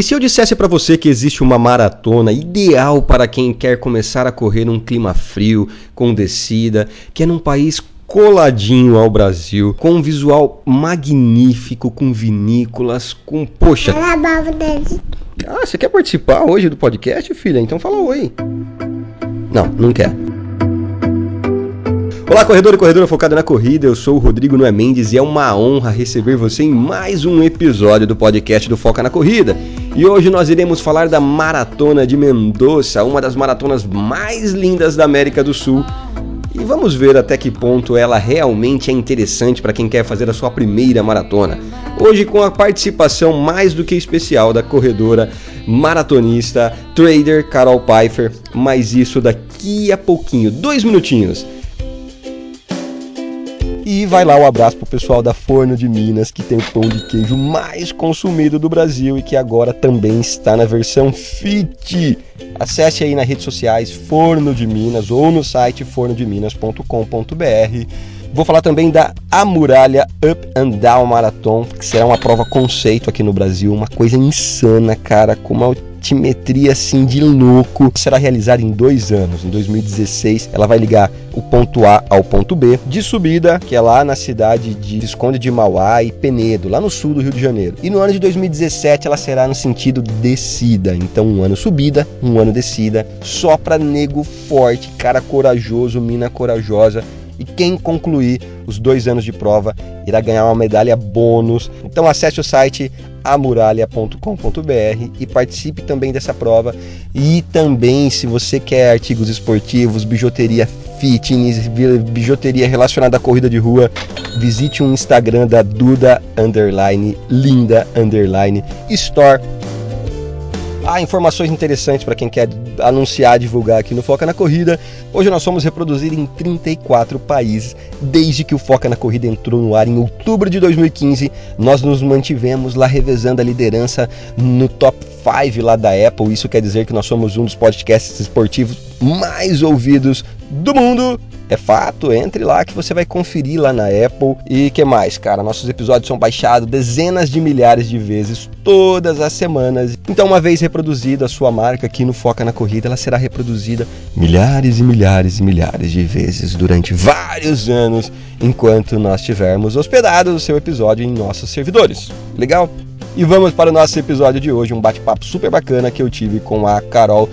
E 0.00 0.02
se 0.02 0.14
eu 0.14 0.18
dissesse 0.18 0.56
para 0.56 0.66
você 0.66 0.96
que 0.96 1.10
existe 1.10 1.42
uma 1.42 1.58
maratona 1.58 2.32
ideal 2.32 3.02
para 3.02 3.28
quem 3.28 3.52
quer 3.52 3.78
começar 3.78 4.26
a 4.26 4.32
correr 4.32 4.64
num 4.64 4.80
clima 4.80 5.12
frio, 5.12 5.68
com 5.94 6.14
descida, 6.14 6.88
que 7.12 7.22
é 7.22 7.26
num 7.26 7.38
país 7.38 7.82
coladinho 8.06 8.96
ao 8.96 9.10
Brasil, 9.10 9.76
com 9.78 9.90
um 9.90 10.00
visual 10.00 10.62
magnífico, 10.64 11.90
com 11.90 12.14
vinícolas, 12.14 13.12
com 13.12 13.44
poxa. 13.44 13.92
Ah, 15.46 15.66
você 15.66 15.76
quer 15.76 15.90
participar 15.90 16.50
hoje 16.50 16.70
do 16.70 16.78
podcast, 16.78 17.34
filha? 17.34 17.60
Então 17.60 17.78
fala 17.78 17.98
oi. 17.98 18.32
Não, 19.52 19.66
não 19.66 19.92
quer. 19.92 20.16
Olá, 22.30 22.44
corredor 22.44 22.72
e 22.74 22.76
corredora 22.76 23.08
focada 23.08 23.34
na 23.34 23.42
corrida. 23.42 23.88
Eu 23.88 23.96
sou 23.96 24.14
o 24.14 24.18
Rodrigo 24.20 24.56
Noé 24.56 24.70
Mendes 24.70 25.12
e 25.12 25.18
é 25.18 25.22
uma 25.22 25.52
honra 25.56 25.90
receber 25.90 26.36
você 26.36 26.62
em 26.62 26.70
mais 26.70 27.24
um 27.24 27.42
episódio 27.42 28.06
do 28.06 28.14
podcast 28.14 28.68
do 28.68 28.76
Foca 28.76 29.02
na 29.02 29.10
Corrida. 29.10 29.56
E 30.00 30.06
hoje 30.06 30.30
nós 30.30 30.48
iremos 30.48 30.80
falar 30.80 31.10
da 31.10 31.20
Maratona 31.20 32.06
de 32.06 32.16
Mendoza, 32.16 33.04
uma 33.04 33.20
das 33.20 33.36
maratonas 33.36 33.84
mais 33.84 34.52
lindas 34.52 34.96
da 34.96 35.04
América 35.04 35.44
do 35.44 35.52
Sul. 35.52 35.84
E 36.54 36.64
vamos 36.64 36.94
ver 36.94 37.18
até 37.18 37.36
que 37.36 37.50
ponto 37.50 37.98
ela 37.98 38.16
realmente 38.16 38.90
é 38.90 38.94
interessante 38.94 39.60
para 39.60 39.74
quem 39.74 39.90
quer 39.90 40.02
fazer 40.02 40.30
a 40.30 40.32
sua 40.32 40.50
primeira 40.50 41.02
maratona. 41.02 41.58
Hoje 42.00 42.24
com 42.24 42.42
a 42.42 42.50
participação 42.50 43.34
mais 43.34 43.74
do 43.74 43.84
que 43.84 43.94
especial 43.94 44.54
da 44.54 44.62
corredora 44.62 45.30
maratonista, 45.66 46.72
trader 46.94 47.46
Carol 47.50 47.80
Pfeiffer, 47.80 48.32
mas 48.54 48.94
isso 48.94 49.20
daqui 49.20 49.92
a 49.92 49.98
pouquinho, 49.98 50.50
dois 50.50 50.82
minutinhos. 50.82 51.44
E 53.92 54.06
vai 54.06 54.24
lá 54.24 54.36
o 54.36 54.42
um 54.42 54.46
abraço 54.46 54.76
pro 54.76 54.86
pessoal 54.86 55.20
da 55.20 55.34
Forno 55.34 55.76
de 55.76 55.88
Minas, 55.88 56.30
que 56.30 56.44
tem 56.44 56.58
o 56.58 56.62
pão 56.70 56.82
de 56.82 57.08
queijo 57.08 57.36
mais 57.36 57.90
consumido 57.90 58.56
do 58.56 58.68
Brasil 58.68 59.18
e 59.18 59.22
que 59.22 59.34
agora 59.34 59.74
também 59.74 60.20
está 60.20 60.56
na 60.56 60.64
versão 60.64 61.12
Fit. 61.12 62.16
Acesse 62.60 63.02
aí 63.02 63.16
nas 63.16 63.26
redes 63.26 63.42
sociais 63.42 63.90
Forno 63.90 64.54
de 64.54 64.64
Minas 64.64 65.10
ou 65.10 65.32
no 65.32 65.42
site 65.42 65.84
fornodeminas.com.br. 65.84 66.84
Vou 68.32 68.44
falar 68.44 68.62
também 68.62 68.90
da 68.92 69.12
Amuralha 69.28 70.06
Up 70.24 70.48
and 70.54 70.70
Down 70.78 71.06
Marathon, 71.06 71.64
que 71.64 71.84
será 71.84 72.06
uma 72.06 72.16
prova 72.16 72.44
conceito 72.44 73.10
aqui 73.10 73.24
no 73.24 73.32
Brasil, 73.32 73.74
uma 73.74 73.88
coisa 73.88 74.16
insana, 74.16 74.94
cara, 74.94 75.34
com 75.34 75.52
uma 75.52 75.74
altimetria 76.00 76.72
assim 76.72 77.04
de 77.04 77.20
louco. 77.20 77.92
Será 77.94 78.16
realizada 78.16 78.62
em 78.62 78.70
dois 78.70 79.12
anos. 79.12 79.44
Em 79.44 79.50
2016, 79.50 80.48
ela 80.52 80.66
vai 80.66 80.78
ligar 80.78 81.10
o 81.32 81.42
ponto 81.42 81.84
A 81.84 82.02
ao 82.08 82.24
ponto 82.24 82.56
B 82.56 82.80
de 82.86 83.02
subida, 83.02 83.60
que 83.60 83.76
é 83.76 83.80
lá 83.80 84.04
na 84.04 84.16
cidade 84.16 84.74
de 84.74 84.98
Visconde 84.98 85.38
de 85.38 85.50
Mauá 85.50 86.02
e 86.02 86.10
Penedo, 86.10 86.68
lá 86.68 86.80
no 86.80 86.90
sul 86.90 87.14
do 87.14 87.20
Rio 87.20 87.30
de 87.30 87.40
Janeiro. 87.40 87.76
E 87.82 87.90
no 87.90 87.98
ano 87.98 88.12
de 88.12 88.18
2017 88.18 89.06
ela 89.06 89.16
será 89.16 89.46
no 89.46 89.54
sentido 89.54 90.02
descida. 90.02 90.96
Então, 90.96 91.26
um 91.26 91.42
ano 91.42 91.54
subida, 91.54 92.08
um 92.22 92.38
ano 92.38 92.52
descida, 92.52 93.06
só 93.22 93.56
para 93.56 93.78
nego 93.78 94.24
forte, 94.24 94.88
cara 94.98 95.20
corajoso, 95.20 96.00
mina 96.00 96.30
corajosa 96.30 97.04
e 97.40 97.44
quem 97.44 97.76
concluir 97.76 98.40
os 98.66 98.78
dois 98.78 99.08
anos 99.08 99.24
de 99.24 99.32
prova 99.32 99.74
irá 100.06 100.20
ganhar 100.20 100.44
uma 100.44 100.54
medalha 100.54 100.94
bônus. 100.94 101.70
Então 101.82 102.06
acesse 102.06 102.38
o 102.38 102.44
site 102.44 102.92
amuralha.com.br 103.24 105.10
e 105.18 105.26
participe 105.26 105.82
também 105.82 106.12
dessa 106.12 106.34
prova. 106.34 106.74
E 107.14 107.42
também, 107.50 108.10
se 108.10 108.26
você 108.26 108.60
quer 108.60 108.92
artigos 108.92 109.28
esportivos, 109.28 110.04
bijuteria 110.04 110.68
fitness, 111.00 111.66
bijuteria 112.10 112.68
relacionada 112.68 113.16
à 113.16 113.20
corrida 113.20 113.48
de 113.48 113.56
rua, 113.56 113.90
visite 114.38 114.82
um 114.82 114.92
Instagram 114.92 115.46
da 115.46 115.62
Duda 115.62 116.22
Underline 116.36 117.16
Linda 117.30 117.88
Underline 117.96 118.62
Store 118.90 119.40
Há 120.90 121.00
informações 121.00 121.52
interessantes 121.52 122.02
para 122.02 122.16
quem 122.16 122.28
quer 122.28 122.48
anunciar, 122.80 123.38
divulgar 123.38 123.78
aqui 123.78 123.94
no 123.94 124.02
Foca 124.02 124.26
na 124.26 124.34
Corrida. 124.34 124.76
Hoje 125.12 125.30
nós 125.30 125.40
somos 125.40 125.62
reproduzidos 125.62 126.18
em 126.18 126.26
34 126.26 127.16
países. 127.16 127.76
Desde 128.02 128.42
que 128.42 128.56
o 128.56 128.58
Foca 128.58 128.88
na 128.88 128.96
Corrida 128.96 129.28
entrou 129.28 129.62
no 129.62 129.76
ar 129.76 129.86
em 129.86 129.96
outubro 129.96 130.50
de 130.50 130.58
2015, 130.58 131.30
nós 131.56 131.80
nos 131.82 132.02
mantivemos 132.02 132.74
lá 132.74 132.88
revezando 132.88 133.40
a 133.40 133.44
liderança 133.44 134.10
no 134.36 134.68
top 134.68 134.98
5 135.22 135.64
lá 135.64 135.76
da 135.76 135.90
Apple. 136.08 136.32
Isso 136.32 136.48
quer 136.48 136.60
dizer 136.60 136.86
que 136.86 136.92
nós 136.92 137.06
somos 137.06 137.36
um 137.36 137.44
dos 137.44 137.54
podcasts 137.54 138.18
esportivos 138.18 138.76
mais 139.00 139.62
ouvidos 139.62 140.24
do 140.50 140.74
mundo 140.74 141.20
é 141.50 141.56
fato, 141.56 142.12
entre 142.12 142.44
lá 142.44 142.64
que 142.64 142.72
você 142.72 142.94
vai 142.94 143.04
conferir 143.04 143.60
lá 143.60 143.72
na 143.72 143.86
Apple. 143.86 144.36
E 144.48 144.70
que 144.70 144.84
mais, 144.84 145.18
cara? 145.18 145.42
Nossos 145.42 145.68
episódios 145.68 146.06
são 146.06 146.16
baixados 146.16 146.68
dezenas 146.68 147.28
de 147.28 147.40
milhares 147.40 147.88
de 147.88 147.98
vezes 147.98 148.48
todas 148.64 149.20
as 149.20 149.32
semanas. 149.32 149.96
Então, 150.08 150.26
uma 150.26 150.40
vez 150.40 150.60
reproduzida 150.60 151.26
a 151.26 151.28
sua 151.28 151.50
marca 151.50 151.86
aqui 151.86 152.04
no 152.04 152.12
Foca 152.12 152.44
na 152.44 152.52
Corrida, 152.52 152.88
ela 152.88 152.96
será 152.96 153.16
reproduzida 153.16 153.86
milhares 154.16 154.78
e 154.78 154.82
milhares 154.82 155.38
e 155.38 155.42
milhares 155.42 155.90
de 155.90 156.02
vezes 156.02 156.54
durante 156.54 156.94
vários 156.94 157.68
anos, 157.68 158.12
enquanto 158.40 158.98
nós 158.98 159.22
tivermos 159.22 159.76
hospedado 159.76 160.34
o 160.34 160.40
seu 160.40 160.56
episódio 160.56 161.04
em 161.04 161.12
nossos 161.12 161.50
servidores. 161.50 162.10
Legal? 162.36 162.70
E 163.16 163.24
vamos 163.24 163.52
para 163.52 163.70
o 163.70 163.72
nosso 163.72 163.98
episódio 163.98 164.40
de 164.40 164.52
hoje, 164.52 164.72
um 164.72 164.80
bate-papo 164.80 165.24
super 165.24 165.50
bacana 165.50 165.90
que 165.90 166.02
eu 166.02 166.08
tive 166.08 166.40
com 166.40 166.66
a 166.66 166.80
Carol 166.80 167.28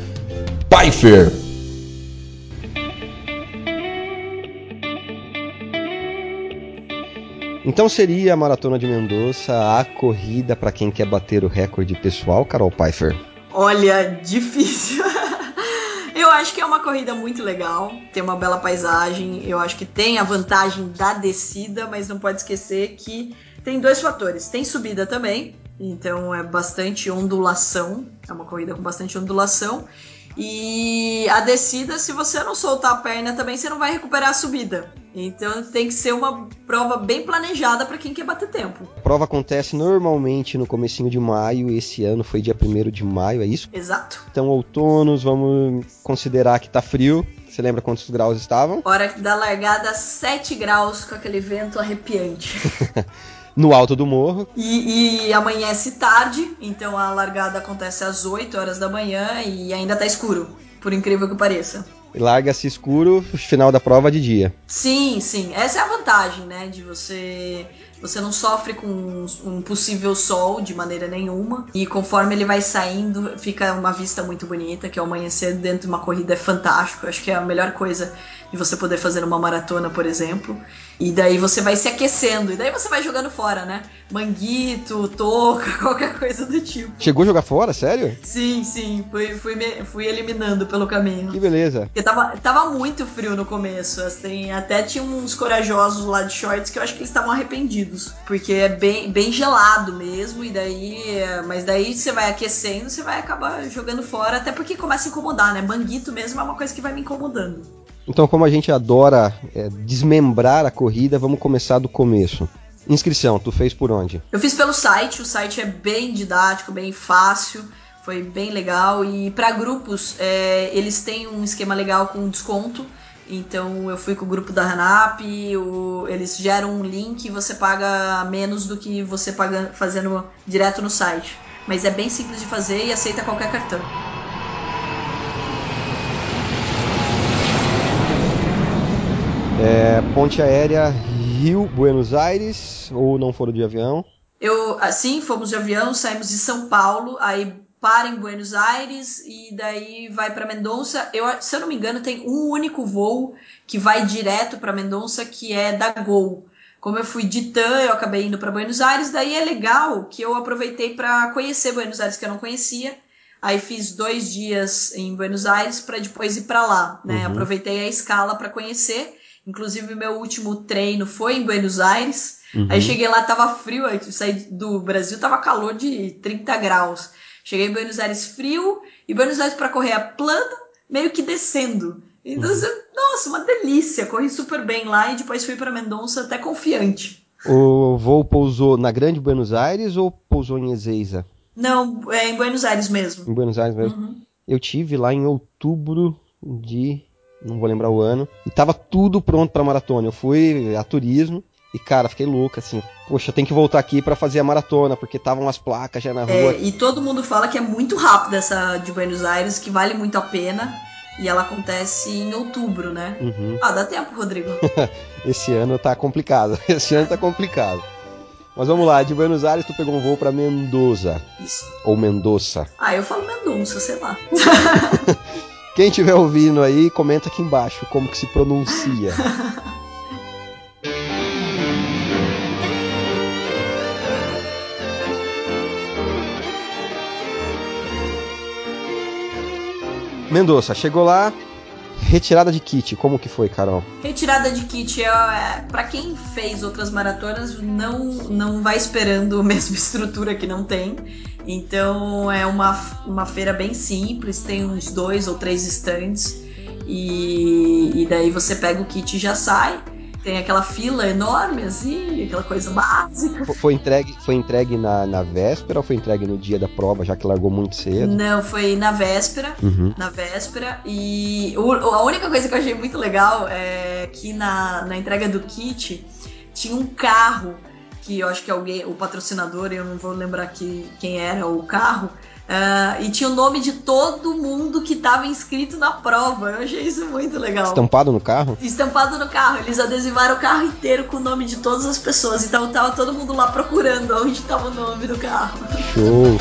Pfeiffer. 0.70 1.47
Então 7.68 7.90
seria 7.90 8.34
a 8.34 8.38
Maratona 8.38 8.80
de 8.80 8.88
Mendoza 8.88 9.52
a 9.78 9.84
corrida 9.84 10.56
para 10.56 10.72
quem 10.72 10.90
quer 10.90 11.06
bater 11.06 11.44
o 11.44 11.50
recorde 11.50 11.94
pessoal, 11.96 12.46
Carol 12.46 12.72
Pfeiffer? 12.72 13.14
Olha, 13.52 14.22
difícil. 14.24 15.04
Eu 16.16 16.32
acho 16.32 16.56
que 16.56 16.62
é 16.62 16.66
uma 16.66 16.80
corrida 16.80 17.14
muito 17.14 17.44
legal, 17.44 17.92
tem 18.14 18.24
uma 18.24 18.38
bela 18.38 18.58
paisagem, 18.58 19.44
eu 19.48 19.60
acho 19.60 19.76
que 19.76 19.86
tem 19.86 20.18
a 20.18 20.24
vantagem 20.24 20.92
da 20.98 21.14
descida, 21.14 21.86
mas 21.86 22.08
não 22.08 22.18
pode 22.18 22.40
esquecer 22.40 22.96
que 22.98 23.36
tem 23.64 23.80
dois 23.80 24.02
fatores. 24.02 24.48
Tem 24.48 24.66
subida 24.66 25.06
também, 25.06 25.54
então 25.80 26.34
é 26.34 26.42
bastante 26.42 27.12
ondulação, 27.12 28.08
é 28.28 28.34
uma 28.34 28.46
corrida 28.46 28.74
com 28.74 28.82
bastante 28.82 29.16
ondulação. 29.18 29.86
E 30.38 31.28
a 31.30 31.40
descida, 31.40 31.98
se 31.98 32.12
você 32.12 32.44
não 32.44 32.54
soltar 32.54 32.92
a 32.92 32.96
perna 32.98 33.34
também, 33.34 33.58
você 33.58 33.70
não 33.70 33.80
vai 33.80 33.92
recuperar 33.92 34.30
a 34.30 34.34
subida. 34.34 34.94
Então 35.16 35.64
tem 35.64 35.88
que 35.88 35.94
ser 35.96 36.14
uma 36.14 36.48
prova 36.68 36.98
bem 36.98 37.24
planejada 37.24 37.88
para 37.88 37.98
quem 37.98 38.14
quer 38.14 38.24
bater 38.24 38.48
tempo. 38.50 38.88
A 38.98 39.02
prova 39.02 39.24
acontece 39.24 39.76
normalmente 39.76 40.60
no 40.60 40.68
comecinho 40.68 41.10
de 41.10 41.20
maio, 41.20 41.72
esse 41.72 42.04
ano 42.04 42.24
foi 42.24 42.40
dia 42.40 42.56
1 42.56 42.92
de 42.92 43.04
maio, 43.04 43.42
é 43.42 43.46
isso? 43.48 43.68
Exato. 43.74 44.24
Então 44.32 44.48
outonos, 44.48 45.24
vamos 45.24 45.86
considerar 46.04 46.60
que 46.60 46.70
tá 46.70 46.84
frio. 46.84 47.26
Você 47.50 47.64
lembra 47.64 47.82
quantos 47.82 48.08
graus 48.12 48.38
estavam? 48.38 48.84
Hora 48.86 49.12
da 49.18 49.34
largada, 49.34 49.92
7 49.96 50.54
graus 50.54 51.04
com 51.04 51.16
aquele 51.16 51.40
vento 51.40 51.80
arrepiante. 51.80 52.56
no 53.58 53.74
alto 53.74 53.96
do 53.96 54.06
morro. 54.06 54.48
E, 54.56 55.28
e, 55.28 55.34
amanhece 55.34 55.94
tarde, 55.94 56.56
então 56.62 56.96
a 56.96 57.12
largada 57.12 57.58
acontece 57.58 58.04
às 58.04 58.24
8 58.24 58.56
horas 58.56 58.78
da 58.78 58.88
manhã 58.88 59.42
e 59.44 59.74
ainda 59.74 59.96
tá 59.96 60.06
escuro, 60.06 60.48
por 60.80 60.94
incrível 60.94 61.28
que 61.28 61.36
pareça. 61.36 61.86
Larga-se 62.16 62.68
escuro, 62.68 63.22
final 63.22 63.72
da 63.72 63.80
prova 63.80 64.12
de 64.12 64.22
dia. 64.22 64.56
Sim, 64.68 65.20
sim. 65.20 65.52
Essa 65.54 65.80
é 65.80 65.82
a 65.82 65.88
vantagem, 65.88 66.46
né? 66.46 66.68
De 66.68 66.82
você. 66.82 67.66
Você 68.02 68.22
não 68.22 68.32
sofre 68.32 68.74
com 68.74 69.26
um 69.44 69.62
possível 69.62 70.16
sol 70.16 70.62
de 70.62 70.74
maneira 70.74 71.08
nenhuma. 71.08 71.66
E 71.74 71.86
conforme 71.86 72.36
ele 72.36 72.46
vai 72.46 72.62
saindo, 72.62 73.38
fica 73.38 73.74
uma 73.74 73.92
vista 73.92 74.24
muito 74.24 74.46
bonita, 74.46 74.90
que 74.90 75.00
é 75.00 75.02
o 75.02 75.06
amanhecer 75.06 75.56
dentro 75.56 75.82
de 75.82 75.88
uma 75.88 76.00
corrida 76.00 76.34
é 76.34 76.38
fantástico. 76.38 77.08
Acho 77.08 77.24
que 77.24 77.32
é 77.32 77.36
a 77.36 77.42
melhor 77.42 77.72
coisa 77.72 78.14
de 78.52 78.58
você 78.58 78.78
poder 78.78 78.98
fazer 78.98 79.24
uma 79.24 79.40
maratona, 79.40 79.90
por 79.90 80.06
exemplo. 80.06 80.58
E 81.00 81.12
daí 81.12 81.38
você 81.38 81.62
vai 81.62 81.76
se 81.76 81.88
aquecendo. 81.88 82.52
E 82.52 82.56
daí 82.56 82.72
você 82.72 82.90
vai 82.90 83.04
jogando 83.04 83.30
fora, 83.30 83.66
né? 83.66 83.84
Manguito, 84.12 85.08
touca, 85.10 85.70
qualquer 85.78 86.18
coisa 86.18 86.46
do 86.46 86.60
tipo. 86.62 86.92
Chegou 86.98 87.24
a 87.24 87.26
jogar 87.26 87.42
fora, 87.42 87.74
sério? 87.74 88.18
Sim, 88.24 88.64
sim. 88.64 89.06
Fui, 89.12 89.28
fui, 89.36 89.56
fui 89.86 90.06
eliminando 90.06 90.66
pelo 90.66 90.88
caminho. 90.88 91.32
Que 91.32 91.40
beleza. 91.40 91.82
Porque 91.82 92.02
tava, 92.02 92.36
tava 92.38 92.72
muito 92.72 93.06
frio 93.06 93.36
no 93.36 93.46
começo. 93.46 94.02
Assim, 94.02 94.52
até 94.52 94.82
tinha 94.82 95.04
uns 95.04 95.36
corajosos 95.36 96.06
lá 96.06 96.24
de 96.24 96.34
shorts 96.34 96.72
que 96.72 96.80
eu 96.80 96.84
acho 96.84 96.94
que 96.94 97.00
eles 97.00 97.10
estavam 97.10 97.32
arrependidos. 97.32 97.87
Porque 98.26 98.54
é 98.54 98.70
bem, 98.70 99.12
bem 99.12 99.32
gelado 99.32 99.94
mesmo. 99.94 100.44
E 100.44 100.50
daí. 100.50 101.22
Mas 101.46 101.64
daí 101.64 101.94
você 101.94 102.12
vai 102.12 102.30
aquecendo, 102.30 102.90
você 102.90 103.04
vai 103.04 103.20
acabar 103.20 103.64
jogando 103.70 104.04
fora. 104.04 104.38
Até 104.38 104.52
porque 104.52 104.76
começa 104.76 105.08
a 105.08 105.12
incomodar, 105.12 105.54
né? 105.54 105.62
Manguito 105.62 106.12
mesmo 106.12 106.40
é 106.40 106.44
uma 106.44 106.56
coisa 106.56 106.74
que 106.74 106.82
vai 106.82 106.94
me 106.94 107.02
incomodando. 107.02 107.62
Então, 108.08 108.26
como 108.28 108.46
a 108.46 108.50
gente 108.50 108.72
adora 108.72 109.34
é, 109.54 109.68
desmembrar 109.70 110.66
a 110.66 110.72
corrida, 110.72 111.20
vamos 111.20 111.40
começar 111.40 111.78
do 111.78 111.90
começo. 111.90 112.48
Inscrição, 112.88 113.38
tu 113.38 113.52
fez 113.52 113.74
por 113.74 113.92
onde? 113.92 114.22
Eu 114.32 114.40
fiz 114.40 114.54
pelo 114.54 114.72
site, 114.72 115.22
o 115.22 115.26
site 115.26 115.60
é 115.60 115.66
bem 115.66 116.14
didático, 116.14 116.72
bem 116.72 116.94
fácil, 116.94 117.66
foi 118.04 118.24
bem 118.24 118.52
legal. 118.52 119.04
E 119.04 119.30
para 119.32 119.52
grupos, 119.52 120.16
é, 120.20 120.70
eles 120.74 121.02
têm 121.02 121.28
um 121.28 121.44
esquema 121.44 121.76
legal 121.76 122.08
com 122.08 122.30
desconto. 122.30 122.86
Então 123.28 123.90
eu 123.90 123.98
fui 123.98 124.16
com 124.16 124.26
o 124.26 124.28
grupo 124.28 124.52
da 124.54 124.64
Hanap, 124.72 125.22
o, 125.58 126.08
eles 126.08 126.38
geram 126.38 126.80
um 126.80 126.84
link 126.84 127.26
e 127.26 127.30
você 127.30 127.56
paga 127.56 128.24
menos 128.26 128.66
do 128.68 128.78
que 128.78 129.04
você 129.04 129.34
paga 129.34 129.72
fazendo 129.74 130.32
direto 130.46 130.82
no 130.82 130.90
site. 130.90 131.44
mas 131.66 131.84
é 131.86 131.92
bem 131.92 132.10
simples 132.10 132.40
de 132.40 132.46
fazer 132.48 132.86
e 132.86 132.92
aceita 132.94 133.24
qualquer 133.24 133.52
cartão. 133.52 133.86
É, 139.56 140.02
ponte 140.14 140.42
aérea 140.42 140.88
Rio, 140.90 141.68
Buenos 141.68 142.14
Aires, 142.14 142.90
ou 142.94 143.18
não 143.18 143.34
foram 143.34 143.52
de 143.52 143.64
avião? 143.64 144.06
Eu, 144.40 144.78
assim, 144.80 145.22
fomos 145.22 145.50
de 145.50 145.56
avião, 145.56 145.94
saímos 145.94 146.30
de 146.30 146.38
São 146.38 146.70
Paulo, 146.70 147.18
aí 147.20 147.67
para 147.80 148.10
em 148.10 148.16
Buenos 148.16 148.54
Aires 148.54 149.24
e 149.26 149.50
daí 149.54 150.10
vai 150.10 150.34
para 150.34 150.48
Mendonça. 150.48 151.10
Eu, 151.14 151.26
se 151.42 151.56
eu 151.56 151.60
não 151.60 151.68
me 151.68 151.76
engano, 151.76 152.02
tem 152.02 152.28
um 152.28 152.50
único 152.50 152.86
voo 152.86 153.36
que 153.66 153.78
vai 153.78 154.06
direto 154.06 154.58
para 154.58 154.74
Mendonça, 154.74 155.26
que 155.26 155.54
é 155.54 155.74
da 155.74 155.92
Gol. 155.92 156.48
Como 156.80 156.98
eu 156.98 157.06
fui 157.06 157.24
de 157.24 157.52
TAM, 157.52 157.82
eu 157.82 157.94
acabei 157.94 158.26
indo 158.26 158.38
para 158.38 158.52
Buenos 158.52 158.82
Aires, 158.82 159.10
daí 159.10 159.36
é 159.36 159.44
legal 159.44 160.06
que 160.06 160.22
eu 160.22 160.36
aproveitei 160.36 160.94
para 160.94 161.32
conhecer 161.32 161.72
Buenos 161.74 162.00
Aires 162.00 162.18
que 162.18 162.26
eu 162.26 162.30
não 162.30 162.38
conhecia. 162.38 162.98
Aí 163.42 163.60
fiz 163.60 163.92
dois 163.92 164.34
dias 164.34 164.96
em 164.96 165.16
Buenos 165.16 165.46
Aires 165.46 165.80
para 165.80 166.00
depois 166.00 166.38
ir 166.38 166.44
para 166.44 166.66
lá, 166.66 167.02
né? 167.06 167.26
Uhum. 167.26 167.32
Aproveitei 167.32 167.82
a 167.82 167.88
escala 167.88 168.36
para 168.36 168.50
conhecer. 168.50 169.20
Inclusive 169.46 169.96
meu 169.96 170.14
último 170.14 170.56
treino 170.64 171.06
foi 171.06 171.38
em 171.38 171.46
Buenos 171.46 171.80
Aires. 171.80 172.40
Uhum. 172.54 172.68
Aí 172.70 172.82
cheguei 172.82 173.08
lá, 173.08 173.22
tava 173.24 173.56
frio, 173.56 173.86
aí 173.86 174.00
saí 174.12 174.48
do 174.52 174.80
Brasil, 174.80 175.20
tava 175.20 175.38
calor 175.38 175.74
de 175.74 176.12
30 176.22 176.58
graus. 176.58 177.12
Cheguei 177.48 177.68
em 177.68 177.72
Buenos 177.72 177.98
Aires 177.98 178.28
frio 178.28 178.82
e 179.08 179.14
Buenos 179.14 179.40
Aires 179.40 179.56
para 179.56 179.70
correr 179.70 179.94
a 179.94 180.02
plano, 180.02 180.54
meio 180.90 181.12
que 181.12 181.22
descendo. 181.22 182.04
Então, 182.26 182.52
uhum. 182.52 182.82
nossa, 182.94 183.30
uma 183.30 183.40
delícia. 183.40 184.06
Corri 184.06 184.30
super 184.30 184.66
bem 184.66 184.84
lá 184.84 185.14
e 185.14 185.16
depois 185.16 185.46
fui 185.46 185.56
para 185.56 185.72
Mendonça 185.72 186.24
até 186.24 186.38
confiante. 186.38 187.26
O 187.46 187.96
voo 187.96 188.26
pousou 188.26 188.78
na 188.78 188.92
Grande 188.92 189.22
Buenos 189.22 189.54
Aires 189.54 189.96
ou 189.96 190.12
pousou 190.12 190.60
em 190.60 190.74
Ezeiza? 190.74 191.26
Não, 191.56 192.12
é 192.12 192.32
em 192.32 192.36
Buenos 192.36 192.66
Aires 192.66 192.90
mesmo. 192.90 193.32
Em 193.32 193.34
Buenos 193.34 193.58
Aires 193.58 193.78
mesmo. 193.78 193.98
Uhum. 193.98 194.22
Eu 194.46 194.60
tive 194.60 194.98
lá 194.98 195.14
em 195.14 195.26
outubro 195.26 196.20
de, 196.44 197.02
não 197.42 197.62
vou 197.62 197.70
lembrar 197.70 197.90
o 197.90 198.02
ano, 198.02 198.28
e 198.46 198.50
tava 198.50 198.74
tudo 198.74 199.22
pronto 199.22 199.52
para 199.52 199.64
maratona. 199.64 200.10
Eu 200.10 200.12
fui 200.12 200.76
a 200.76 200.84
turismo 200.84 201.42
e, 201.78 201.80
cara, 201.80 202.10
fiquei 202.10 202.26
louca, 202.26 202.60
assim. 202.60 202.82
Poxa, 203.08 203.32
tem 203.32 203.46
que 203.46 203.54
voltar 203.54 203.78
aqui 203.78 204.02
para 204.02 204.16
fazer 204.16 204.40
a 204.40 204.44
maratona, 204.44 204.98
porque 204.98 205.18
estavam 205.18 205.48
as 205.48 205.60
placas 205.60 206.02
já 206.02 206.12
na 206.12 206.24
rua. 206.24 206.34
É, 206.34 206.60
e 206.60 206.72
todo 206.72 207.02
mundo 207.02 207.24
fala 207.24 207.48
que 207.48 207.58
é 207.58 207.62
muito 207.62 207.96
rápido 207.96 208.36
essa 208.36 208.78
de 208.78 208.92
Buenos 208.92 209.24
Aires, 209.24 209.60
que 209.60 209.70
vale 209.70 209.94
muito 209.94 210.18
a 210.18 210.22
pena. 210.22 210.74
E 211.20 211.28
ela 211.28 211.42
acontece 211.42 212.10
em 212.12 212.34
outubro, 212.34 212.92
né? 212.92 213.16
Uhum. 213.22 213.58
Ah, 213.62 213.72
dá 213.72 213.86
tempo, 213.86 214.16
Rodrigo. 214.16 214.50
Esse 215.26 215.54
ano 215.54 215.78
tá 215.80 215.96
complicado. 215.96 216.60
Esse 216.68 216.96
ano 216.96 217.08
tá 217.08 217.18
complicado. 217.18 217.84
Mas 218.56 218.68
vamos 218.68 218.88
lá, 218.88 219.04
de 219.04 219.14
Buenos 219.14 219.46
Aires 219.46 219.66
tu 219.66 219.74
pegou 219.76 219.94
um 219.94 220.02
voo 220.02 220.18
para 220.18 220.32
Mendoza. 220.32 221.22
Isso. 221.40 221.64
Ou 221.84 221.96
Mendoza. 221.96 222.68
Ah, 222.80 222.96
eu 222.96 223.04
falo 223.04 223.24
Mendonça, 223.26 223.80
sei 223.80 223.98
lá. 223.98 224.18
Quem 225.76 225.90
estiver 225.90 226.16
ouvindo 226.16 226.64
aí, 226.64 226.90
comenta 226.90 227.30
aqui 227.30 227.44
embaixo 227.44 227.86
como 227.92 228.10
que 228.10 228.18
se 228.18 228.26
pronuncia. 228.34 229.14
Mendonça, 240.30 240.74
chegou 240.74 241.04
lá, 241.04 241.32
retirada 242.02 242.52
de 242.52 242.60
kit, 242.60 242.96
como 242.96 243.18
que 243.18 243.30
foi, 243.30 243.50
Carol? 243.50 243.84
Retirada 244.04 244.52
de 244.52 244.66
kit 244.66 245.02
é, 245.02 245.08
é 245.08 245.66
para 245.70 245.84
quem 245.84 246.16
fez 246.34 246.64
outras 246.64 246.90
maratonas 246.90 247.62
não 247.62 248.00
não 248.30 248.62
vai 248.62 248.78
esperando 248.78 249.40
a 249.40 249.44
mesma 249.44 249.76
estrutura 249.76 250.36
que 250.36 250.48
não 250.48 250.64
tem. 250.64 250.96
Então 251.46 252.30
é 252.30 252.46
uma, 252.46 252.78
uma 253.06 253.26
feira 253.26 253.54
bem 253.54 253.74
simples, 253.74 254.40
tem 254.40 254.66
uns 254.66 254.92
dois 254.92 255.28
ou 255.28 255.36
três 255.36 255.66
stands 255.66 256.42
e, 256.86 258.04
e 258.04 258.06
daí 258.06 258.30
você 258.30 258.56
pega 258.56 258.82
o 258.82 258.86
kit 258.86 259.16
e 259.16 259.20
já 259.20 259.34
sai 259.34 259.82
tem 260.24 260.38
aquela 260.38 260.62
fila 260.62 261.08
enorme, 261.08 261.64
assim, 261.64 262.26
aquela 262.26 262.44
coisa 262.44 262.72
básica. 262.72 263.46
Foi 263.54 263.74
entregue, 263.74 264.16
foi 264.26 264.36
entregue 264.36 264.78
na, 264.78 265.06
na 265.06 265.24
véspera 265.24 265.80
ou 265.80 265.84
foi 265.84 265.96
entregue 265.96 266.28
no 266.28 266.38
dia 266.38 266.60
da 266.60 266.68
prova, 266.68 267.06
já 267.06 267.16
que 267.16 267.26
largou 267.26 267.50
muito 267.50 267.76
cedo? 267.76 268.14
Não, 268.14 268.42
foi 268.42 268.76
na 268.76 268.92
véspera. 268.92 269.56
Uhum. 269.62 269.94
Na 269.98 270.10
véspera. 270.10 270.80
E 270.86 271.54
o, 271.58 271.72
a 271.72 272.04
única 272.04 272.30
coisa 272.30 272.48
que 272.48 272.54
eu 272.54 272.58
achei 272.60 272.74
muito 272.74 272.98
legal 272.98 273.48
é 273.48 274.10
que 274.12 274.34
na, 274.34 274.86
na 274.86 274.98
entrega 274.98 275.30
do 275.30 275.40
kit 275.42 276.06
tinha 276.54 276.76
um 276.76 276.86
carro 276.86 277.56
que 278.02 278.20
eu 278.20 278.30
acho 278.30 278.44
que 278.44 278.50
alguém, 278.50 278.86
o 278.86 278.94
patrocinador, 278.94 279.74
eu 279.74 279.84
não 279.84 279.98
vou 279.98 280.14
lembrar 280.14 280.48
que, 280.48 280.90
quem 280.98 281.20
era 281.20 281.46
o 281.46 281.64
carro, 281.64 282.10
Uh, 282.48 283.04
e 283.04 283.12
tinha 283.12 283.30
o 283.30 283.36
nome 283.36 283.60
de 283.60 283.74
todo 283.74 284.34
mundo 284.34 284.82
que 284.82 284.94
estava 284.94 285.28
inscrito 285.28 285.76
na 285.76 285.92
prova. 285.92 286.52
Eu 286.52 286.64
achei 286.64 286.82
isso 286.82 287.06
muito 287.08 287.38
legal. 287.38 287.66
Estampado 287.66 288.10
no 288.10 288.22
carro? 288.22 288.58
Estampado 288.62 289.20
no 289.20 289.28
carro. 289.28 289.60
Eles 289.66 289.78
adesivaram 289.80 290.36
o 290.36 290.40
carro 290.40 290.64
inteiro 290.64 291.04
com 291.06 291.18
o 291.18 291.20
nome 291.20 291.44
de 291.44 291.58
todas 291.58 291.86
as 291.86 291.98
pessoas. 291.98 292.46
Então 292.46 292.72
tava 292.72 292.92
todo 292.96 293.14
mundo 293.14 293.34
lá 293.34 293.52
procurando 293.52 294.16
onde 294.16 294.40
estava 294.40 294.70
o 294.70 294.74
nome 294.74 295.08
do 295.08 295.18
carro. 295.18 295.60
Show! 295.94 296.38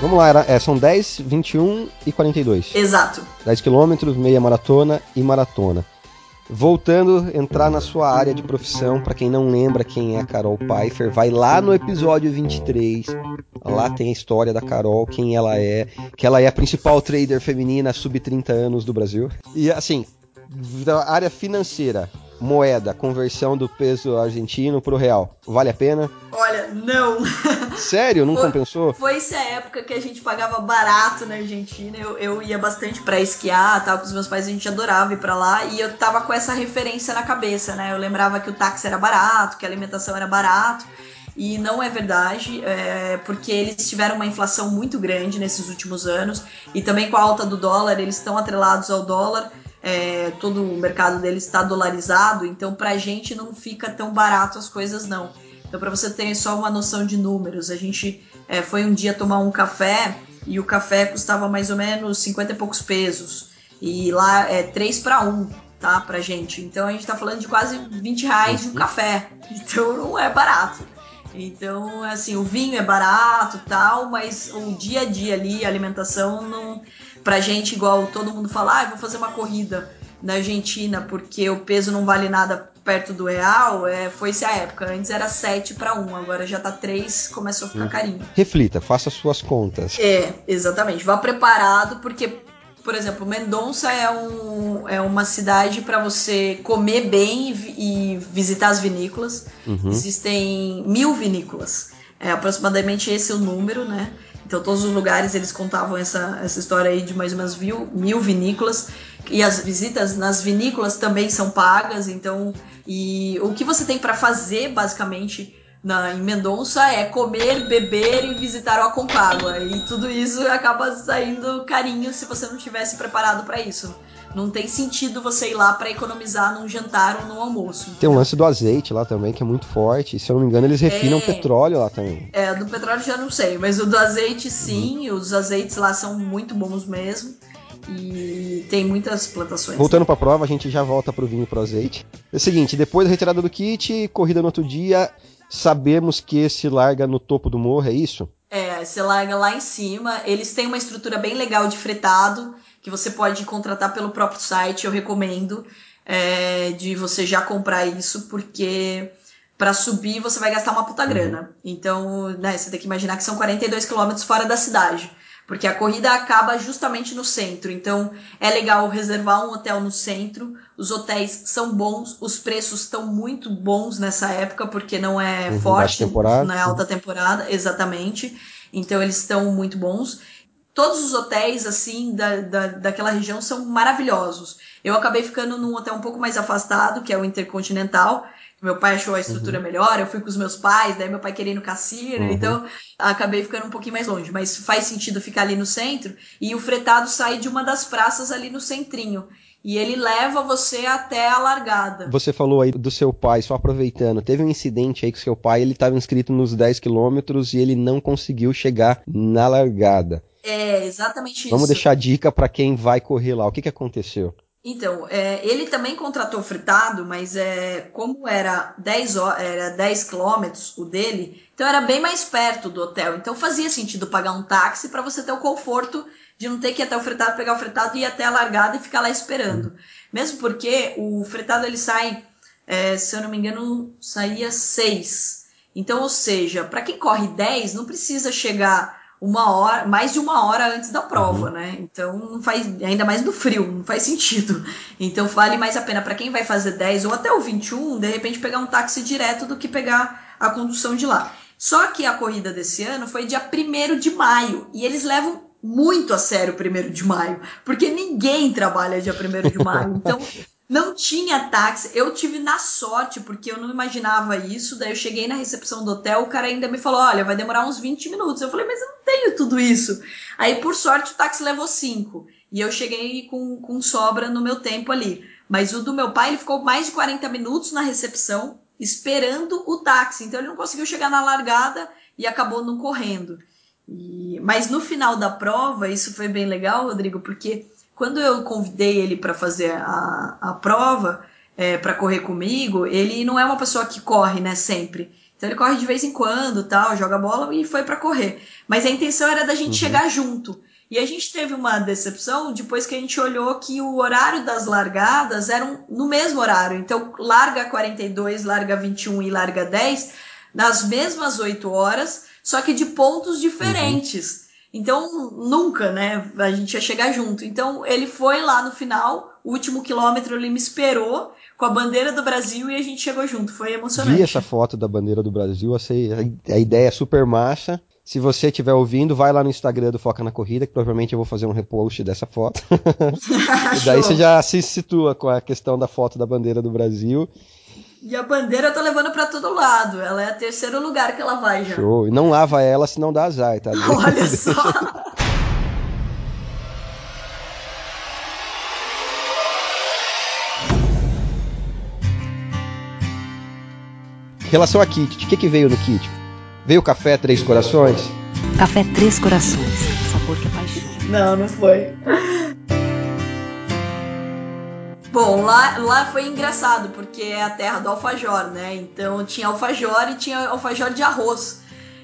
Vamos 0.00 0.16
lá, 0.16 0.28
era, 0.28 0.44
é, 0.48 0.58
são 0.58 0.78
10, 0.78 1.20
21 1.26 1.86
e 2.06 2.12
42. 2.12 2.74
Exato. 2.74 3.20
10 3.44 3.60
quilômetros, 3.60 4.16
meia 4.16 4.40
maratona 4.40 5.02
e 5.14 5.22
maratona. 5.22 5.84
Voltando, 6.52 7.30
entrar 7.32 7.70
na 7.70 7.80
sua 7.80 8.10
área 8.10 8.34
de 8.34 8.42
profissão, 8.42 9.00
para 9.00 9.14
quem 9.14 9.30
não 9.30 9.48
lembra 9.48 9.84
quem 9.84 10.16
é 10.16 10.20
a 10.20 10.26
Carol 10.26 10.58
Pfeiffer, 10.58 11.10
vai 11.10 11.30
lá 11.30 11.60
no 11.60 11.72
episódio 11.72 12.30
23. 12.30 13.06
Lá 13.64 13.88
tem 13.90 14.08
a 14.08 14.12
história 14.12 14.52
da 14.52 14.60
Carol, 14.60 15.06
quem 15.06 15.36
ela 15.36 15.56
é, 15.56 15.86
que 16.16 16.26
ela 16.26 16.40
é 16.40 16.46
a 16.46 16.52
principal 16.52 17.00
trader 17.00 17.40
feminina 17.40 17.92
sub 17.92 18.18
30 18.18 18.52
anos 18.52 18.84
do 18.84 18.92
Brasil. 18.92 19.28
E 19.54 19.70
assim, 19.70 20.04
da 20.84 21.08
área 21.08 21.30
financeira, 21.30 22.10
moeda, 22.40 22.94
conversão 22.94 23.56
do 23.56 23.68
peso 23.68 24.16
argentino 24.16 24.80
pro 24.80 24.96
real, 24.96 25.36
vale 25.46 25.68
a 25.68 25.74
pena? 25.74 26.10
Olha, 26.32 26.68
não. 26.68 27.18
Sério? 27.76 28.24
Não 28.24 28.34
foi, 28.34 28.46
compensou? 28.46 28.94
Foi 28.94 29.16
essa 29.16 29.36
época 29.36 29.82
que 29.82 29.92
a 29.92 30.00
gente 30.00 30.20
pagava 30.20 30.60
barato 30.60 31.26
na 31.26 31.36
Argentina. 31.36 31.96
Eu, 31.98 32.16
eu 32.18 32.42
ia 32.42 32.58
bastante 32.58 33.02
para 33.02 33.20
esquiar, 33.20 33.84
tal, 33.84 33.98
com 33.98 34.04
os 34.04 34.12
meus 34.12 34.26
pais 34.26 34.46
a 34.46 34.50
gente 34.50 34.66
adorava 34.66 35.12
ir 35.12 35.18
para 35.18 35.34
lá 35.34 35.64
e 35.66 35.80
eu 35.80 35.92
tava 35.96 36.22
com 36.22 36.32
essa 36.32 36.54
referência 36.54 37.12
na 37.12 37.22
cabeça, 37.22 37.74
né? 37.74 37.92
Eu 37.92 37.98
lembrava 37.98 38.40
que 38.40 38.48
o 38.48 38.54
táxi 38.54 38.86
era 38.86 38.96
barato, 38.96 39.58
que 39.58 39.66
a 39.66 39.68
alimentação 39.68 40.16
era 40.16 40.26
barato. 40.26 40.86
E 41.36 41.58
não 41.58 41.82
é 41.82 41.88
verdade, 41.88 42.62
é, 42.64 43.18
porque 43.18 43.52
eles 43.52 43.88
tiveram 43.88 44.16
uma 44.16 44.26
inflação 44.26 44.70
muito 44.70 44.98
grande 44.98 45.38
nesses 45.38 45.68
últimos 45.68 46.06
anos 46.06 46.42
e 46.74 46.82
também 46.82 47.10
com 47.10 47.16
a 47.16 47.20
alta 47.22 47.46
do 47.46 47.56
dólar, 47.56 47.98
eles 48.00 48.16
estão 48.16 48.36
atrelados 48.36 48.90
ao 48.90 49.04
dólar 49.04 49.50
é, 49.82 50.30
todo 50.40 50.62
o 50.62 50.76
mercado 50.76 51.20
deles 51.20 51.44
está 51.44 51.62
dolarizado, 51.62 52.44
então 52.44 52.74
para 52.74 52.90
a 52.90 52.98
gente 52.98 53.34
não 53.34 53.54
fica 53.54 53.90
tão 53.90 54.12
barato 54.12 54.58
as 54.58 54.68
coisas 54.68 55.06
não. 55.06 55.30
Então 55.66 55.78
para 55.78 55.90
você 55.90 56.10
ter 56.10 56.34
só 56.34 56.58
uma 56.58 56.70
noção 56.70 57.06
de 57.06 57.16
números, 57.16 57.70
a 57.70 57.76
gente 57.76 58.22
é, 58.48 58.60
foi 58.60 58.84
um 58.84 58.92
dia 58.92 59.14
tomar 59.14 59.38
um 59.38 59.50
café 59.50 60.16
e 60.46 60.58
o 60.58 60.64
café 60.64 61.06
custava 61.06 61.48
mais 61.48 61.70
ou 61.70 61.76
menos 61.76 62.18
50 62.18 62.52
e 62.52 62.56
poucos 62.56 62.82
pesos 62.82 63.50
e 63.80 64.10
lá 64.12 64.50
é 64.50 64.62
3 64.62 64.98
para 65.00 65.22
1, 65.22 65.48
tá, 65.78 66.00
pra 66.00 66.20
gente. 66.20 66.60
Então 66.60 66.86
a 66.86 66.92
gente 66.92 67.00
está 67.00 67.16
falando 67.16 67.40
de 67.40 67.48
quase 67.48 67.78
20 67.78 68.26
reais 68.26 68.62
de 68.62 68.68
um 68.68 68.74
café, 68.74 69.28
então 69.50 69.96
não 69.96 70.18
é 70.18 70.28
barato. 70.28 70.84
Então, 71.32 72.02
assim, 72.02 72.36
o 72.36 72.42
vinho 72.42 72.76
é 72.76 72.82
barato 72.82 73.60
tal, 73.68 74.10
mas 74.10 74.50
o 74.52 74.72
dia 74.72 75.02
a 75.02 75.04
dia 75.04 75.34
ali, 75.34 75.64
a 75.64 75.68
alimentação 75.68 76.42
não 76.42 76.82
pra 77.22 77.40
gente, 77.40 77.74
igual 77.74 78.06
todo 78.08 78.32
mundo 78.32 78.48
fala, 78.48 78.80
ah, 78.80 78.84
vou 78.86 78.98
fazer 78.98 79.16
uma 79.16 79.32
corrida 79.32 79.90
na 80.22 80.34
Argentina 80.34 81.06
porque 81.08 81.48
o 81.48 81.60
peso 81.60 81.90
não 81.90 82.04
vale 82.04 82.28
nada 82.28 82.70
perto 82.84 83.12
do 83.12 83.26
real, 83.26 83.86
é, 83.86 84.10
foi 84.10 84.30
essa 84.30 84.50
época. 84.50 84.92
Antes 84.92 85.10
era 85.10 85.28
7 85.28 85.74
para 85.74 85.98
1, 85.98 86.16
agora 86.16 86.46
já 86.46 86.58
tá 86.58 86.72
3, 86.72 87.28
começou 87.28 87.68
a 87.68 87.70
ficar 87.70 87.84
hum. 87.84 87.88
carinho. 87.88 88.20
Reflita, 88.34 88.80
faça 88.80 89.10
suas 89.10 89.42
contas. 89.42 89.98
É, 89.98 90.32
exatamente. 90.48 91.04
Vá 91.04 91.16
preparado, 91.16 92.00
porque, 92.00 92.40
por 92.82 92.94
exemplo, 92.94 93.26
Mendonça 93.26 93.92
é, 93.92 94.10
um, 94.10 94.88
é 94.88 95.00
uma 95.00 95.24
cidade 95.24 95.82
para 95.82 96.02
você 96.02 96.58
comer 96.62 97.08
bem 97.08 97.52
e, 97.52 98.14
e, 98.14 98.18
visitar 98.18 98.68
as 98.68 98.80
vinícolas. 98.80 99.46
Uhum. 99.66 99.90
Existem 99.90 100.82
mil 100.86 101.14
vinícolas. 101.14 101.90
É 102.20 102.30
aproximadamente 102.30 103.10
esse 103.10 103.32
o 103.32 103.38
número, 103.38 103.84
né? 103.84 104.12
Então, 104.44 104.62
todos 104.62 104.84
os 104.84 104.92
lugares 104.92 105.34
eles 105.34 105.52
contavam 105.52 105.96
essa, 105.96 106.38
essa 106.42 106.58
história 106.58 106.90
aí 106.90 107.02
de 107.02 107.14
mais 107.14 107.32
ou 107.32 107.38
menos 107.38 107.56
mil, 107.56 107.88
mil 107.92 108.20
vinícolas. 108.20 108.88
E 109.30 109.42
as 109.42 109.60
visitas 109.60 110.16
nas 110.16 110.42
vinícolas 110.42 110.96
também 110.96 111.30
são 111.30 111.50
pagas. 111.50 112.08
Então, 112.08 112.52
e 112.86 113.38
o 113.42 113.54
que 113.54 113.64
você 113.64 113.84
tem 113.84 113.98
para 113.98 114.12
fazer, 114.12 114.72
basicamente, 114.72 115.56
na, 115.82 116.14
em 116.14 116.20
Mendonça 116.20 116.92
é 116.92 117.04
comer, 117.06 117.66
beber 117.66 118.24
e 118.24 118.34
visitar 118.34 118.80
o 118.80 118.88
Aconcagua. 118.88 119.58
E 119.58 119.80
tudo 119.86 120.10
isso 120.10 120.46
acaba 120.46 120.94
saindo 120.94 121.64
carinho 121.64 122.12
se 122.12 122.26
você 122.26 122.46
não 122.46 122.56
tivesse 122.56 122.96
preparado 122.96 123.44
para 123.44 123.60
isso. 123.60 123.94
Não 124.34 124.48
tem 124.48 124.68
sentido 124.68 125.20
você 125.20 125.50
ir 125.50 125.54
lá 125.54 125.72
para 125.72 125.90
economizar 125.90 126.58
num 126.58 126.68
jantar 126.68 127.20
ou 127.22 127.26
num 127.26 127.40
almoço. 127.40 127.96
Tem 127.98 128.08
um 128.08 128.14
lance 128.14 128.36
do 128.36 128.44
azeite 128.44 128.92
lá 128.92 129.04
também, 129.04 129.32
que 129.32 129.42
é 129.42 129.46
muito 129.46 129.66
forte. 129.66 130.16
E, 130.16 130.20
se 130.20 130.30
eu 130.30 130.34
não 130.34 130.42
me 130.42 130.48
engano, 130.48 130.66
eles 130.66 130.80
refinam 130.80 131.18
é... 131.18 131.20
petróleo 131.20 131.80
lá 131.80 131.90
também. 131.90 132.28
É, 132.32 132.54
do 132.54 132.66
petróleo 132.66 133.02
já 133.02 133.16
não 133.16 133.30
sei, 133.30 133.58
mas 133.58 133.80
o 133.80 133.86
do 133.86 133.96
azeite 133.96 134.48
sim, 134.48 135.10
uhum. 135.10 135.16
os 135.16 135.32
azeites 135.32 135.76
lá 135.76 135.92
são 135.92 136.16
muito 136.16 136.54
bons 136.54 136.86
mesmo. 136.86 137.34
E 137.88 138.66
tem 138.70 138.84
muitas 138.84 139.26
plantações. 139.26 139.76
Voltando 139.76 140.04
para 140.04 140.12
a 140.12 140.18
prova, 140.18 140.44
a 140.44 140.46
gente 140.46 140.70
já 140.70 140.82
volta 140.82 141.12
pro 141.12 141.26
vinho 141.26 141.42
e 141.42 141.46
pro 141.46 141.60
azeite. 141.60 142.06
É 142.32 142.36
o 142.36 142.40
seguinte, 142.40 142.76
depois 142.76 143.08
da 143.08 143.10
retirada 143.10 143.42
do 143.42 143.50
kit, 143.50 144.08
corrida 144.12 144.40
no 144.40 144.46
outro 144.46 144.62
dia, 144.62 145.10
sabemos 145.50 146.20
que 146.20 146.38
esse 146.38 146.68
larga 146.68 147.06
no 147.06 147.18
topo 147.18 147.50
do 147.50 147.58
morro, 147.58 147.88
é 147.88 147.92
isso? 147.92 148.28
É, 148.48 148.84
você 148.84 149.02
larga 149.02 149.36
lá 149.36 149.54
em 149.54 149.60
cima. 149.60 150.22
Eles 150.24 150.54
têm 150.54 150.66
uma 150.66 150.78
estrutura 150.78 151.18
bem 151.18 151.34
legal 151.34 151.68
de 151.68 151.76
fretado, 151.76 152.54
que 152.80 152.90
você 152.90 153.10
pode 153.10 153.44
contratar 153.44 153.92
pelo 153.92 154.10
próprio 154.10 154.40
site, 154.40 154.86
eu 154.86 154.92
recomendo. 154.92 155.66
É, 156.06 156.72
de 156.72 156.96
você 156.96 157.26
já 157.26 157.42
comprar 157.42 157.86
isso, 157.86 158.22
porque 158.22 159.12
para 159.56 159.74
subir 159.74 160.18
você 160.18 160.40
vai 160.40 160.50
gastar 160.50 160.72
uma 160.72 160.84
puta 160.84 161.04
grana. 161.04 161.40
Uhum. 161.40 161.46
Então, 161.64 162.28
né, 162.30 162.56
você 162.56 162.70
tem 162.70 162.80
que 162.80 162.86
imaginar 162.86 163.16
que 163.16 163.22
são 163.22 163.36
42 163.36 163.84
quilômetros 163.84 164.24
fora 164.24 164.46
da 164.46 164.56
cidade 164.56 165.10
porque 165.50 165.66
a 165.66 165.74
corrida 165.74 166.12
acaba 166.12 166.56
justamente 166.58 167.12
no 167.12 167.24
centro. 167.24 167.72
Então 167.72 168.12
é 168.38 168.50
legal 168.50 168.88
reservar 168.88 169.44
um 169.44 169.52
hotel 169.52 169.80
no 169.80 169.90
centro. 169.90 170.54
Os 170.78 170.92
hotéis 170.92 171.42
são 171.46 171.74
bons, 171.74 172.16
os 172.20 172.38
preços 172.38 172.82
estão 172.82 173.04
muito 173.08 173.50
bons 173.50 173.98
nessa 173.98 174.28
época, 174.30 174.68
porque 174.68 174.96
não 174.96 175.20
é 175.20 175.50
uhum, 175.50 175.60
forte, 175.60 176.06
não 176.46 176.54
é 176.54 176.60
alta 176.60 176.84
temporada, 176.84 177.50
exatamente. 177.50 178.40
Então 178.72 179.02
eles 179.02 179.16
estão 179.16 179.52
muito 179.52 179.76
bons. 179.76 180.20
Todos 180.80 181.04
os 181.04 181.12
hotéis, 181.12 181.66
assim, 181.66 182.14
da, 182.14 182.36
da, 182.36 182.66
daquela 182.68 183.10
região 183.10 183.42
são 183.42 183.66
maravilhosos. 183.66 184.58
Eu 184.82 184.94
acabei 184.94 185.22
ficando 185.22 185.58
num 185.58 185.74
hotel 185.74 185.94
um 185.94 186.00
pouco 186.00 186.18
mais 186.18 186.38
afastado, 186.38 187.02
que 187.02 187.12
é 187.12 187.18
o 187.18 187.24
Intercontinental, 187.24 188.26
meu 188.62 188.78
pai 188.78 188.94
achou 188.94 189.14
a 189.14 189.20
estrutura 189.20 189.56
uhum. 189.56 189.64
melhor, 189.64 189.98
eu 189.98 190.06
fui 190.06 190.20
com 190.20 190.28
os 190.28 190.36
meus 190.36 190.54
pais, 190.54 190.96
daí 190.96 191.08
meu 191.08 191.18
pai 191.18 191.32
queria 191.32 191.52
ir 191.52 191.56
no 191.56 191.62
cassino, 191.62 192.26
uhum. 192.26 192.32
então 192.32 192.66
acabei 192.98 193.42
ficando 193.42 193.66
um 193.66 193.70
pouquinho 193.70 193.94
mais 193.94 194.06
longe. 194.06 194.30
Mas 194.30 194.56
faz 194.56 194.84
sentido 194.84 195.20
ficar 195.20 195.42
ali 195.42 195.56
no 195.56 195.64
centro. 195.64 196.14
E 196.40 196.54
o 196.54 196.60
fretado 196.60 197.08
sai 197.08 197.38
de 197.38 197.48
uma 197.48 197.64
das 197.64 197.84
praças 197.84 198.30
ali 198.30 198.50
no 198.50 198.60
centrinho. 198.60 199.28
E 199.62 199.76
ele 199.76 199.94
leva 199.96 200.42
você 200.42 200.86
até 200.86 201.28
a 201.28 201.38
largada. 201.38 202.08
Você 202.10 202.32
falou 202.32 202.62
aí 202.62 202.70
do 202.70 202.90
seu 202.90 203.12
pai, 203.12 203.42
só 203.42 203.54
aproveitando. 203.54 204.22
Teve 204.22 204.42
um 204.42 204.48
incidente 204.48 205.04
aí 205.04 205.12
com 205.12 205.18
seu 205.18 205.36
pai, 205.36 205.60
ele 205.60 205.72
estava 205.72 205.96
inscrito 205.96 206.32
nos 206.32 206.54
10 206.54 206.80
quilômetros 206.80 207.52
e 207.52 207.58
ele 207.58 207.76
não 207.76 208.00
conseguiu 208.00 208.52
chegar 208.52 209.02
na 209.06 209.48
largada. 209.48 210.22
É, 210.42 210.86
exatamente 210.86 211.40
isso. 211.40 211.50
Vamos 211.50 211.68
deixar 211.68 211.94
dica 211.94 212.32
para 212.32 212.48
quem 212.48 212.74
vai 212.74 213.00
correr 213.00 213.34
lá. 213.34 213.46
O 213.46 213.52
que, 213.52 213.60
que 213.60 213.68
aconteceu? 213.68 214.34
Então, 214.62 215.06
é, 215.08 215.40
ele 215.42 215.66
também 215.66 215.96
contratou 215.96 216.42
fritado, 216.42 217.04
mas 217.06 217.34
é, 217.34 217.80
como 217.94 218.28
era 218.28 218.74
10, 218.76 219.16
era 219.38 219.70
10 219.70 220.04
quilômetros 220.04 220.76
o 220.76 220.84
dele, 220.84 221.42
então 221.54 221.66
era 221.66 221.80
bem 221.80 221.98
mais 221.98 222.24
perto 222.24 222.68
do 222.68 222.82
hotel. 222.82 223.16
Então 223.16 223.34
fazia 223.34 223.70
sentido 223.70 224.06
pagar 224.06 224.32
um 224.32 224.42
táxi 224.42 224.90
para 224.90 225.00
você 225.00 225.22
ter 225.22 225.32
o 225.32 225.38
conforto 225.38 226.04
de 226.40 226.48
não 226.48 226.58
ter 226.58 226.72
que 226.72 226.80
ir 226.80 226.86
até 226.86 226.96
o 226.96 227.02
fretado, 227.02 227.36
pegar 227.36 227.54
o 227.54 227.58
fretado 227.58 227.94
e 227.94 228.00
ir 228.00 228.06
até 228.06 228.24
a 228.24 228.30
largada 228.30 228.78
e 228.78 228.80
ficar 228.80 229.02
lá 229.02 229.10
esperando. 229.10 229.74
Mesmo 230.10 230.38
porque 230.38 230.94
o 230.96 231.22
fretado 231.22 231.66
ele 231.66 231.76
sai, 231.76 232.24
é, 232.66 232.96
se 232.96 233.14
eu 233.14 233.20
não 233.20 233.28
me 233.28 233.36
engano, 233.36 233.94
saía 234.00 234.50
6. 234.50 235.44
Então, 235.76 236.00
ou 236.00 236.08
seja, 236.08 236.64
para 236.64 236.80
quem 236.80 236.98
corre 236.98 237.28
10, 237.28 237.74
não 237.74 237.84
precisa 237.84 238.32
chegar 238.32 238.98
uma 239.20 239.54
hora, 239.54 239.86
mais 239.86 240.14
de 240.14 240.18
uma 240.18 240.46
hora 240.46 240.74
antes 240.74 240.88
da 240.88 241.02
prova, 241.02 241.48
uhum. 241.48 241.52
né? 241.52 241.76
Então 241.78 242.16
não 242.16 242.42
faz, 242.42 242.66
ainda 242.82 243.04
mais 243.04 243.20
no 243.20 243.32
frio, 243.32 243.70
não 243.70 243.84
faz 243.84 244.04
sentido. 244.04 244.64
Então 244.98 245.26
vale 245.28 245.58
mais 245.58 245.76
a 245.76 245.82
pena 245.82 246.00
para 246.00 246.14
quem 246.14 246.30
vai 246.30 246.42
fazer 246.42 246.72
10 246.72 247.04
ou 247.04 247.12
até 247.12 247.30
o 247.30 247.40
21, 247.40 247.98
de 247.98 248.06
repente 248.06 248.38
pegar 248.38 248.60
um 248.60 248.66
táxi 248.66 249.02
direto 249.02 249.44
do 249.44 249.58
que 249.58 249.68
pegar 249.68 250.36
a 250.40 250.48
condução 250.48 250.96
de 250.96 251.04
lá. 251.04 251.36
Só 251.58 251.88
que 251.88 252.06
a 252.06 252.14
corrida 252.14 252.50
desse 252.50 252.82
ano 252.82 253.06
foi 253.06 253.26
dia 253.26 253.46
1 253.52 253.98
de 253.98 254.10
maio 254.12 254.70
e 254.72 254.86
eles 254.86 255.04
levam 255.04 255.49
muito 255.62 256.14
a 256.14 256.18
sério 256.18 256.54
o 256.54 256.88
1 256.88 256.90
de 256.90 257.04
maio, 257.04 257.40
porque 257.64 257.90
ninguém 257.90 258.52
trabalha 258.52 259.00
dia 259.00 259.12
1 259.14 259.50
de 259.50 259.58
maio. 259.58 259.96
Então 259.96 260.18
não 260.70 260.94
tinha 260.94 261.48
táxi. 261.48 261.90
Eu 261.94 262.14
tive 262.14 262.38
na 262.38 262.56
sorte, 262.58 263.18
porque 263.18 263.50
eu 263.50 263.58
não 263.58 263.70
imaginava 263.70 264.36
isso. 264.36 264.78
Daí 264.78 264.90
eu 264.90 264.96
cheguei 264.96 265.26
na 265.26 265.34
recepção 265.34 265.84
do 265.84 265.90
hotel, 265.90 266.22
o 266.22 266.28
cara 266.28 266.46
ainda 266.46 266.68
me 266.68 266.78
falou: 266.78 267.00
olha, 267.00 267.24
vai 267.24 267.34
demorar 267.34 267.66
uns 267.66 267.80
20 267.80 268.08
minutos. 268.08 268.40
Eu 268.40 268.50
falei, 268.50 268.66
mas 268.66 268.80
eu 268.80 268.88
não 268.88 269.04
tenho 269.04 269.36
tudo 269.36 269.58
isso. 269.58 270.00
Aí, 270.38 270.60
por 270.60 270.74
sorte, 270.74 271.12
o 271.12 271.16
táxi 271.16 271.42
levou 271.42 271.66
5. 271.66 272.26
E 272.52 272.60
eu 272.60 272.70
cheguei 272.70 273.26
com, 273.26 273.60
com 273.60 273.82
sobra 273.82 274.28
no 274.28 274.40
meu 274.40 274.60
tempo 274.60 274.92
ali. 274.92 275.24
Mas 275.48 275.72
o 275.72 275.82
do 275.82 275.92
meu 275.92 276.12
pai, 276.12 276.28
ele 276.28 276.38
ficou 276.38 276.62
mais 276.62 276.86
de 276.86 276.92
40 276.92 277.28
minutos 277.28 277.72
na 277.72 277.80
recepção, 277.80 278.60
esperando 278.78 279.64
o 279.66 279.78
táxi. 279.78 280.24
Então 280.24 280.38
ele 280.38 280.48
não 280.48 280.56
conseguiu 280.56 280.86
chegar 280.86 281.10
na 281.10 281.24
largada 281.24 281.90
e 282.16 282.26
acabou 282.28 282.64
não 282.64 282.78
correndo. 282.78 283.38
E... 283.90 284.38
Mas 284.40 284.70
no 284.70 284.80
final 284.80 285.16
da 285.16 285.28
prova, 285.28 285.88
isso 285.88 286.14
foi 286.14 286.28
bem 286.28 286.46
legal, 286.46 286.84
Rodrigo, 286.84 287.20
porque 287.20 287.66
quando 287.96 288.20
eu 288.20 288.44
convidei 288.44 288.98
ele 288.98 289.16
para 289.16 289.34
fazer 289.34 289.72
a, 289.72 290.38
a 290.40 290.52
prova, 290.54 291.24
é, 291.56 291.76
para 291.76 291.92
correr 291.92 292.20
comigo, 292.20 292.86
ele 292.86 293.24
não 293.24 293.38
é 293.38 293.44
uma 293.44 293.58
pessoa 293.58 293.84
que 293.84 294.00
corre, 294.00 294.40
né, 294.40 294.54
sempre. 294.54 295.12
Então 295.36 295.48
ele 295.48 295.58
corre 295.58 295.76
de 295.76 295.84
vez 295.86 296.04
em 296.04 296.12
quando, 296.12 296.64
tal, 296.64 296.96
joga 296.96 297.18
bola 297.18 297.54
e 297.54 297.64
foi 297.64 297.82
para 297.82 297.96
correr. 297.96 298.42
Mas 298.68 298.86
a 298.86 298.90
intenção 298.90 299.28
era 299.28 299.44
da 299.44 299.54
gente 299.54 299.68
uhum. 299.68 299.74
chegar 299.74 300.08
junto. 300.08 300.58
E 300.90 300.98
a 300.98 301.06
gente 301.06 301.32
teve 301.32 301.54
uma 301.54 301.78
decepção 301.78 302.52
depois 302.52 302.86
que 302.86 302.94
a 302.94 302.98
gente 302.98 303.20
olhou 303.20 303.54
que 303.56 303.80
o 303.80 303.96
horário 303.96 304.44
das 304.44 304.66
largadas 304.66 305.48
eram 305.48 305.84
no 305.88 306.08
mesmo 306.08 306.40
horário. 306.40 306.78
Então, 306.78 307.14
larga 307.18 307.66
42, 307.66 308.44
larga 308.44 308.76
21 308.76 309.22
e 309.22 309.30
larga 309.30 309.64
10 309.64 310.12
nas 310.52 310.84
mesmas 310.88 311.38
8 311.38 311.70
horas, 311.70 312.24
só 312.42 312.60
que 312.62 312.74
de 312.74 312.86
pontos 312.86 313.40
diferentes. 313.40 314.42
Uhum. 314.42 314.50
Então, 314.72 315.30
nunca, 315.32 315.90
né? 315.90 316.30
A 316.38 316.50
gente 316.52 316.74
ia 316.74 316.80
chegar 316.80 317.12
junto. 317.12 317.44
Então, 317.44 317.84
ele 317.84 318.06
foi 318.06 318.40
lá 318.40 318.62
no 318.62 318.70
final, 318.70 319.32
o 319.42 319.52
último 319.52 319.82
quilômetro 319.82 320.36
ele 320.36 320.48
me 320.48 320.58
esperou 320.58 321.32
com 321.58 321.64
a 321.64 321.70
bandeira 321.70 322.12
do 322.12 322.22
Brasil 322.22 322.70
e 322.70 322.76
a 322.76 322.82
gente 322.82 323.00
chegou 323.00 323.26
junto. 323.26 323.52
Foi 323.52 323.72
emocionante. 323.72 324.16
Vi 324.16 324.22
essa 324.22 324.40
foto 324.40 324.76
da 324.76 324.86
bandeira 324.86 325.22
do 325.22 325.30
Brasil, 325.30 325.74
a 325.74 326.58
ideia 326.58 326.88
é 326.88 326.90
super 326.90 327.26
massa. 327.26 327.80
Se 328.04 328.18
você 328.18 328.48
estiver 328.48 328.72
ouvindo, 328.72 329.14
vai 329.14 329.32
lá 329.32 329.44
no 329.44 329.50
Instagram 329.50 329.90
do 329.90 329.98
Foca 329.98 330.24
na 330.24 330.32
Corrida, 330.32 330.66
que 330.66 330.72
provavelmente 330.72 331.12
eu 331.12 331.18
vou 331.18 331.26
fazer 331.26 331.46
um 331.46 331.52
repost 331.52 332.02
dessa 332.02 332.26
foto. 332.26 332.62
e 333.76 333.84
daí 333.84 334.02
você 334.02 334.16
já 334.16 334.40
se 334.42 334.60
situa 334.62 335.14
com 335.14 335.28
a 335.28 335.40
questão 335.40 335.78
da 335.78 335.86
foto 335.86 336.18
da 336.18 336.26
bandeira 336.26 336.62
do 336.62 336.70
Brasil. 336.70 337.28
E 338.02 338.16
a 338.16 338.22
bandeira 338.22 338.68
eu 338.68 338.74
tô 338.74 338.80
levando 338.80 339.12
para 339.12 339.26
todo 339.26 339.52
lado. 339.54 340.00
Ela 340.00 340.22
é 340.22 340.32
o 340.32 340.38
terceiro 340.38 340.80
lugar 340.80 341.14
que 341.14 341.20
ela 341.20 341.34
vai 341.34 341.64
já. 341.64 341.76
Show. 341.76 342.08
E 342.08 342.10
não 342.10 342.30
lava 342.30 342.62
ela, 342.62 342.86
senão 342.86 343.12
dá 343.12 343.24
azar, 343.24 343.60
tá? 343.60 343.70
Olha 343.88 344.26
só. 344.26 344.52
relação 354.50 354.80
a 354.80 354.86
kit, 354.86 355.24
o 355.24 355.28
que, 355.28 355.36
que 355.36 355.48
veio 355.48 355.68
no 355.68 355.76
kit? 355.76 356.10
Veio 356.66 356.82
café 356.82 357.16
Três 357.16 357.42
Corações? 357.42 358.10
Café 358.58 358.84
Três 358.94 359.18
Corações, 359.18 359.78
sabor 360.10 360.36
que 360.36 360.48
é 360.48 360.50
paixão. 360.50 360.82
Não, 361.08 361.36
não 361.36 361.48
foi. 361.48 361.94
Bom, 365.12 365.42
lá, 365.42 365.76
lá 365.78 366.06
foi 366.06 366.26
engraçado, 366.26 366.90
porque 366.90 367.22
é 367.22 367.42
a 367.42 367.50
terra 367.50 367.80
do 367.80 367.88
alfajor, 367.88 368.44
né? 368.52 368.76
Então 368.76 369.24
tinha 369.24 369.48
alfajor 369.48 370.08
e 370.10 370.14
tinha 370.14 370.48
alfajor 370.48 370.90
de 370.92 371.02
arroz. 371.02 371.60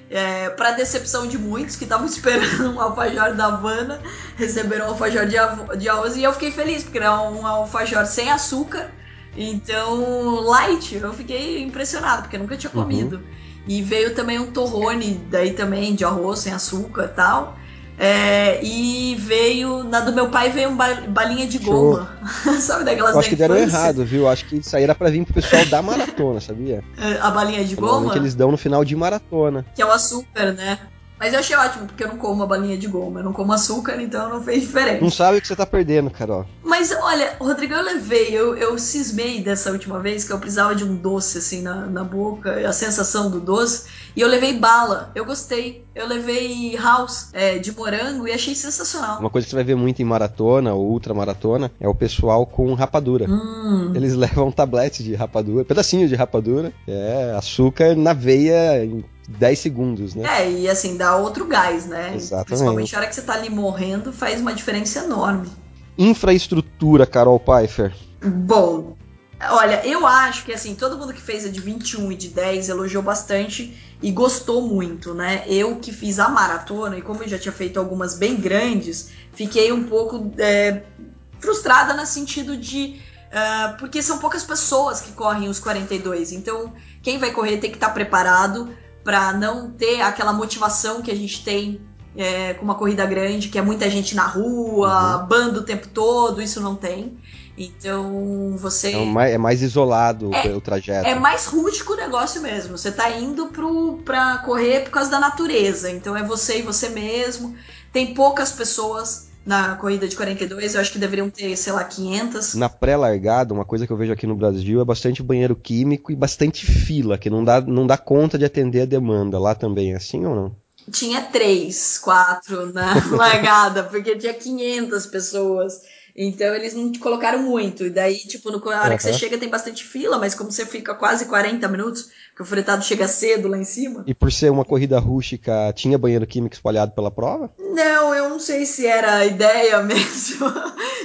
É, 0.08 0.50
para 0.50 0.70
decepção 0.72 1.26
de 1.26 1.36
muitos 1.36 1.74
que 1.74 1.84
estavam 1.84 2.06
esperando 2.06 2.72
um 2.72 2.80
alfajor 2.80 3.34
da 3.34 3.46
Havana, 3.46 4.00
receberam 4.36 4.86
um 4.86 4.88
alfajor 4.90 5.26
de, 5.26 5.36
de 5.78 5.88
arroz 5.88 6.16
e 6.16 6.22
eu 6.22 6.32
fiquei 6.32 6.50
feliz, 6.50 6.82
porque 6.82 6.98
era 6.98 7.20
um 7.22 7.46
alfajor 7.46 8.06
sem 8.06 8.30
açúcar, 8.30 8.90
então 9.36 10.40
light. 10.40 10.96
Eu 10.96 11.12
fiquei 11.12 11.62
impressionado, 11.62 12.22
porque 12.22 12.36
eu 12.36 12.40
nunca 12.40 12.56
tinha 12.56 12.72
uhum. 12.74 12.82
comido. 12.82 13.16
Uhum. 13.16 13.46
E 13.68 13.82
veio 13.82 14.14
também 14.14 14.38
um 14.38 14.50
torrone, 14.50 15.14
daí 15.30 15.52
também 15.52 15.94
de 15.94 16.04
arroz 16.04 16.40
sem 16.40 16.52
açúcar 16.52 17.04
e 17.04 17.14
tal. 17.14 17.56
É, 17.98 18.62
e 18.62 19.14
veio, 19.14 19.82
na 19.82 20.00
do 20.00 20.12
meu 20.12 20.28
pai 20.28 20.50
veio 20.50 20.68
um 20.68 20.76
balinha 20.76 21.46
de 21.46 21.58
goma. 21.58 22.10
Sabe 22.60 22.84
daquelas 22.84 23.14
Eu 23.14 23.20
acho 23.20 23.28
que 23.30 23.36
deram 23.36 23.56
errado, 23.56 24.04
viu? 24.04 24.28
Acho 24.28 24.44
que 24.44 24.56
isso 24.56 24.76
aí 24.76 24.82
era 24.82 24.94
pra 24.94 25.08
vir 25.08 25.24
pro 25.24 25.34
pessoal 25.34 25.64
da 25.64 25.80
maratona, 25.80 26.40
sabia? 26.40 26.84
É, 26.98 27.18
a 27.20 27.30
balinha 27.30 27.64
de 27.64 27.74
goma? 27.74 28.12
que 28.12 28.18
eles 28.18 28.34
dão 28.34 28.50
no 28.50 28.58
final 28.58 28.84
de 28.84 28.94
maratona. 28.94 29.64
Que 29.74 29.80
é 29.80 29.86
o 29.86 29.92
açúcar, 29.92 30.52
né? 30.52 30.78
Mas 31.18 31.32
eu 31.32 31.40
achei 31.40 31.56
ótimo, 31.56 31.86
porque 31.86 32.04
eu 32.04 32.08
não 32.08 32.18
como 32.18 32.42
a 32.42 32.46
balinha 32.46 32.76
de 32.76 32.86
goma, 32.86 33.20
eu 33.20 33.24
não 33.24 33.32
como 33.32 33.52
açúcar, 33.52 34.00
então 34.00 34.28
não 34.28 34.42
fez 34.42 34.62
diferença. 34.62 35.00
Não 35.00 35.10
sabe 35.10 35.38
o 35.38 35.40
que 35.40 35.48
você 35.48 35.56
tá 35.56 35.66
perdendo, 35.66 36.10
Carol. 36.10 36.46
Mas 36.62 36.92
olha, 36.92 37.36
Rodrigo, 37.40 37.72
eu 37.72 37.82
levei, 37.82 38.28
eu, 38.28 38.54
eu 38.56 38.78
cismei 38.78 39.40
dessa 39.40 39.70
última 39.70 39.98
vez 39.98 40.24
que 40.24 40.32
eu 40.32 40.38
precisava 40.38 40.74
de 40.74 40.84
um 40.84 40.94
doce 40.94 41.38
assim 41.38 41.62
na, 41.62 41.86
na 41.86 42.04
boca, 42.04 42.68
a 42.68 42.72
sensação 42.72 43.30
do 43.30 43.40
doce, 43.40 43.86
e 44.14 44.20
eu 44.20 44.28
levei 44.28 44.58
bala. 44.58 45.10
Eu 45.14 45.24
gostei. 45.24 45.84
Eu 45.94 46.06
levei 46.06 46.76
house 46.76 47.30
é, 47.32 47.58
de 47.58 47.74
morango 47.74 48.28
e 48.28 48.32
achei 48.32 48.54
sensacional. 48.54 49.18
Uma 49.18 49.30
coisa 49.30 49.46
que 49.46 49.50
você 49.50 49.56
vai 49.56 49.64
ver 49.64 49.76
muito 49.76 50.02
em 50.02 50.04
maratona 50.04 50.74
ou 50.74 50.90
ultramaratona 50.90 51.72
é 51.80 51.88
o 51.88 51.94
pessoal 51.94 52.44
com 52.44 52.74
rapadura. 52.74 53.26
Hum. 53.28 53.92
Eles 53.94 54.12
levam 54.16 54.52
tablete 54.52 55.02
de 55.02 55.14
rapadura, 55.14 55.64
pedacinho 55.64 56.06
de 56.06 56.14
rapadura, 56.14 56.72
é 56.86 57.34
açúcar 57.36 57.94
na 57.96 58.12
veia 58.12 58.84
em 58.84 59.02
10 59.28 59.58
segundos, 59.58 60.14
né? 60.14 60.42
É, 60.42 60.50
e 60.50 60.68
assim, 60.68 60.96
dá 60.96 61.16
outro 61.16 61.46
gás, 61.46 61.86
né? 61.86 62.12
Exatamente. 62.14 62.46
Principalmente 62.46 62.92
na 62.92 62.98
hora 62.98 63.08
que 63.08 63.14
você 63.14 63.22
tá 63.22 63.34
ali 63.34 63.50
morrendo, 63.50 64.12
faz 64.12 64.40
uma 64.40 64.54
diferença 64.54 65.00
enorme. 65.00 65.50
Infraestrutura, 65.98 67.06
Carol 67.06 67.40
Pfeiffer. 67.40 67.94
Bom, 68.22 68.96
olha, 69.50 69.86
eu 69.86 70.06
acho 70.06 70.44
que 70.44 70.52
assim, 70.52 70.74
todo 70.74 70.98
mundo 70.98 71.12
que 71.12 71.20
fez 71.20 71.44
a 71.44 71.48
de 71.48 71.60
21 71.60 72.12
e 72.12 72.16
de 72.16 72.28
10 72.28 72.68
elogiou 72.68 73.02
bastante 73.02 73.76
e 74.02 74.10
gostou 74.10 74.62
muito, 74.62 75.14
né? 75.14 75.44
Eu 75.46 75.76
que 75.76 75.92
fiz 75.92 76.18
a 76.18 76.28
maratona, 76.28 76.98
e 76.98 77.02
como 77.02 77.22
eu 77.22 77.28
já 77.28 77.38
tinha 77.38 77.52
feito 77.52 77.78
algumas 77.78 78.14
bem 78.14 78.36
grandes, 78.36 79.10
fiquei 79.32 79.72
um 79.72 79.84
pouco 79.84 80.32
é, 80.38 80.82
frustrada 81.40 81.94
no 81.94 82.06
sentido 82.06 82.56
de. 82.56 83.00
Uh, 83.26 83.76
porque 83.78 84.00
são 84.00 84.18
poucas 84.18 84.44
pessoas 84.44 85.00
que 85.00 85.12
correm 85.12 85.48
os 85.48 85.58
42, 85.58 86.32
então 86.32 86.72
quem 87.02 87.18
vai 87.18 87.32
correr 87.32 87.58
tem 87.58 87.70
que 87.70 87.76
estar 87.76 87.90
preparado 87.90 88.70
para 89.06 89.32
não 89.32 89.70
ter 89.70 90.00
aquela 90.00 90.32
motivação 90.32 91.00
que 91.00 91.12
a 91.12 91.14
gente 91.14 91.44
tem 91.44 91.80
é, 92.18 92.54
com 92.54 92.64
uma 92.64 92.74
corrida 92.74 93.06
grande, 93.06 93.48
que 93.48 93.56
é 93.58 93.62
muita 93.62 93.88
gente 93.88 94.16
na 94.16 94.26
rua, 94.26 95.20
Uhum. 95.20 95.26
bando 95.26 95.60
o 95.60 95.62
tempo 95.62 95.86
todo, 95.86 96.42
isso 96.42 96.60
não 96.60 96.74
tem. 96.74 97.16
Então 97.56 98.56
você. 98.58 98.90
É 98.92 99.04
mais, 99.04 99.32
é 99.34 99.38
mais 99.38 99.62
isolado 99.62 100.34
É- 100.34 100.48
o 100.48 100.60
trajeto. 100.60 101.06
É 101.06 101.14
mais 101.14 101.46
rústico 101.46 101.92
o 101.92 101.96
negócio 101.96 102.42
mesmo. 102.42 102.76
Você 102.76 102.90
tá 102.90 103.08
indo 103.10 103.46
pro, 103.46 103.98
pra 104.04 104.38
correr 104.38 104.80
por 104.80 104.90
causa 104.90 105.08
da 105.10 105.20
natureza. 105.20 105.88
Então 105.90 106.16
é 106.16 106.22
você 106.24 106.58
e 106.58 106.62
você 106.62 106.88
mesmo. 106.88 107.54
Tem 107.92 108.12
poucas 108.12 108.50
pessoas 108.50 109.28
na 109.46 109.76
corrida 109.76 110.08
de 110.08 110.16
42. 110.16 110.74
Eu 110.74 110.80
acho 110.80 110.92
que 110.92 110.98
deveriam 110.98 111.30
ter, 111.30 111.56
sei 111.56 111.72
lá, 111.72 111.84
500. 111.84 112.54
Na 112.54 112.68
pré-largada, 112.68 113.54
uma 113.54 113.64
coisa 113.64 113.86
que 113.86 113.92
eu 113.92 113.96
vejo 113.96 114.12
aqui 114.12 114.26
no 114.26 114.34
Brasil 114.34 114.80
é 114.80 114.84
bastante 114.84 115.22
banheiro 115.22 115.54
químico 115.54 116.10
e 116.10 116.16
bastante 116.16 116.66
fila, 116.66 117.16
que 117.16 117.30
não 117.30 117.44
dá, 117.44 117.60
não 117.60 117.86
dá 117.86 117.96
conta 117.96 118.36
de 118.36 118.44
atender 118.44 118.82
a 118.82 118.86
demanda. 118.86 119.38
Lá 119.38 119.54
também 119.54 119.92
é 119.92 119.96
assim 119.96 120.26
ou 120.26 120.34
não? 120.34 120.56
Tinha 120.90 121.22
três, 121.22 121.98
quatro 121.98 122.72
na 122.72 122.94
largada, 123.16 123.84
porque 123.84 124.16
tinha 124.16 124.34
500 124.34 125.06
pessoas. 125.06 125.80
Então 126.16 126.54
eles 126.54 126.72
não 126.72 126.90
te 126.90 126.98
colocaram 126.98 127.42
muito. 127.42 127.84
E 127.84 127.90
daí, 127.90 128.16
tipo, 128.16 128.50
no, 128.50 128.58
na 128.58 128.82
hora 128.82 128.96
que 128.96 129.02
você 129.02 129.12
chega 129.12 129.36
tem 129.36 129.50
bastante 129.50 129.84
fila, 129.84 130.18
mas 130.18 130.34
como 130.34 130.50
você 130.50 130.64
fica 130.64 130.94
quase 130.94 131.26
40 131.26 131.68
minutos, 131.68 132.08
que 132.34 132.40
o 132.40 132.44
fretado 132.44 132.82
chega 132.82 133.06
cedo 133.06 133.48
lá 133.48 133.58
em 133.58 133.64
cima. 133.64 134.02
E 134.06 134.14
por 134.14 134.32
ser 134.32 134.50
uma 134.50 134.64
corrida 134.64 134.98
rústica, 134.98 135.72
tinha 135.74 135.98
banheiro 135.98 136.26
químico 136.26 136.54
espalhado 136.54 136.92
pela 136.92 137.10
prova? 137.10 137.52
Não, 137.58 138.14
eu 138.14 138.30
não 138.30 138.38
sei 138.38 138.64
se 138.64 138.86
era 138.86 139.16
a 139.16 139.26
ideia 139.26 139.80
mesmo 139.84 140.46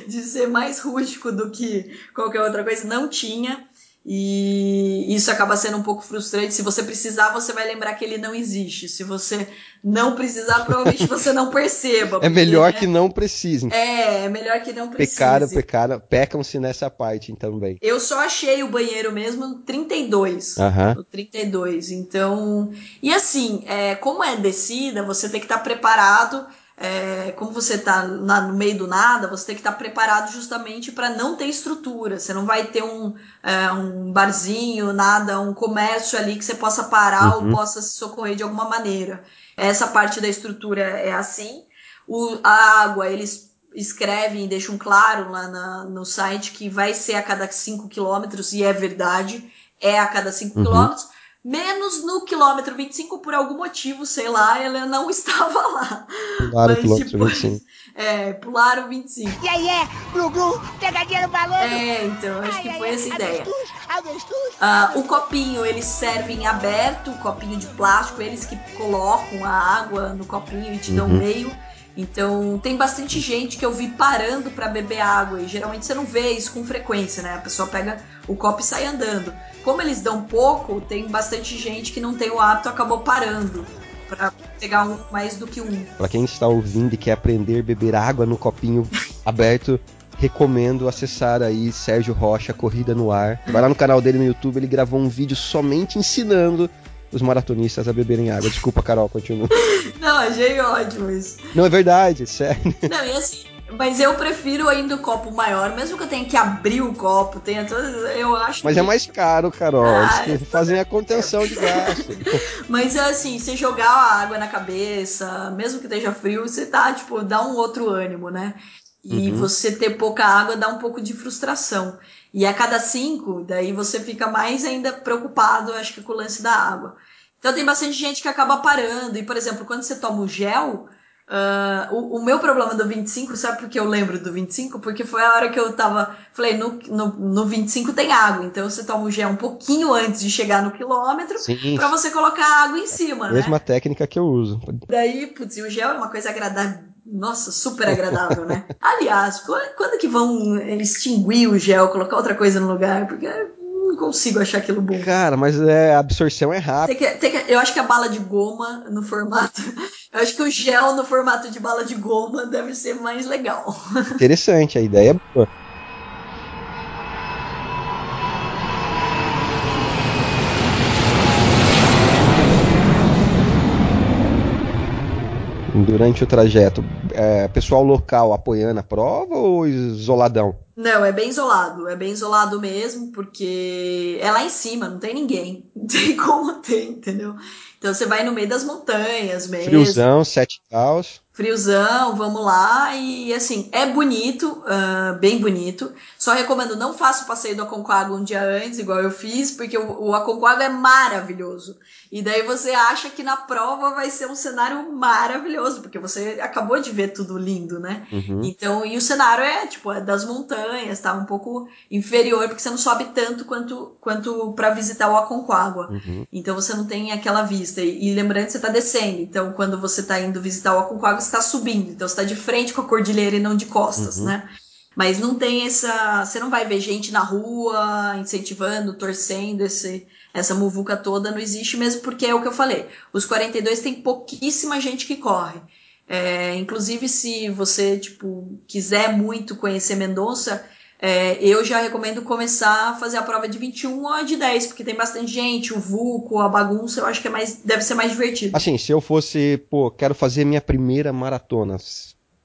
de 0.07 0.21
ser 0.21 0.47
mais 0.47 0.79
rústico 0.79 1.31
do 1.31 1.51
que 1.51 1.91
qualquer 2.13 2.41
outra 2.41 2.63
coisa. 2.63 2.87
Não 2.87 3.09
tinha. 3.09 3.67
E 4.03 5.05
isso 5.13 5.29
acaba 5.29 5.55
sendo 5.55 5.77
um 5.77 5.83
pouco 5.83 6.01
frustrante. 6.01 6.55
Se 6.55 6.63
você 6.63 6.81
precisar, 6.81 7.31
você 7.33 7.53
vai 7.53 7.67
lembrar 7.67 7.93
que 7.93 8.03
ele 8.03 8.17
não 8.17 8.33
existe. 8.33 8.89
Se 8.89 9.03
você 9.03 9.47
não 9.83 10.15
precisar, 10.15 10.65
provavelmente 10.65 11.05
você 11.05 11.31
não 11.31 11.51
perceba. 11.51 12.17
É 12.17 12.19
porque, 12.21 12.29
melhor 12.29 12.73
né, 12.73 12.79
que 12.79 12.87
não 12.87 13.11
precisem. 13.11 13.71
É, 13.71 14.25
é 14.25 14.29
melhor 14.29 14.59
que 14.61 14.73
não 14.73 14.89
precise. 14.89 15.17
Pecaram, 15.17 15.47
pecaram, 15.47 15.99
pecam-se 15.99 16.59
nessa 16.59 16.89
parte 16.89 17.35
também. 17.35 17.77
Eu 17.79 17.99
só 17.99 18.21
achei 18.21 18.63
o 18.63 18.69
banheiro 18.69 19.11
mesmo 19.11 19.47
no 19.47 19.59
32. 19.59 20.57
Aham. 20.57 20.95
No 20.95 21.03
32. 21.03 21.91
Então. 21.91 22.71
E 23.03 23.13
assim, 23.13 23.63
é, 23.67 23.93
como 23.93 24.23
é 24.23 24.35
descida, 24.35 25.03
você 25.03 25.29
tem 25.29 25.39
que 25.39 25.45
estar 25.45 25.59
preparado. 25.59 26.47
É, 26.81 27.31
como 27.33 27.51
você 27.51 27.75
está 27.75 28.03
no 28.07 28.53
meio 28.55 28.77
do 28.77 28.87
nada, 28.87 29.27
você 29.27 29.45
tem 29.47 29.55
que 29.55 29.61
estar 29.61 29.73
preparado 29.73 30.31
justamente 30.31 30.91
para 30.91 31.09
não 31.11 31.35
ter 31.35 31.45
estrutura. 31.45 32.19
Você 32.19 32.33
não 32.33 32.45
vai 32.45 32.65
ter 32.67 32.83
um, 32.83 33.13
é, 33.43 33.71
um 33.71 34.11
barzinho, 34.11 34.91
nada, 34.93 35.39
um 35.39 35.53
comércio 35.53 36.17
ali 36.17 36.35
que 36.37 36.43
você 36.45 36.55
possa 36.55 36.85
parar 36.85 37.37
Uhum. 37.37 37.45
ou 37.45 37.51
possa 37.51 37.81
se 37.81 37.91
socorrer 37.97 38.35
de 38.35 38.43
alguma 38.43 38.67
maneira. 38.67 39.23
Essa 39.55 39.87
parte 39.87 40.19
da 40.19 40.27
estrutura 40.27 40.81
é 40.81 41.13
assim. 41.13 41.63
O, 42.07 42.39
a 42.43 42.81
água, 42.83 43.07
eles 43.07 43.51
escrevem 43.73 44.45
e 44.45 44.47
deixam 44.47 44.77
claro 44.77 45.31
lá 45.31 45.47
na- 45.47 45.83
no 45.85 46.03
site 46.05 46.51
que 46.51 46.67
vai 46.67 46.93
ser 46.93 47.15
a 47.15 47.23
cada 47.23 47.49
5 47.51 47.87
quilômetros, 47.87 48.51
e 48.53 48.63
é 48.63 48.73
verdade, 48.73 49.49
é 49.79 49.97
a 49.99 50.07
cada 50.07 50.31
5 50.31 50.57
Uhum. 50.59 50.65
quilômetros, 50.65 51.07
menos 51.43 52.03
no 52.03 52.21
quilômetro 52.25 52.75
25, 52.75 53.19
por 53.19 53.33
algum 53.33 53.57
motivo, 53.57 54.05
sei 54.05 54.29
lá, 54.29 54.59
ela 54.59 54.85
não 54.85 55.09
estava 55.11 55.59
lá. 55.59 56.07
Pularam 56.37 56.73
o 56.73 56.77
Mas 56.77 56.79
quilômetro 56.79 57.11
depois- 57.11 57.41
25. 57.41 57.71
É, 57.93 58.33
pularam 58.33 58.87
25. 58.87 59.45
E 59.45 59.49
aí 59.49 59.67
é, 59.67 59.87
glu 60.13 60.29
glu, 60.29 60.61
pegadinha 60.79 61.23
no 61.23 61.27
balão. 61.27 61.55
É, 61.57 62.05
então, 62.05 62.39
acho 62.39 62.55
Ai, 62.57 62.61
que 62.61 62.69
ai, 62.69 62.77
foi 62.77 62.87
ai, 62.89 62.95
essa 62.95 63.07
ideia. 63.09 63.41
Avestruz, 63.41 63.69
avestruz. 63.89 64.53
Ah, 64.61 64.91
o 64.95 65.03
copinho 65.03 65.65
eles 65.65 65.85
servem 65.85 66.47
aberto, 66.47 67.11
copinho 67.21 67.57
de 67.57 67.67
plástico, 67.67 68.21
eles 68.21 68.45
que 68.45 68.55
colocam 68.77 69.43
a 69.43 69.49
água 69.49 70.09
no 70.13 70.25
copinho 70.25 70.73
e 70.73 70.77
te 70.77 70.91
dão 70.93 71.07
Uhum. 71.07 71.17
meio. 71.17 71.51
Então 71.95 72.57
tem 72.59 72.77
bastante 72.77 73.19
gente 73.19 73.57
que 73.57 73.65
eu 73.65 73.73
vi 73.73 73.89
parando 73.89 74.49
para 74.51 74.67
beber 74.67 75.01
água 75.01 75.41
e 75.41 75.47
geralmente 75.47 75.85
você 75.85 75.93
não 75.93 76.05
vê 76.05 76.31
isso 76.31 76.53
com 76.53 76.63
frequência, 76.63 77.21
né? 77.21 77.35
A 77.35 77.39
pessoa 77.39 77.67
pega 77.67 77.97
o 78.27 78.35
copo 78.35 78.61
e 78.61 78.63
sai 78.63 78.85
andando. 78.85 79.33
Como 79.63 79.81
eles 79.81 80.01
dão 80.01 80.21
pouco, 80.23 80.79
tem 80.81 81.07
bastante 81.07 81.57
gente 81.57 81.91
que 81.91 81.99
não 81.99 82.15
tem 82.15 82.29
o 82.29 82.39
hábito 82.39 82.69
acabou 82.69 82.99
parando 82.99 83.65
para 84.07 84.31
pegar 84.59 84.85
um 84.85 84.97
mais 85.11 85.37
do 85.37 85.47
que 85.47 85.61
um. 85.61 85.85
Pra 85.97 86.07
quem 86.07 86.23
está 86.23 86.47
ouvindo 86.47 86.93
e 86.93 86.97
quer 86.97 87.13
aprender 87.13 87.59
a 87.59 87.63
beber 87.63 87.95
água 87.95 88.25
no 88.25 88.37
copinho 88.37 88.87
aberto, 89.25 89.79
recomendo 90.17 90.87
acessar 90.87 91.41
aí 91.41 91.71
Sérgio 91.71 92.13
Rocha, 92.13 92.53
Corrida 92.53 92.93
no 92.93 93.11
Ar. 93.11 93.41
Vai 93.47 93.61
lá 93.61 93.69
no 93.69 93.75
canal 93.75 94.01
dele 94.01 94.17
no 94.17 94.25
YouTube, 94.25 94.57
ele 94.57 94.67
gravou 94.67 94.99
um 94.99 95.09
vídeo 95.09 95.35
somente 95.35 95.97
ensinando 95.97 96.69
os 97.11 97.21
maratonistas 97.21 97.87
a 97.87 97.93
beberem 97.93 98.31
água. 98.31 98.49
Desculpa, 98.49 98.81
Carol, 98.81 99.09
continua. 99.09 99.47
Não, 99.99 100.17
achei 100.17 100.59
ótimo 100.59 101.09
isso. 101.11 101.37
Não, 101.53 101.65
é 101.65 101.69
verdade, 101.69 102.25
sério. 102.27 102.73
Não, 102.89 103.05
e 103.05 103.11
assim, 103.11 103.43
mas 103.77 103.99
eu 103.99 104.13
prefiro 104.15 104.67
ainda 104.67 104.95
o 104.95 104.99
copo 104.99 105.31
maior, 105.31 105.75
mesmo 105.75 105.97
que 105.97 106.03
eu 106.03 106.07
tenha 106.07 106.25
que 106.25 106.35
abrir 106.35 106.81
o 106.81 106.93
copo, 106.93 107.39
tenha 107.39 107.65
todas, 107.65 107.93
eu 108.17 108.35
acho 108.35 108.63
Mas 108.65 108.73
que... 108.73 108.79
é 108.79 108.83
mais 108.83 109.05
caro, 109.05 109.51
Carol. 109.51 109.85
Ah, 109.85 110.23
Eles 110.27 110.47
fazem 110.49 110.79
a 110.79 110.85
contenção 110.85 111.45
de 111.45 111.55
gasto. 111.55 112.11
Mas 112.67 112.97
assim, 112.97 113.39
você 113.39 113.55
jogar 113.55 113.89
a 113.89 114.21
água 114.21 114.37
na 114.37 114.47
cabeça, 114.47 115.51
mesmo 115.51 115.79
que 115.79 115.85
esteja 115.85 116.11
frio, 116.11 116.41
você 116.41 116.65
tá, 116.65 116.93
tipo, 116.93 117.21
dá 117.23 117.41
um 117.43 117.55
outro 117.55 117.89
ânimo, 117.89 118.29
né? 118.29 118.55
E 119.03 119.31
Uhum. 119.31 119.37
você 119.37 119.71
ter 119.71 119.91
pouca 119.91 120.23
água 120.23 120.55
dá 120.55 120.67
um 120.67 120.77
pouco 120.77 121.01
de 121.01 121.13
frustração. 121.13 121.97
E 122.33 122.45
a 122.45 122.53
cada 122.53 122.79
cinco, 122.79 123.43
daí 123.43 123.73
você 123.73 123.99
fica 123.99 124.27
mais 124.27 124.63
ainda 124.63 124.93
preocupado, 124.93 125.73
acho 125.73 125.93
que 125.93 126.01
com 126.01 126.13
o 126.13 126.15
lance 126.15 126.41
da 126.41 126.53
água. 126.53 126.95
Então 127.39 127.53
tem 127.53 127.65
bastante 127.65 127.93
gente 127.93 128.21
que 128.21 128.27
acaba 128.27 128.57
parando. 128.57 129.17
E, 129.17 129.23
por 129.23 129.35
exemplo, 129.35 129.65
quando 129.65 129.83
você 129.83 129.95
toma 129.95 130.21
o 130.21 130.27
gel, 130.27 130.87
ah, 131.33 131.87
o, 131.91 132.17
o 132.17 132.25
meu 132.25 132.39
problema 132.39 132.75
do 132.75 132.85
25, 132.85 133.37
sabe 133.37 133.59
por 133.61 133.69
que 133.69 133.79
eu 133.79 133.85
lembro 133.85 134.19
do 134.19 134.33
25? 134.33 134.79
Porque 134.79 135.05
foi 135.05 135.23
a 135.23 135.33
hora 135.33 135.49
que 135.49 135.57
eu 135.57 135.71
tava. 135.71 136.15
Falei, 136.33 136.57
no, 136.57 136.73
no, 136.89 137.07
no 137.07 137.45
25 137.45 137.93
tem 137.93 138.11
água, 138.11 138.45
então 138.45 138.69
você 138.69 138.83
toma 138.83 139.05
o 139.05 139.11
gel 139.11 139.29
um 139.29 139.37
pouquinho 139.37 139.93
antes 139.93 140.19
de 140.19 140.29
chegar 140.29 140.61
no 140.61 140.71
quilômetro. 140.71 141.37
Pra 141.77 141.87
você 141.87 142.11
colocar 142.11 142.65
água 142.65 142.77
em 142.77 142.85
cima, 142.85 143.27
né? 143.27 143.33
mesma 143.33 143.61
técnica 143.61 144.05
que 144.05 144.19
eu 144.19 144.25
uso. 144.25 144.59
Daí, 144.89 145.27
putz, 145.27 145.55
o 145.55 145.69
gel 145.69 145.91
é 145.91 145.93
uma 145.93 146.09
coisa 146.09 146.29
agradável. 146.29 146.90
Nossa, 147.11 147.51
super 147.51 147.89
agradável, 147.89 148.45
né? 148.45 148.65
Aliás, 148.79 149.41
quando, 149.75 149.97
que 149.97 150.07
vão 150.07 150.57
extinguir 150.57 151.47
o 151.47 151.59
gel, 151.59 151.89
colocar 151.89 152.15
outra 152.15 152.35
coisa 152.35 152.59
no 152.59 152.71
lugar? 152.71 153.07
Porque 153.07 153.25
eu 153.27 153.51
não 153.89 153.97
consigo 153.97 154.39
achar 154.39 154.59
aquilo 154.59 154.81
bom. 154.81 154.99
Cara, 155.01 155.35
mas 155.35 155.59
é, 155.59 155.93
a 155.93 155.99
absorção 155.99 156.53
é 156.53 156.57
rápida. 156.57 156.97
Tem 156.99 157.07
que- 157.13 157.17
tem 157.19 157.31
que- 157.31 157.51
eu 157.51 157.59
acho 157.59 157.73
que 157.73 157.79
a 157.79 157.83
bala 157.83 158.07
de 158.07 158.19
goma 158.19 158.85
no 158.89 159.03
formato. 159.03 159.61
Eu 160.13 160.19
acho 160.19 160.35
que 160.35 160.41
o 160.43 160.51
gel 160.51 160.93
no 160.97 161.05
formato 161.05 161.49
de 161.49 161.57
bala 161.57 161.85
de 161.85 161.95
goma 161.95 162.45
deve 162.45 162.75
ser 162.75 162.95
mais 162.95 163.25
legal. 163.25 163.73
Interessante, 164.15 164.77
a 164.77 164.81
ideia 164.81 165.11
é 165.11 165.15
boa. 165.33 165.47
Durante 175.85 176.23
o 176.23 176.27
trajeto, 176.27 176.83
é, 177.13 177.47
pessoal 177.47 177.83
local 177.83 178.33
apoiando 178.33 178.79
a 178.79 178.83
prova 178.83 179.35
ou 179.35 179.67
isoladão? 179.67 180.55
Não, 180.75 181.03
é 181.03 181.11
bem 181.11 181.29
isolado, 181.29 181.87
é 181.87 181.95
bem 181.95 182.11
isolado 182.11 182.59
mesmo, 182.59 183.11
porque 183.11 184.17
é 184.21 184.31
lá 184.31 184.43
em 184.43 184.49
cima, 184.49 184.87
não 184.87 184.99
tem 184.99 185.13
ninguém. 185.13 185.69
Não 185.81 185.87
tem 185.87 186.15
como 186.15 186.53
ter, 186.55 186.83
entendeu? 186.83 187.35
Então 187.81 187.91
você 187.91 188.05
vai 188.05 188.23
no 188.23 188.31
meio 188.31 188.47
das 188.47 188.63
montanhas 188.63 189.47
mesmo. 189.47 189.65
Friozão, 189.65 190.23
sete 190.23 190.61
graus. 190.69 191.19
Friozão, 191.33 192.15
vamos 192.15 192.43
lá. 192.45 192.95
E 192.95 193.33
assim, 193.33 193.69
é 193.71 193.87
bonito, 193.87 194.63
uh, 194.65 195.17
bem 195.17 195.39
bonito. 195.39 195.91
Só 196.19 196.33
recomendo, 196.33 196.75
não 196.75 196.93
faça 196.93 197.23
o 197.23 197.27
passeio 197.27 197.55
do 197.55 197.63
Aconcagua 197.63 198.17
um 198.17 198.23
dia 198.23 198.43
antes, 198.43 198.77
igual 198.77 198.99
eu 198.99 199.09
fiz, 199.09 199.51
porque 199.51 199.75
o, 199.77 200.09
o 200.09 200.13
Aconcagua 200.13 200.65
é 200.65 200.69
maravilhoso. 200.69 201.79
E 202.11 202.21
daí 202.21 202.43
você 202.43 202.71
acha 202.71 203.09
que 203.09 203.23
na 203.23 203.37
prova 203.37 203.95
vai 203.95 204.11
ser 204.11 204.27
um 204.27 204.35
cenário 204.35 204.91
maravilhoso, 204.91 205.81
porque 205.81 205.97
você 205.97 206.37
acabou 206.39 206.79
de 206.79 206.91
ver 206.91 207.13
tudo 207.13 207.37
lindo, 207.37 207.79
né? 207.79 208.05
Uhum. 208.11 208.41
Então, 208.43 208.85
e 208.85 208.95
o 208.95 209.01
cenário 209.01 209.43
é, 209.43 209.65
tipo, 209.65 209.91
é 209.91 209.99
das 209.99 210.23
montanhas, 210.23 210.60
tá? 211.01 211.13
Um 211.13 211.25
pouco 211.25 211.67
inferior, 211.89 212.47
porque 212.47 212.61
você 212.61 212.69
não 212.69 212.77
sobe 212.77 213.05
tanto 213.13 213.45
quanto, 213.45 213.95
quanto 214.01 214.53
para 214.53 214.71
visitar 214.71 215.09
o 215.09 215.17
Aconcagua. 215.17 215.89
Uhum. 215.91 216.25
Então 216.31 216.55
você 216.55 216.73
não 216.73 216.85
tem 216.85 217.11
aquela 217.11 217.43
vista. 217.43 217.81
E, 217.81 218.09
e 218.09 218.13
lembrando 218.13 218.45
que 218.45 218.51
você 218.51 218.59
tá 218.59 218.69
descendo. 218.69 219.21
Então, 219.21 219.53
quando 219.53 219.79
você 219.79 220.03
tá 220.03 220.19
indo 220.19 220.41
visitar 220.41 220.75
o 220.75 220.79
Aconcagua, 220.79 221.19
você 221.19 221.27
está 221.27 221.41
subindo, 221.41 221.91
então 221.91 222.07
você 222.07 222.13
está 222.13 222.23
de 222.23 222.35
frente 222.35 222.73
com 222.73 222.81
a 222.81 222.87
cordilheira 222.87 223.35
e 223.35 223.39
não 223.39 223.55
de 223.55 223.65
costas, 223.65 224.17
Uhum. 224.17 224.25
né? 224.25 224.49
Mas 224.95 225.19
não 225.19 225.35
tem 225.35 225.65
essa. 225.65 226.25
Você 226.25 226.39
não 226.39 226.49
vai 226.49 226.65
ver 226.65 226.81
gente 226.81 227.11
na 227.13 227.21
rua 227.21 228.17
incentivando, 228.19 228.93
torcendo 228.93 229.61
esse, 229.61 230.05
essa 230.33 230.53
muvuca 230.53 230.97
toda, 230.97 231.31
não 231.31 231.39
existe 231.39 231.77
mesmo, 231.77 232.01
porque 232.01 232.25
é 232.25 232.35
o 232.35 232.41
que 232.41 232.47
eu 232.47 232.51
falei. 232.51 232.87
Os 233.13 233.25
42 233.25 233.79
tem 233.79 234.01
pouquíssima 234.01 234.81
gente 234.81 235.05
que 235.05 235.15
corre. 235.15 235.61
É, 236.07 236.55
inclusive, 236.55 237.07
se 237.07 237.49
você 237.49 237.97
tipo, 237.97 238.59
quiser 238.67 239.15
muito 239.17 239.55
conhecer 239.55 239.95
Mendonça, 239.95 240.65
é, 241.01 241.43
eu 241.43 241.65
já 241.65 241.81
recomendo 241.81 242.21
começar 242.21 242.91
a 242.91 242.95
fazer 242.95 243.17
a 243.17 243.23
prova 243.23 243.47
de 243.47 243.57
21 243.57 244.03
ou 244.03 244.23
de 244.23 244.35
10, 244.35 244.67
porque 244.67 244.83
tem 244.83 244.95
bastante 244.95 245.31
gente, 245.31 245.73
o 245.73 245.79
vulco, 245.79 246.39
a 246.39 246.47
bagunça, 246.47 246.99
eu 246.99 247.05
acho 247.07 247.21
que 247.21 247.27
é 247.27 247.31
mais, 247.31 247.61
deve 247.63 247.81
ser 247.81 247.95
mais 247.95 248.11
divertido. 248.11 248.55
Assim, 248.55 248.77
se 248.77 248.91
eu 248.91 249.01
fosse, 249.01 249.59
pô, 249.69 249.89
quero 249.89 250.13
fazer 250.13 250.45
minha 250.45 250.61
primeira 250.61 251.11
maratona. 251.11 251.77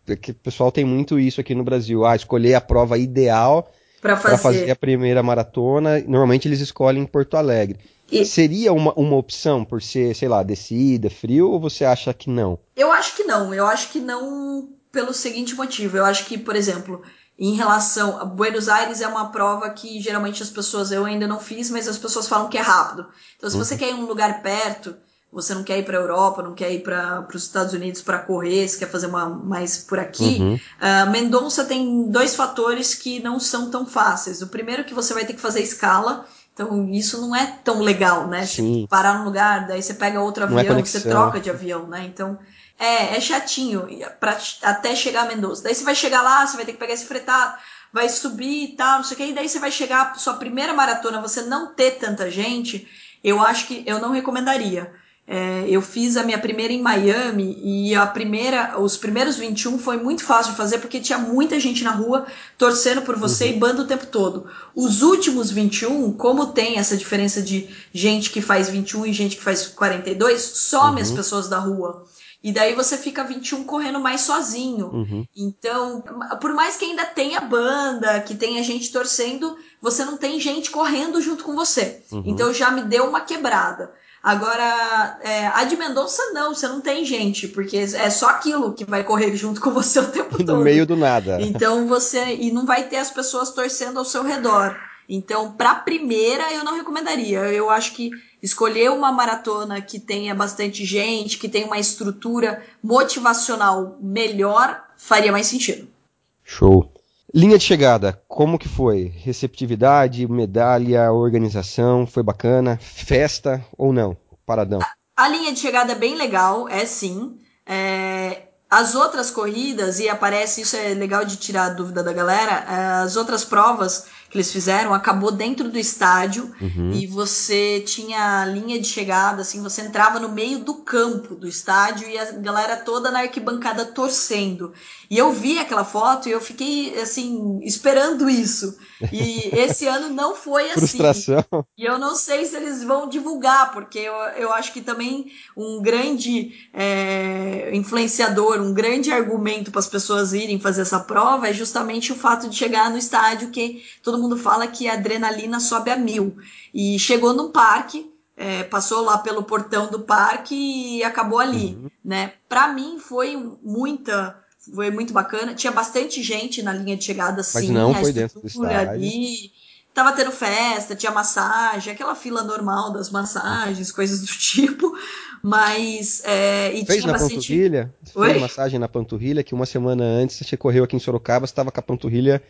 Porque 0.07 0.31
o 0.31 0.35
pessoal 0.35 0.71
tem 0.73 0.85
muito 0.85 1.19
isso 1.19 1.41
aqui 1.41 1.55
no 1.55 1.65
Brasil. 1.65 2.07
Ah, 2.07 2.15
escolher 2.17 2.55
a 2.55 2.61
prova 2.61 2.97
ideal 2.97 3.71
Para 4.01 4.17
para 4.17 4.39
fazer. 4.39 4.61
fazer 4.61 4.71
a 4.71 4.77
primeira 4.77 5.23
maratona. 5.23 6.01
Normalmente 6.07 6.47
eles 6.47 6.61
escolhem 6.61 7.03
em 7.03 7.07
Porto 7.07 7.37
Alegre. 7.37 7.79
E- 8.11 8.25
Seria 8.25 8.73
uma, 8.73 8.93
uma 8.95 9.17
opção 9.17 9.65
por 9.65 9.83
ser, 9.83 10.15
sei 10.15 10.29
lá, 10.29 10.43
descida, 10.43 11.11
frio, 11.11 11.51
ou 11.51 11.61
você 11.61 11.85
acha 11.85 12.13
que 12.15 12.31
não? 12.31 12.59
Eu 12.77 12.93
acho 12.93 13.17
que 13.17 13.25
não. 13.25 13.53
Eu 13.53 13.67
acho 13.67 13.91
que 13.91 13.99
não 13.99 14.69
pelo 14.93 15.13
seguinte 15.13 15.55
motivo. 15.55 15.97
Eu 15.97 16.05
acho 16.05 16.25
que, 16.27 16.39
por 16.39 16.55
exemplo, 16.57 17.03
em 17.39 17.55
relação 17.55 18.19
a 18.21 18.25
Buenos 18.25 18.69
Aires 18.69 19.01
é 19.01 19.09
uma 19.09 19.31
prova 19.31 19.69
que 19.71 20.01
geralmente 20.01 20.43
as 20.43 20.49
pessoas 20.51 20.91
eu 20.93 21.05
ainda 21.05 21.27
não 21.27 21.39
fiz, 21.41 21.71
mas 21.71 21.87
as 21.89 21.99
pessoas 21.99 22.27
falam 22.29 22.49
que 22.49 22.57
é 22.57 22.63
rápido. 22.63 23.07
Então, 23.37 23.51
se 23.51 23.57
Uhum. 23.57 23.65
você 23.65 23.77
quer 23.77 23.89
ir 23.89 23.93
em 23.93 23.95
um 24.03 24.07
lugar 24.07 24.41
perto, 24.43 24.97
você 25.31 25.53
não 25.53 25.65
quer 25.65 25.79
ir 25.81 25.85
para 25.85 25.99
a 25.99 26.01
Europa, 26.01 26.43
não 26.43 26.55
quer 26.55 26.73
ir 26.73 26.83
para 26.83 27.27
os 27.35 27.43
Estados 27.43 27.75
Unidos 27.75 28.01
para 28.01 28.21
correr, 28.21 28.67
você 28.67 28.79
quer 28.79 28.91
fazer 28.91 29.07
uma 29.09 29.29
mais 29.29 29.77
por 29.79 29.99
aqui. 29.99 30.39
Uhum. 30.41 30.55
Uh, 30.55 31.11
Mendonça 31.11 31.65
tem 31.65 32.09
dois 32.09 32.35
fatores 32.35 32.95
que 32.95 33.21
não 33.21 33.39
são 33.39 33.71
tão 33.71 33.85
fáceis. 33.85 34.41
O 34.41 34.47
primeiro 34.47 34.81
é 34.83 34.85
que 34.85 34.95
você 34.95 35.13
vai 35.13 35.27
ter 35.27 35.35
que 35.35 35.41
fazer 35.41 35.61
escala. 35.61 36.25
Então, 36.57 36.89
isso 36.91 37.21
não 37.21 37.37
é 37.37 37.59
tão 37.63 37.83
legal, 37.83 38.27
né? 38.29 38.47
Sim. 38.47 38.81
Você 38.81 38.89
parar 38.89 39.19
num 39.19 39.27
lugar, 39.27 39.67
daí 39.67 39.83
você 39.83 39.93
pega 39.93 40.23
outro 40.23 40.49
Não 40.49 40.59
é 40.59 40.63
avião, 40.63 40.83
você 40.83 41.01
conexão. 41.01 41.13
troca 41.13 41.39
de 41.39 41.51
avião, 41.51 41.87
né? 41.87 42.05
Então, 42.07 42.39
é, 42.79 43.15
é 43.15 43.21
chatinho 43.21 43.87
pra, 44.19 44.39
até 44.63 44.97
chegar 44.97 45.25
a 45.25 45.27
Mendonça. 45.27 45.63
Daí 45.63 45.75
você 45.75 45.85
vai 45.85 45.95
chegar 45.95 46.23
lá, 46.23 46.47
você 46.47 46.57
vai 46.57 46.65
ter 46.65 46.73
que 46.73 46.79
pegar 46.79 46.95
esse 46.95 47.05
fretado, 47.05 47.59
vai 47.93 48.09
subir 48.09 48.65
e 48.65 48.69
tal, 48.75 48.97
não 48.97 49.05
sei 49.05 49.15
o 49.15 49.19
que. 49.19 49.27
E 49.27 49.35
daí 49.35 49.51
você 49.51 49.59
vai 49.59 49.71
chegar, 49.71 50.19
sua 50.19 50.35
primeira 50.35 50.73
maratona, 50.73 51.21
você 51.21 51.43
não 51.43 51.75
ter 51.75 51.99
tanta 51.99 52.31
gente, 52.31 52.89
eu 53.23 53.39
acho 53.43 53.67
que 53.67 53.85
eu 53.87 53.99
não 53.99 54.11
recomendaria. 54.11 54.91
É, 55.29 55.65
eu 55.69 55.83
fiz 55.83 56.17
a 56.17 56.23
minha 56.23 56.39
primeira 56.39 56.73
em 56.73 56.81
Miami 56.81 57.59
e 57.61 57.95
a 57.97 58.07
primeira, 58.07 58.81
os 58.81 58.97
primeiros 58.97 59.37
21 59.37 59.77
foi 59.77 59.97
muito 59.97 60.25
fácil 60.25 60.53
de 60.53 60.57
fazer 60.57 60.79
porque 60.79 61.01
tinha 61.01 61.19
muita 61.19 61.59
gente 61.59 61.83
na 61.83 61.91
rua 61.91 62.27
torcendo 62.57 63.03
por 63.03 63.17
você 63.17 63.49
e 63.51 63.59
bando 63.59 63.83
o 63.83 63.87
tempo 63.87 64.07
todo. 64.07 64.47
Os 64.73 65.03
últimos 65.03 65.51
21, 65.51 66.13
como 66.13 66.53
tem 66.53 66.79
essa 66.79 66.97
diferença 66.97 67.43
de 67.43 67.69
gente 67.93 68.31
que 68.31 68.41
faz 68.41 68.69
21 68.69 69.07
e 69.07 69.13
gente 69.13 69.37
que 69.37 69.43
faz 69.43 69.67
42, 69.67 70.41
some 70.41 71.01
as 71.01 71.11
pessoas 71.11 71.49
da 71.49 71.59
rua. 71.59 72.07
E 72.41 72.53
daí 72.53 72.75
você 72.75 72.97
fica 72.97 73.25
21 73.25 73.65
correndo 73.65 73.99
mais 73.99 74.21
sozinho. 74.21 74.87
Uhum. 74.87 75.27
Então, 75.37 76.05
por 76.41 76.53
mais 76.55 76.77
que 76.77 76.85
ainda 76.85 77.05
tenha 77.05 77.41
banda, 77.41 78.21
que 78.21 78.37
tenha 78.37 78.63
gente 78.63 78.93
torcendo, 78.93 79.57
você 79.83 80.05
não 80.05 80.17
tem 80.17 80.39
gente 80.39 80.71
correndo 80.71 81.21
junto 81.21 81.43
com 81.43 81.57
você. 81.57 82.05
Uhum. 82.13 82.23
Então 82.25 82.55
já 82.55 82.71
me 82.71 82.83
deu 82.83 83.09
uma 83.09 83.23
quebrada. 83.23 83.93
Agora, 84.23 85.19
é, 85.23 85.47
a 85.47 85.65
de 85.65 85.77
Mendonça 85.77 86.33
não, 86.33 86.55
você 86.55 86.67
não 86.67 86.81
tem 86.81 87.05
gente, 87.05 87.47
porque 87.49 87.77
é 87.77 88.11
só 88.11 88.29
aquilo 88.31 88.73
que 88.73 88.85
vai 88.85 89.05
correr 89.05 89.37
junto 89.37 89.61
com 89.61 89.71
você 89.71 90.01
o 90.01 90.11
tempo 90.11 90.37
todo. 90.39 90.57
No 90.57 90.65
meio 90.65 90.85
do 90.85 90.97
nada. 90.97 91.41
Então 91.41 91.87
você. 91.87 92.35
E 92.35 92.51
não 92.51 92.67
vai 92.67 92.85
ter 92.85 92.97
as 92.97 93.11
pessoas 93.11 93.51
torcendo 93.51 93.99
ao 93.99 94.05
seu 94.05 94.23
redor. 94.23 94.77
Então, 95.09 95.53
para 95.53 95.75
primeira, 95.75 96.53
eu 96.53 96.65
não 96.65 96.77
recomendaria. 96.77 97.39
Eu 97.53 97.71
acho 97.71 97.95
que 97.95 98.11
escolher 98.43 98.91
uma 98.91 99.13
maratona 99.13 99.81
que 99.81 100.01
tenha 100.01 100.35
bastante 100.35 100.85
gente, 100.85 101.39
que 101.39 101.49
tenha 101.49 101.67
uma 101.67 101.79
estrutura 101.79 102.63
motivacional 102.83 103.97
melhor, 104.01 104.85
faria 104.97 105.33
mais 105.33 105.47
sentido. 105.47 105.89
Show. 106.45 106.96
Linha 107.37 107.59
de 107.59 107.65
chegada, 107.65 108.19
como 108.27 108.59
que 108.59 108.67
foi? 108.67 109.13
Receptividade, 109.15 110.27
medalha, 110.27 111.13
organização, 111.13 112.07
foi 112.07 112.23
bacana? 112.23 112.79
Festa 112.81 113.63
ou 113.77 113.93
não? 113.93 114.17
Paradão. 114.47 114.81
A 115.15 115.29
linha 115.29 115.53
de 115.53 115.61
chegada 115.61 115.93
é 115.93 115.95
bem 115.95 116.17
legal, 116.17 116.67
é 116.67 116.87
sim. 116.87 117.39
É, 117.67 118.45
as 118.71 118.95
outras 118.95 119.31
corridas, 119.31 119.99
e 119.99 120.09
aparece, 120.09 120.63
isso 120.63 120.77
é 120.77 120.95
legal 120.95 121.27
de 121.27 121.37
tirar 121.37 121.67
a 121.67 121.75
dúvida 121.75 122.03
da 122.03 122.11
galera, 122.11 122.53
é, 122.53 123.03
as 123.03 123.17
outras 123.17 123.45
provas 123.45 124.07
que 124.31 124.37
eles 124.37 124.53
fizeram 124.53 124.93
acabou 124.93 125.31
dentro 125.31 125.69
do 125.69 125.79
estádio 125.79 126.55
Uhum. 126.61 126.93
e 126.93 127.07
você 127.07 127.81
tinha 127.81 128.43
a 128.43 128.47
linha 128.47 128.81
de 128.81 128.87
chegada, 128.87 129.43
assim, 129.43 129.63
você 129.63 129.83
entrava 129.83 130.19
no 130.19 130.29
meio 130.29 130.61
do 130.61 130.75
campo 130.75 131.35
do 131.35 131.47
estádio 131.47 132.09
e 132.09 132.19
a 132.19 132.33
galera 132.33 132.77
toda 132.77 133.11
na 133.11 133.21
arquibancada 133.21 133.85
torcendo. 133.85 134.73
E 135.11 135.17
eu 135.17 135.33
vi 135.33 135.59
aquela 135.59 135.85
foto 135.85 136.29
e 136.29 136.33
eu 136.33 136.41
fiquei, 136.41 136.99
assim, 136.99 137.61
esperando 137.63 138.29
isso. 138.29 138.77
E 139.13 139.51
esse 139.57 139.87
ano 139.87 140.09
não 140.09 140.35
foi 140.35 140.71
assim. 140.71 140.99
Frustração. 140.99 141.45
E 141.77 141.85
eu 141.85 141.99
não 141.99 142.17
sei 142.17 142.45
se 142.45 142.57
eles 142.57 142.83
vão 142.83 143.09
divulgar, 143.09 143.73
porque 143.73 143.99
eu, 143.99 144.15
eu 144.37 144.53
acho 144.53 144.73
que 144.73 144.81
também 144.81 145.31
um 145.57 145.81
grande 145.81 146.69
é, 146.73 147.71
influenciador, 147.73 148.61
um 148.61 148.75
grande 148.75 149.13
argumento 149.13 149.71
para 149.71 149.79
as 149.79 149.87
pessoas 149.87 150.33
irem 150.33 150.59
fazer 150.59 150.83
essa 150.83 151.01
prova 151.01 151.49
é 151.49 151.53
justamente 151.53 152.13
o 152.13 152.17
fato 152.17 152.49
de 152.49 152.57
chegar 152.57 152.91
no 152.91 152.99
estádio 152.99 153.51
que 153.51 153.85
todo 154.03 154.16
mundo 154.19 154.37
fala 154.37 154.67
que 154.67 154.89
a 154.89 154.95
adrenalina 154.95 155.61
sobe 155.61 155.91
a 155.91 155.97
mil. 155.97 156.37
E 156.75 156.99
chegou 156.99 157.33
num 157.33 157.51
parque, 157.51 158.11
é, 158.37 158.63
passou 158.65 159.03
lá 159.03 159.19
pelo 159.19 159.43
portão 159.43 159.87
do 159.91 160.01
parque 160.01 160.55
e 160.99 161.03
acabou 161.05 161.39
ali, 161.39 161.75
Uhum. 161.75 161.91
né? 162.05 162.33
Para 162.49 162.69
mim 162.69 162.99
foi 162.99 163.37
muita, 163.63 164.37
foi 164.75 164.91
muito 164.91 165.13
bacana. 165.13 165.55
Tinha 165.55 165.73
bastante 165.73 166.23
gente 166.23 166.63
na 166.63 166.73
linha 166.73 166.97
de 166.97 167.05
chegada, 167.05 167.43
sim. 167.43 167.71
não 167.71 167.93
a 167.93 167.95
foi 167.95 168.13
dentro 168.13 168.41
do 168.41 168.47
estrutura 168.47 168.73
estádio. 168.83 168.93
ali. 168.95 169.53
Tava 169.95 170.13
tendo 170.13 170.31
festa, 170.31 170.95
tinha 170.95 171.11
massagem, 171.11 171.91
aquela 171.91 172.15
fila 172.15 172.43
normal 172.43 172.93
das 172.93 173.09
massagens, 173.09 173.91
coisas 173.91 174.21
do 174.21 174.27
tipo. 174.39 174.93
Mas. 175.43 176.21
É, 176.25 176.73
e 176.75 176.85
Fez 176.85 177.01
tinha 177.01 177.13
na 177.13 177.19
bastante. 177.19 177.35
panturrilha? 177.37 177.95
Oi? 178.15 178.29
Fez 178.31 178.41
massagem 178.43 178.79
na 178.79 178.89
panturrilha, 178.89 179.43
que 179.43 179.55
uma 179.55 179.65
semana 179.65 180.05
antes 180.05 180.37
você 180.37 180.57
correu 180.57 180.85
aqui 180.85 180.97
em 180.97 180.99
Sorocaba, 180.99 181.47
você 181.47 181.53
estava 181.53 181.71
com 181.73 181.81
a 181.81 181.83
panturrilha 181.83 182.43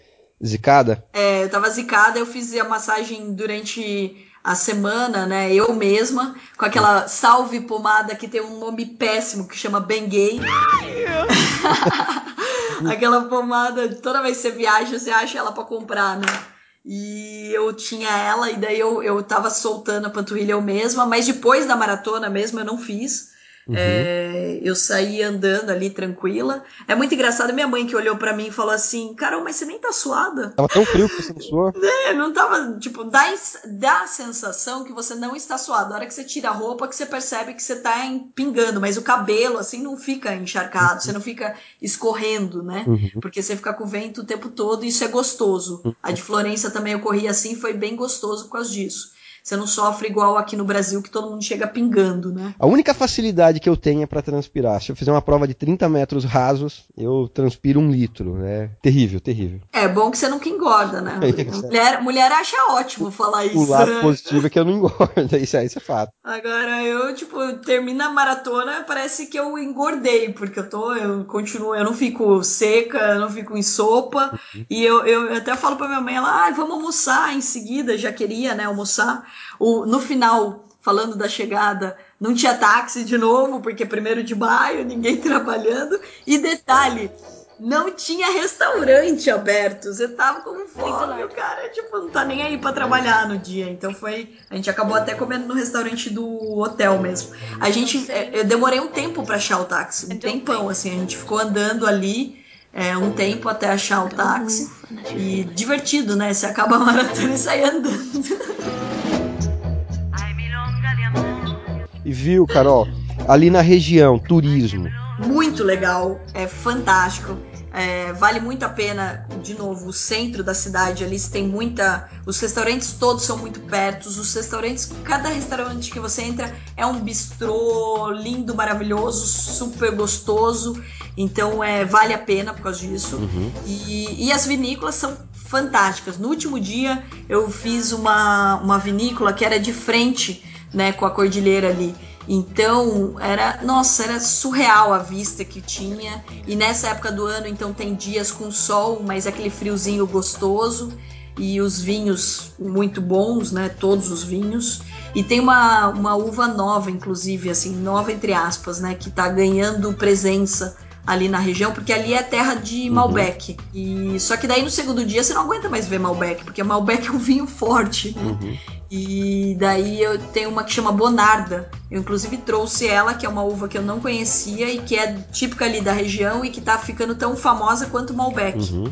zicada? 0.44 1.04
É, 1.12 1.44
eu 1.44 1.48
tava 1.48 1.68
zicada, 1.70 2.18
eu 2.18 2.26
fiz 2.26 2.54
a 2.56 2.64
massagem 2.64 3.34
durante 3.34 4.26
a 4.42 4.54
semana, 4.54 5.26
né? 5.26 5.52
Eu 5.52 5.74
mesma, 5.74 6.36
com 6.56 6.64
aquela 6.64 7.08
salve 7.08 7.60
pomada 7.60 8.14
que 8.14 8.28
tem 8.28 8.40
um 8.40 8.58
nome 8.58 8.86
péssimo 8.86 9.48
que 9.48 9.56
chama 9.56 9.80
Bengay. 9.80 10.40
aquela 12.88 13.22
pomada, 13.22 13.88
toda 13.96 14.22
vez 14.22 14.36
que 14.36 14.42
você 14.42 14.50
viaja, 14.52 14.98
você 14.98 15.10
acha 15.10 15.38
ela 15.38 15.52
pra 15.52 15.64
comprar, 15.64 16.18
né? 16.18 16.26
E 16.84 17.50
eu 17.52 17.72
tinha 17.72 18.08
ela, 18.08 18.48
e 18.48 18.56
daí 18.56 18.78
eu, 18.78 19.02
eu 19.02 19.20
tava 19.22 19.50
soltando 19.50 20.06
a 20.06 20.10
panturrilha 20.10 20.52
eu 20.52 20.62
mesma, 20.62 21.04
mas 21.04 21.26
depois 21.26 21.66
da 21.66 21.74
maratona 21.74 22.30
mesmo 22.30 22.60
eu 22.60 22.64
não 22.64 22.78
fiz. 22.78 23.34
Uhum. 23.68 23.74
É, 23.76 24.60
eu 24.62 24.76
saí 24.76 25.22
andando 25.22 25.70
ali 25.70 25.90
tranquila. 25.90 26.62
É 26.86 26.94
muito 26.94 27.14
engraçado. 27.14 27.52
Minha 27.52 27.66
mãe 27.66 27.84
que 27.84 27.96
olhou 27.96 28.16
para 28.16 28.32
mim 28.32 28.46
e 28.46 28.52
falou 28.52 28.72
assim: 28.72 29.12
Carol, 29.14 29.42
mas 29.42 29.56
você 29.56 29.64
nem 29.64 29.78
tá 29.78 29.92
suada. 29.92 30.50
Tava 30.50 30.68
tão 30.68 30.84
frio 30.84 31.08
que 31.08 31.22
você 31.22 31.32
não 31.32 31.40
suou? 31.40 31.72
É, 32.06 32.12
não 32.12 32.32
tava. 32.32 32.78
Tipo, 32.78 33.02
dá, 33.04 33.24
dá 33.64 34.02
a 34.02 34.06
sensação 34.06 34.84
que 34.84 34.92
você 34.92 35.14
não 35.14 35.34
está 35.34 35.58
suado. 35.58 35.92
A 35.92 35.96
hora 35.96 36.06
que 36.06 36.14
você 36.14 36.22
tira 36.22 36.50
a 36.50 36.52
roupa, 36.52 36.86
que 36.86 36.94
você 36.94 37.06
percebe 37.06 37.54
que 37.54 37.62
você 37.62 37.76
tá 37.76 37.94
pingando, 38.34 38.80
mas 38.80 38.96
o 38.96 39.02
cabelo, 39.02 39.58
assim, 39.58 39.82
não 39.82 39.96
fica 39.96 40.34
encharcado, 40.34 40.94
uhum. 40.94 41.00
você 41.00 41.12
não 41.12 41.20
fica 41.20 41.56
escorrendo, 41.82 42.62
né? 42.62 42.84
Uhum. 42.86 43.20
Porque 43.20 43.42
você 43.42 43.56
fica 43.56 43.72
com 43.72 43.84
o 43.84 43.86
vento 43.86 44.20
o 44.20 44.24
tempo 44.24 44.48
todo 44.48 44.84
e 44.84 44.88
isso 44.88 45.02
é 45.02 45.08
gostoso. 45.08 45.82
Uhum. 45.84 45.94
A 46.02 46.12
de 46.12 46.22
Florença 46.22 46.70
também 46.70 46.92
eu 46.92 47.00
corri 47.00 47.26
assim, 47.26 47.56
foi 47.56 47.72
bem 47.72 47.96
gostoso 47.96 48.44
por 48.44 48.52
causa 48.52 48.70
disso. 48.70 49.15
Você 49.46 49.56
não 49.56 49.68
sofre 49.68 50.08
igual 50.08 50.36
aqui 50.36 50.56
no 50.56 50.64
Brasil, 50.64 51.00
que 51.00 51.08
todo 51.08 51.30
mundo 51.30 51.44
chega 51.44 51.68
pingando, 51.68 52.32
né? 52.32 52.52
A 52.58 52.66
única 52.66 52.92
facilidade 52.92 53.60
que 53.60 53.68
eu 53.68 53.76
tenho 53.76 54.02
é 54.02 54.06
para 54.06 54.20
transpirar. 54.20 54.82
Se 54.82 54.90
eu 54.90 54.96
fizer 54.96 55.12
uma 55.12 55.22
prova 55.22 55.46
de 55.46 55.54
30 55.54 55.88
metros 55.88 56.24
rasos, 56.24 56.82
eu 56.98 57.30
transpiro 57.32 57.78
um 57.78 57.88
litro. 57.88 58.44
É 58.44 58.68
terrível, 58.82 59.20
terrível. 59.20 59.60
É 59.72 59.86
bom 59.86 60.10
que 60.10 60.18
você 60.18 60.28
nunca 60.28 60.48
engorda, 60.48 61.00
né? 61.00 61.20
mulher, 61.62 62.02
mulher 62.02 62.32
acha 62.32 62.56
ótimo 62.72 63.12
falar 63.12 63.44
isso. 63.44 63.56
O 63.56 63.68
lado 63.68 63.94
né? 63.94 64.00
positivo 64.00 64.48
é 64.48 64.50
que 64.50 64.58
eu 64.58 64.64
não 64.64 64.72
engordo, 64.72 65.14
isso, 65.38 65.56
isso 65.58 65.78
é 65.78 65.80
fato. 65.80 66.10
Agora, 66.24 66.82
eu, 66.82 67.14
tipo, 67.14 67.38
termino 67.58 68.02
a 68.02 68.10
maratona, 68.10 68.82
parece 68.84 69.28
que 69.28 69.38
eu 69.38 69.56
engordei, 69.56 70.32
porque 70.32 70.58
eu 70.58 70.68
tô, 70.68 70.92
eu 70.92 71.24
continuo, 71.24 71.72
eu 71.72 71.84
não 71.84 71.94
fico 71.94 72.42
seca, 72.42 72.98
eu 72.98 73.20
não 73.20 73.30
fico 73.30 73.56
em 73.56 73.62
sopa. 73.62 74.36
Uhum. 74.52 74.66
E 74.68 74.84
eu, 74.84 75.06
eu 75.06 75.36
até 75.36 75.54
falo 75.54 75.76
pra 75.76 75.86
minha 75.86 76.00
mãe, 76.00 76.16
ela, 76.16 76.48
ah, 76.48 76.50
vamos 76.50 76.72
almoçar 76.72 77.32
em 77.32 77.40
seguida, 77.40 77.96
já 77.96 78.10
queria, 78.10 78.52
né, 78.52 78.64
almoçar. 78.64 79.24
O, 79.58 79.86
no 79.86 80.00
final, 80.00 80.64
falando 80.80 81.16
da 81.16 81.28
chegada, 81.28 81.96
não 82.20 82.34
tinha 82.34 82.54
táxi 82.54 83.04
de 83.04 83.18
novo, 83.18 83.60
porque 83.60 83.82
é 83.82 83.86
primeiro 83.86 84.22
de 84.22 84.34
maio, 84.34 84.84
ninguém 84.84 85.16
trabalhando. 85.20 86.00
E 86.26 86.38
detalhe, 86.38 87.10
não 87.58 87.90
tinha 87.90 88.30
restaurante 88.30 89.30
aberto. 89.30 89.92
Você 89.92 90.08
tava 90.08 90.40
com 90.42 90.66
fome, 90.68 91.24
o 91.24 91.28
cara, 91.28 91.68
tipo, 91.70 91.98
não 91.98 92.08
tá 92.08 92.24
nem 92.24 92.42
aí 92.42 92.58
para 92.58 92.72
trabalhar 92.72 93.28
no 93.28 93.38
dia. 93.38 93.68
Então 93.68 93.92
foi. 93.92 94.36
A 94.50 94.56
gente 94.56 94.70
acabou 94.70 94.96
até 94.96 95.14
comendo 95.14 95.46
no 95.46 95.54
restaurante 95.54 96.10
do 96.10 96.58
hotel 96.58 97.00
mesmo. 97.00 97.32
A 97.60 97.70
gente. 97.70 98.10
É, 98.10 98.30
eu 98.32 98.44
demorei 98.44 98.78
um 98.78 98.88
tempo 98.88 99.24
para 99.24 99.36
achar 99.36 99.60
o 99.60 99.64
táxi. 99.64 100.06
Um 100.12 100.18
tempão, 100.18 100.68
assim. 100.68 100.90
A 100.90 101.00
gente 101.00 101.16
ficou 101.16 101.38
andando 101.38 101.86
ali. 101.86 102.44
É, 102.72 102.94
um 102.94 103.10
tempo 103.10 103.48
até 103.48 103.70
achar 103.70 104.04
o 104.04 104.08
táxi. 104.10 104.70
E 105.16 105.44
divertido, 105.44 106.14
né? 106.14 106.32
Você 106.34 106.44
acaba 106.44 106.76
a 106.76 106.78
maratona 106.78 107.34
e 107.34 107.38
sai 107.38 107.64
andando. 107.64 107.96
E 112.06 112.12
viu, 112.12 112.46
Carol, 112.46 112.86
ali 113.26 113.50
na 113.50 113.60
região, 113.60 114.16
turismo. 114.16 114.88
Muito 115.26 115.64
legal, 115.64 116.20
é 116.32 116.46
fantástico. 116.46 117.36
É, 117.72 118.12
vale 118.12 118.38
muito 118.38 118.62
a 118.62 118.68
pena, 118.68 119.26
de 119.42 119.54
novo, 119.54 119.88
o 119.88 119.92
centro 119.92 120.44
da 120.44 120.54
cidade 120.54 121.02
ali 121.02 121.18
tem 121.18 121.48
muita. 121.48 122.08
Os 122.24 122.38
restaurantes 122.38 122.92
todos 122.92 123.24
são 123.24 123.36
muito 123.36 123.58
perto. 123.58 124.06
Os 124.06 124.32
restaurantes, 124.32 124.92
cada 125.02 125.30
restaurante 125.30 125.90
que 125.90 125.98
você 125.98 126.22
entra 126.22 126.54
é 126.76 126.86
um 126.86 127.00
bistrô 127.00 128.12
lindo, 128.12 128.54
maravilhoso, 128.54 129.26
super 129.26 129.90
gostoso. 129.90 130.80
Então 131.16 131.62
é, 131.62 131.84
vale 131.84 132.14
a 132.14 132.18
pena 132.18 132.54
por 132.54 132.62
causa 132.62 132.86
disso. 132.86 133.16
Uhum. 133.16 133.50
E, 133.66 134.26
e 134.26 134.32
as 134.32 134.46
vinícolas 134.46 134.94
são 134.94 135.16
fantásticas. 135.32 136.18
No 136.18 136.28
último 136.28 136.60
dia 136.60 137.02
eu 137.28 137.50
fiz 137.50 137.90
uma, 137.90 138.60
uma 138.62 138.78
vinícola 138.78 139.32
que 139.32 139.44
era 139.44 139.58
de 139.58 139.72
frente 139.72 140.44
né, 140.76 140.92
com 140.92 141.06
a 141.06 141.10
cordilheira 141.10 141.70
ali. 141.70 141.94
Então, 142.28 143.14
era, 143.18 143.60
nossa, 143.62 144.04
era 144.04 144.20
surreal 144.20 144.92
a 144.92 144.98
vista 144.98 145.42
que 145.42 145.62
tinha. 145.62 146.22
E 146.46 146.54
nessa 146.54 146.88
época 146.88 147.10
do 147.10 147.24
ano, 147.24 147.46
então 147.46 147.72
tem 147.72 147.94
dias 147.94 148.30
com 148.30 148.50
sol, 148.50 149.02
mas 149.04 149.26
aquele 149.26 149.48
friozinho 149.48 150.06
gostoso 150.06 150.92
e 151.38 151.60
os 151.60 151.80
vinhos 151.80 152.52
muito 152.58 153.00
bons, 153.00 153.52
né? 153.52 153.70
Todos 153.70 154.10
os 154.10 154.22
vinhos. 154.22 154.82
E 155.14 155.22
tem 155.22 155.40
uma, 155.40 155.88
uma 155.88 156.14
uva 156.14 156.46
nova, 156.46 156.90
inclusive, 156.90 157.48
assim, 157.48 157.74
nova 157.74 158.12
entre 158.12 158.34
aspas, 158.34 158.80
né? 158.80 158.94
Que 158.94 159.10
tá 159.10 159.28
ganhando 159.28 159.94
presença 159.94 160.76
ali 161.06 161.28
na 161.28 161.38
região, 161.38 161.72
porque 161.72 161.92
ali 161.92 162.12
é 162.12 162.22
terra 162.22 162.54
de 162.54 162.88
uhum. 162.88 162.96
Malbec. 162.96 163.56
E 163.72 164.18
só 164.18 164.36
que 164.36 164.46
daí 164.46 164.62
no 164.62 164.70
segundo 164.70 165.06
dia 165.06 165.22
você 165.22 165.32
não 165.32 165.42
aguenta 165.42 165.68
mais 165.68 165.86
ver 165.86 166.00
Malbec, 166.00 166.44
porque 166.44 166.62
Malbec 166.62 167.06
é 167.06 167.12
um 167.12 167.18
vinho 167.18 167.46
forte. 167.46 168.14
Né? 168.16 168.22
Uhum. 168.22 168.56
E 168.98 169.54
daí 169.56 170.02
eu 170.02 170.18
tenho 170.18 170.48
uma 170.48 170.64
que 170.64 170.72
chama 170.72 170.90
Bonarda. 170.90 171.70
Eu 171.90 172.00
inclusive 172.00 172.38
trouxe 172.38 172.88
ela, 172.88 173.12
que 173.12 173.26
é 173.26 173.28
uma 173.28 173.42
uva 173.42 173.68
que 173.68 173.76
eu 173.76 173.82
não 173.82 174.00
conhecia 174.00 174.70
e 174.72 174.78
que 174.78 174.96
é 174.96 175.12
típica 175.30 175.66
ali 175.66 175.82
da 175.82 175.92
região 175.92 176.42
e 176.42 176.50
que 176.50 176.62
tá 176.62 176.78
ficando 176.78 177.14
tão 177.14 177.36
famosa 177.36 177.86
quanto 177.86 178.14
Malbec. 178.14 178.72
Uhum. 178.72 178.90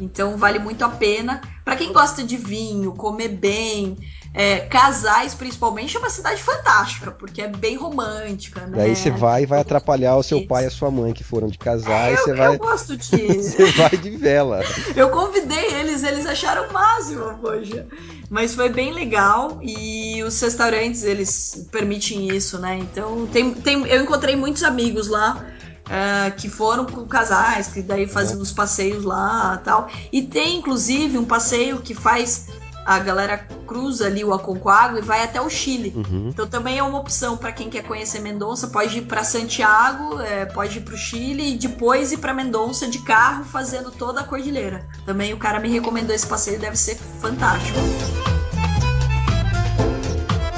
Então 0.00 0.36
vale 0.36 0.60
muito 0.60 0.84
a 0.84 0.88
pena. 0.88 1.40
Para 1.64 1.74
quem 1.74 1.92
gosta 1.92 2.22
de 2.22 2.36
vinho, 2.36 2.92
comer 2.92 3.28
bem, 3.28 3.96
é, 4.32 4.60
casais, 4.60 5.34
principalmente, 5.34 5.96
é 5.96 5.98
uma 5.98 6.08
cidade 6.08 6.40
fantástica, 6.40 7.10
porque 7.10 7.42
é 7.42 7.48
bem 7.48 7.76
romântica, 7.76 8.60
né? 8.60 8.76
Daí 8.76 8.94
você 8.94 9.10
vai 9.10 9.42
e 9.42 9.46
vai 9.46 9.60
atrapalhar 9.60 10.16
o 10.16 10.22
seu 10.22 10.46
pai 10.46 10.64
e 10.64 10.66
a 10.68 10.70
sua 10.70 10.88
mãe 10.88 11.12
que 11.12 11.24
foram 11.24 11.48
de 11.48 11.58
casais. 11.58 12.18
É, 12.26 12.30
eu, 12.30 12.36
vai... 12.36 12.54
eu 12.54 12.58
gosto 12.58 12.94
disso. 12.96 13.56
você 13.56 13.72
vai 13.72 13.90
de 13.90 14.10
vela. 14.10 14.60
Eu 14.94 15.10
convidei 15.10 15.74
eles, 15.74 16.04
eles 16.04 16.26
acharam 16.26 16.68
o 16.68 16.72
máximo, 16.72 17.38
poxa. 17.40 17.86
Mas 18.28 18.54
foi 18.54 18.68
bem 18.68 18.92
legal 18.92 19.58
e 19.60 20.22
os 20.22 20.40
restaurantes, 20.40 21.02
eles 21.02 21.66
permitem 21.72 22.28
isso, 22.28 22.56
né? 22.60 22.78
Então, 22.78 23.26
tem, 23.26 23.52
tem, 23.52 23.84
eu 23.88 24.02
encontrei 24.02 24.36
muitos 24.36 24.62
amigos 24.62 25.08
lá. 25.08 25.44
Uh, 25.90 26.30
que 26.36 26.48
foram 26.48 26.86
com 26.86 27.04
casais, 27.04 27.66
que 27.66 27.82
daí 27.82 28.06
faziam 28.06 28.40
os 28.40 28.52
passeios 28.52 29.02
lá 29.02 29.60
tal. 29.64 29.88
E 30.12 30.22
tem 30.22 30.58
inclusive 30.58 31.18
um 31.18 31.24
passeio 31.24 31.80
que 31.80 31.94
faz 31.94 32.46
a 32.84 32.98
galera 32.98 33.38
cruza 33.66 34.06
ali 34.06 34.24
o 34.24 34.32
Aconcagua 34.32 34.98
e 34.98 35.02
vai 35.02 35.22
até 35.22 35.40
o 35.40 35.48
Chile. 35.48 35.92
Uhum. 35.96 36.28
Então 36.28 36.46
também 36.46 36.78
é 36.78 36.82
uma 36.82 36.98
opção 36.98 37.36
para 37.36 37.52
quem 37.52 37.70
quer 37.70 37.82
conhecer 37.82 38.20
Mendonça, 38.20 38.68
pode 38.68 38.98
ir 38.98 39.02
para 39.02 39.22
Santiago, 39.22 40.20
é, 40.20 40.46
pode 40.46 40.78
ir 40.78 40.80
para 40.82 40.94
o 40.94 40.98
Chile 40.98 41.54
e 41.54 41.56
depois 41.56 42.12
ir 42.12 42.18
para 42.18 42.34
Mendonça 42.34 42.88
de 42.88 42.98
carro 43.00 43.44
fazendo 43.44 43.90
toda 43.90 44.20
a 44.20 44.24
cordilheira. 44.24 44.86
Também 45.06 45.32
o 45.32 45.36
cara 45.36 45.60
me 45.60 45.68
recomendou 45.68 46.14
esse 46.14 46.26
passeio, 46.26 46.58
deve 46.58 46.76
ser 46.76 46.96
fantástico. 46.96 47.78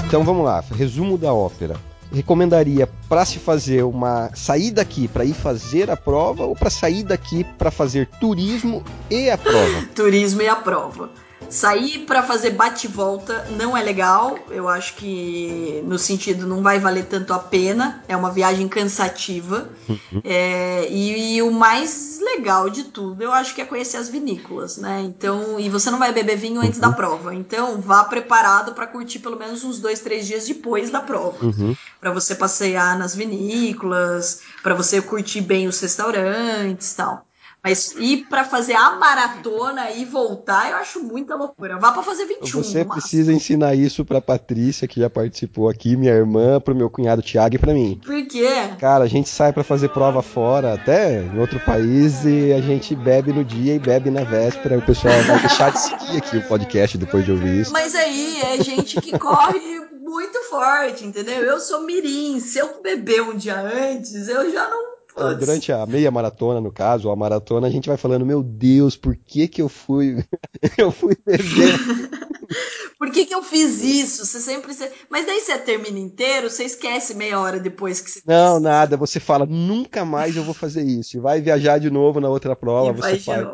Então 0.06 0.24
vamos 0.24 0.44
lá, 0.44 0.62
resumo 0.76 1.16
da 1.16 1.32
ópera 1.32 1.76
recomendaria 2.12 2.88
para 3.08 3.24
se 3.24 3.38
fazer 3.38 3.82
uma 3.84 4.30
sair 4.34 4.70
daqui 4.70 5.08
para 5.08 5.24
ir 5.24 5.32
fazer 5.32 5.90
a 5.90 5.96
prova 5.96 6.44
ou 6.44 6.54
para 6.54 6.70
sair 6.70 7.02
daqui 7.02 7.42
para 7.42 7.70
fazer 7.70 8.06
turismo 8.20 8.84
e 9.10 9.30
a 9.30 9.38
prova? 9.38 9.82
turismo 9.94 10.42
e 10.42 10.48
a 10.48 10.56
prova. 10.56 11.10
Sair 11.52 12.06
para 12.06 12.22
fazer 12.22 12.52
bate-volta 12.52 13.46
não 13.58 13.76
é 13.76 13.82
legal. 13.82 14.38
Eu 14.48 14.70
acho 14.70 14.94
que 14.94 15.82
no 15.84 15.98
sentido 15.98 16.46
não 16.46 16.62
vai 16.62 16.78
valer 16.78 17.04
tanto 17.04 17.34
a 17.34 17.38
pena. 17.38 18.02
É 18.08 18.16
uma 18.16 18.30
viagem 18.30 18.66
cansativa. 18.66 19.68
Uhum. 19.86 20.22
É, 20.24 20.88
e, 20.88 21.36
e, 21.36 21.42
o 21.42 21.50
mais 21.50 22.18
legal 22.22 22.70
de 22.70 22.84
tudo, 22.84 23.22
eu 23.22 23.30
acho 23.30 23.54
que 23.54 23.60
é 23.60 23.66
conhecer 23.66 23.98
as 23.98 24.08
vinícolas, 24.08 24.78
né? 24.78 25.02
Então, 25.02 25.60
e 25.60 25.68
você 25.68 25.90
não 25.90 25.98
vai 25.98 26.10
beber 26.10 26.38
vinho 26.38 26.58
antes 26.58 26.80
uhum. 26.80 26.88
da 26.88 26.92
prova. 26.92 27.34
Então, 27.34 27.82
vá 27.82 28.02
preparado 28.04 28.72
para 28.72 28.86
curtir 28.86 29.18
pelo 29.18 29.38
menos 29.38 29.62
uns 29.62 29.78
dois, 29.78 30.00
três 30.00 30.26
dias 30.26 30.46
depois 30.46 30.88
da 30.88 31.00
prova, 31.00 31.44
uhum. 31.44 31.76
para 32.00 32.12
você 32.12 32.34
passear 32.34 32.98
nas 32.98 33.14
vinícolas, 33.14 34.40
para 34.62 34.74
você 34.74 35.02
curtir 35.02 35.42
bem 35.42 35.68
os 35.68 35.78
restaurantes, 35.78 36.94
tal. 36.94 37.26
Mas 37.64 37.94
ir 37.96 38.26
para 38.28 38.44
fazer 38.44 38.74
a 38.74 38.96
maratona 38.96 39.92
e 39.92 40.04
voltar, 40.04 40.72
eu 40.72 40.76
acho 40.78 41.00
muita 41.00 41.36
loucura. 41.36 41.78
Vá 41.78 41.92
para 41.92 42.02
fazer 42.02 42.26
21. 42.26 42.62
Você 42.62 42.84
precisa 42.84 43.32
ensinar 43.32 43.76
isso 43.76 44.04
para 44.04 44.20
Patrícia, 44.20 44.88
que 44.88 44.98
já 44.98 45.08
participou 45.08 45.68
aqui, 45.68 45.96
minha 45.96 46.12
irmã, 46.12 46.60
pro 46.60 46.74
meu 46.74 46.90
cunhado 46.90 47.22
Thiago 47.22 47.54
e 47.54 47.58
para 47.58 47.72
mim. 47.72 48.00
Por 48.04 48.26
quê? 48.26 48.48
Cara, 48.80 49.04
a 49.04 49.06
gente 49.06 49.28
sai 49.28 49.52
para 49.52 49.62
fazer 49.62 49.90
prova 49.90 50.22
fora, 50.22 50.74
até 50.74 51.22
em 51.22 51.38
outro 51.38 51.60
país, 51.60 52.24
e 52.24 52.52
a 52.52 52.60
gente 52.60 52.96
bebe 52.96 53.32
no 53.32 53.44
dia 53.44 53.76
e 53.76 53.78
bebe 53.78 54.10
na 54.10 54.24
véspera. 54.24 54.78
O 54.78 54.82
pessoal 54.82 55.14
vai 55.22 55.38
deixar 55.38 55.70
de 55.70 55.80
seguir 55.80 56.16
aqui 56.16 56.38
o 56.38 56.48
podcast 56.48 56.98
depois 56.98 57.24
de 57.24 57.30
ouvir 57.30 57.60
isso. 57.60 57.72
Mas 57.72 57.94
aí 57.94 58.40
é 58.40 58.60
gente 58.60 59.00
que 59.00 59.16
corre 59.16 59.80
muito 60.00 60.42
forte, 60.50 61.04
entendeu? 61.04 61.42
Eu 61.42 61.60
sou 61.60 61.82
mirim. 61.82 62.40
Se 62.40 62.58
eu 62.58 62.82
beber 62.82 63.22
um 63.22 63.36
dia 63.36 63.60
antes, 63.60 64.28
eu 64.28 64.50
já 64.50 64.68
não 64.68 64.92
durante 65.38 65.72
a 65.72 65.86
meia 65.86 66.10
maratona, 66.10 66.60
no 66.60 66.72
caso, 66.72 67.08
ou 67.08 67.12
a 67.12 67.16
maratona, 67.16 67.66
a 67.66 67.70
gente 67.70 67.88
vai 67.88 67.96
falando, 67.96 68.24
meu 68.24 68.42
Deus, 68.42 68.96
por 68.96 69.16
que 69.16 69.46
que 69.46 69.60
eu 69.60 69.68
fui, 69.68 70.24
eu 70.78 70.90
fui 70.90 71.16
beber? 71.24 71.78
por 72.98 73.10
que 73.10 73.26
que 73.26 73.34
eu 73.34 73.42
fiz 73.42 73.82
isso? 73.82 74.24
Você 74.24 74.40
sempre, 74.40 74.74
mas 75.10 75.26
daí 75.26 75.40
você 75.40 75.58
termina 75.58 75.98
inteiro, 75.98 76.48
você 76.48 76.64
esquece 76.64 77.14
meia 77.14 77.38
hora 77.40 77.60
depois 77.60 78.00
que 78.00 78.10
você 78.10 78.22
Não, 78.26 78.58
nada, 78.58 78.96
você 78.96 79.20
fala, 79.20 79.44
nunca 79.44 80.04
mais 80.04 80.36
eu 80.36 80.44
vou 80.44 80.54
fazer 80.54 80.82
isso, 80.82 81.16
e 81.16 81.20
vai 81.20 81.40
viajar 81.40 81.78
de 81.78 81.90
novo 81.90 82.20
na 82.20 82.28
outra 82.28 82.56
prova, 82.56 82.90
e 82.90 83.02
você 83.02 83.18
faz. 83.18 83.46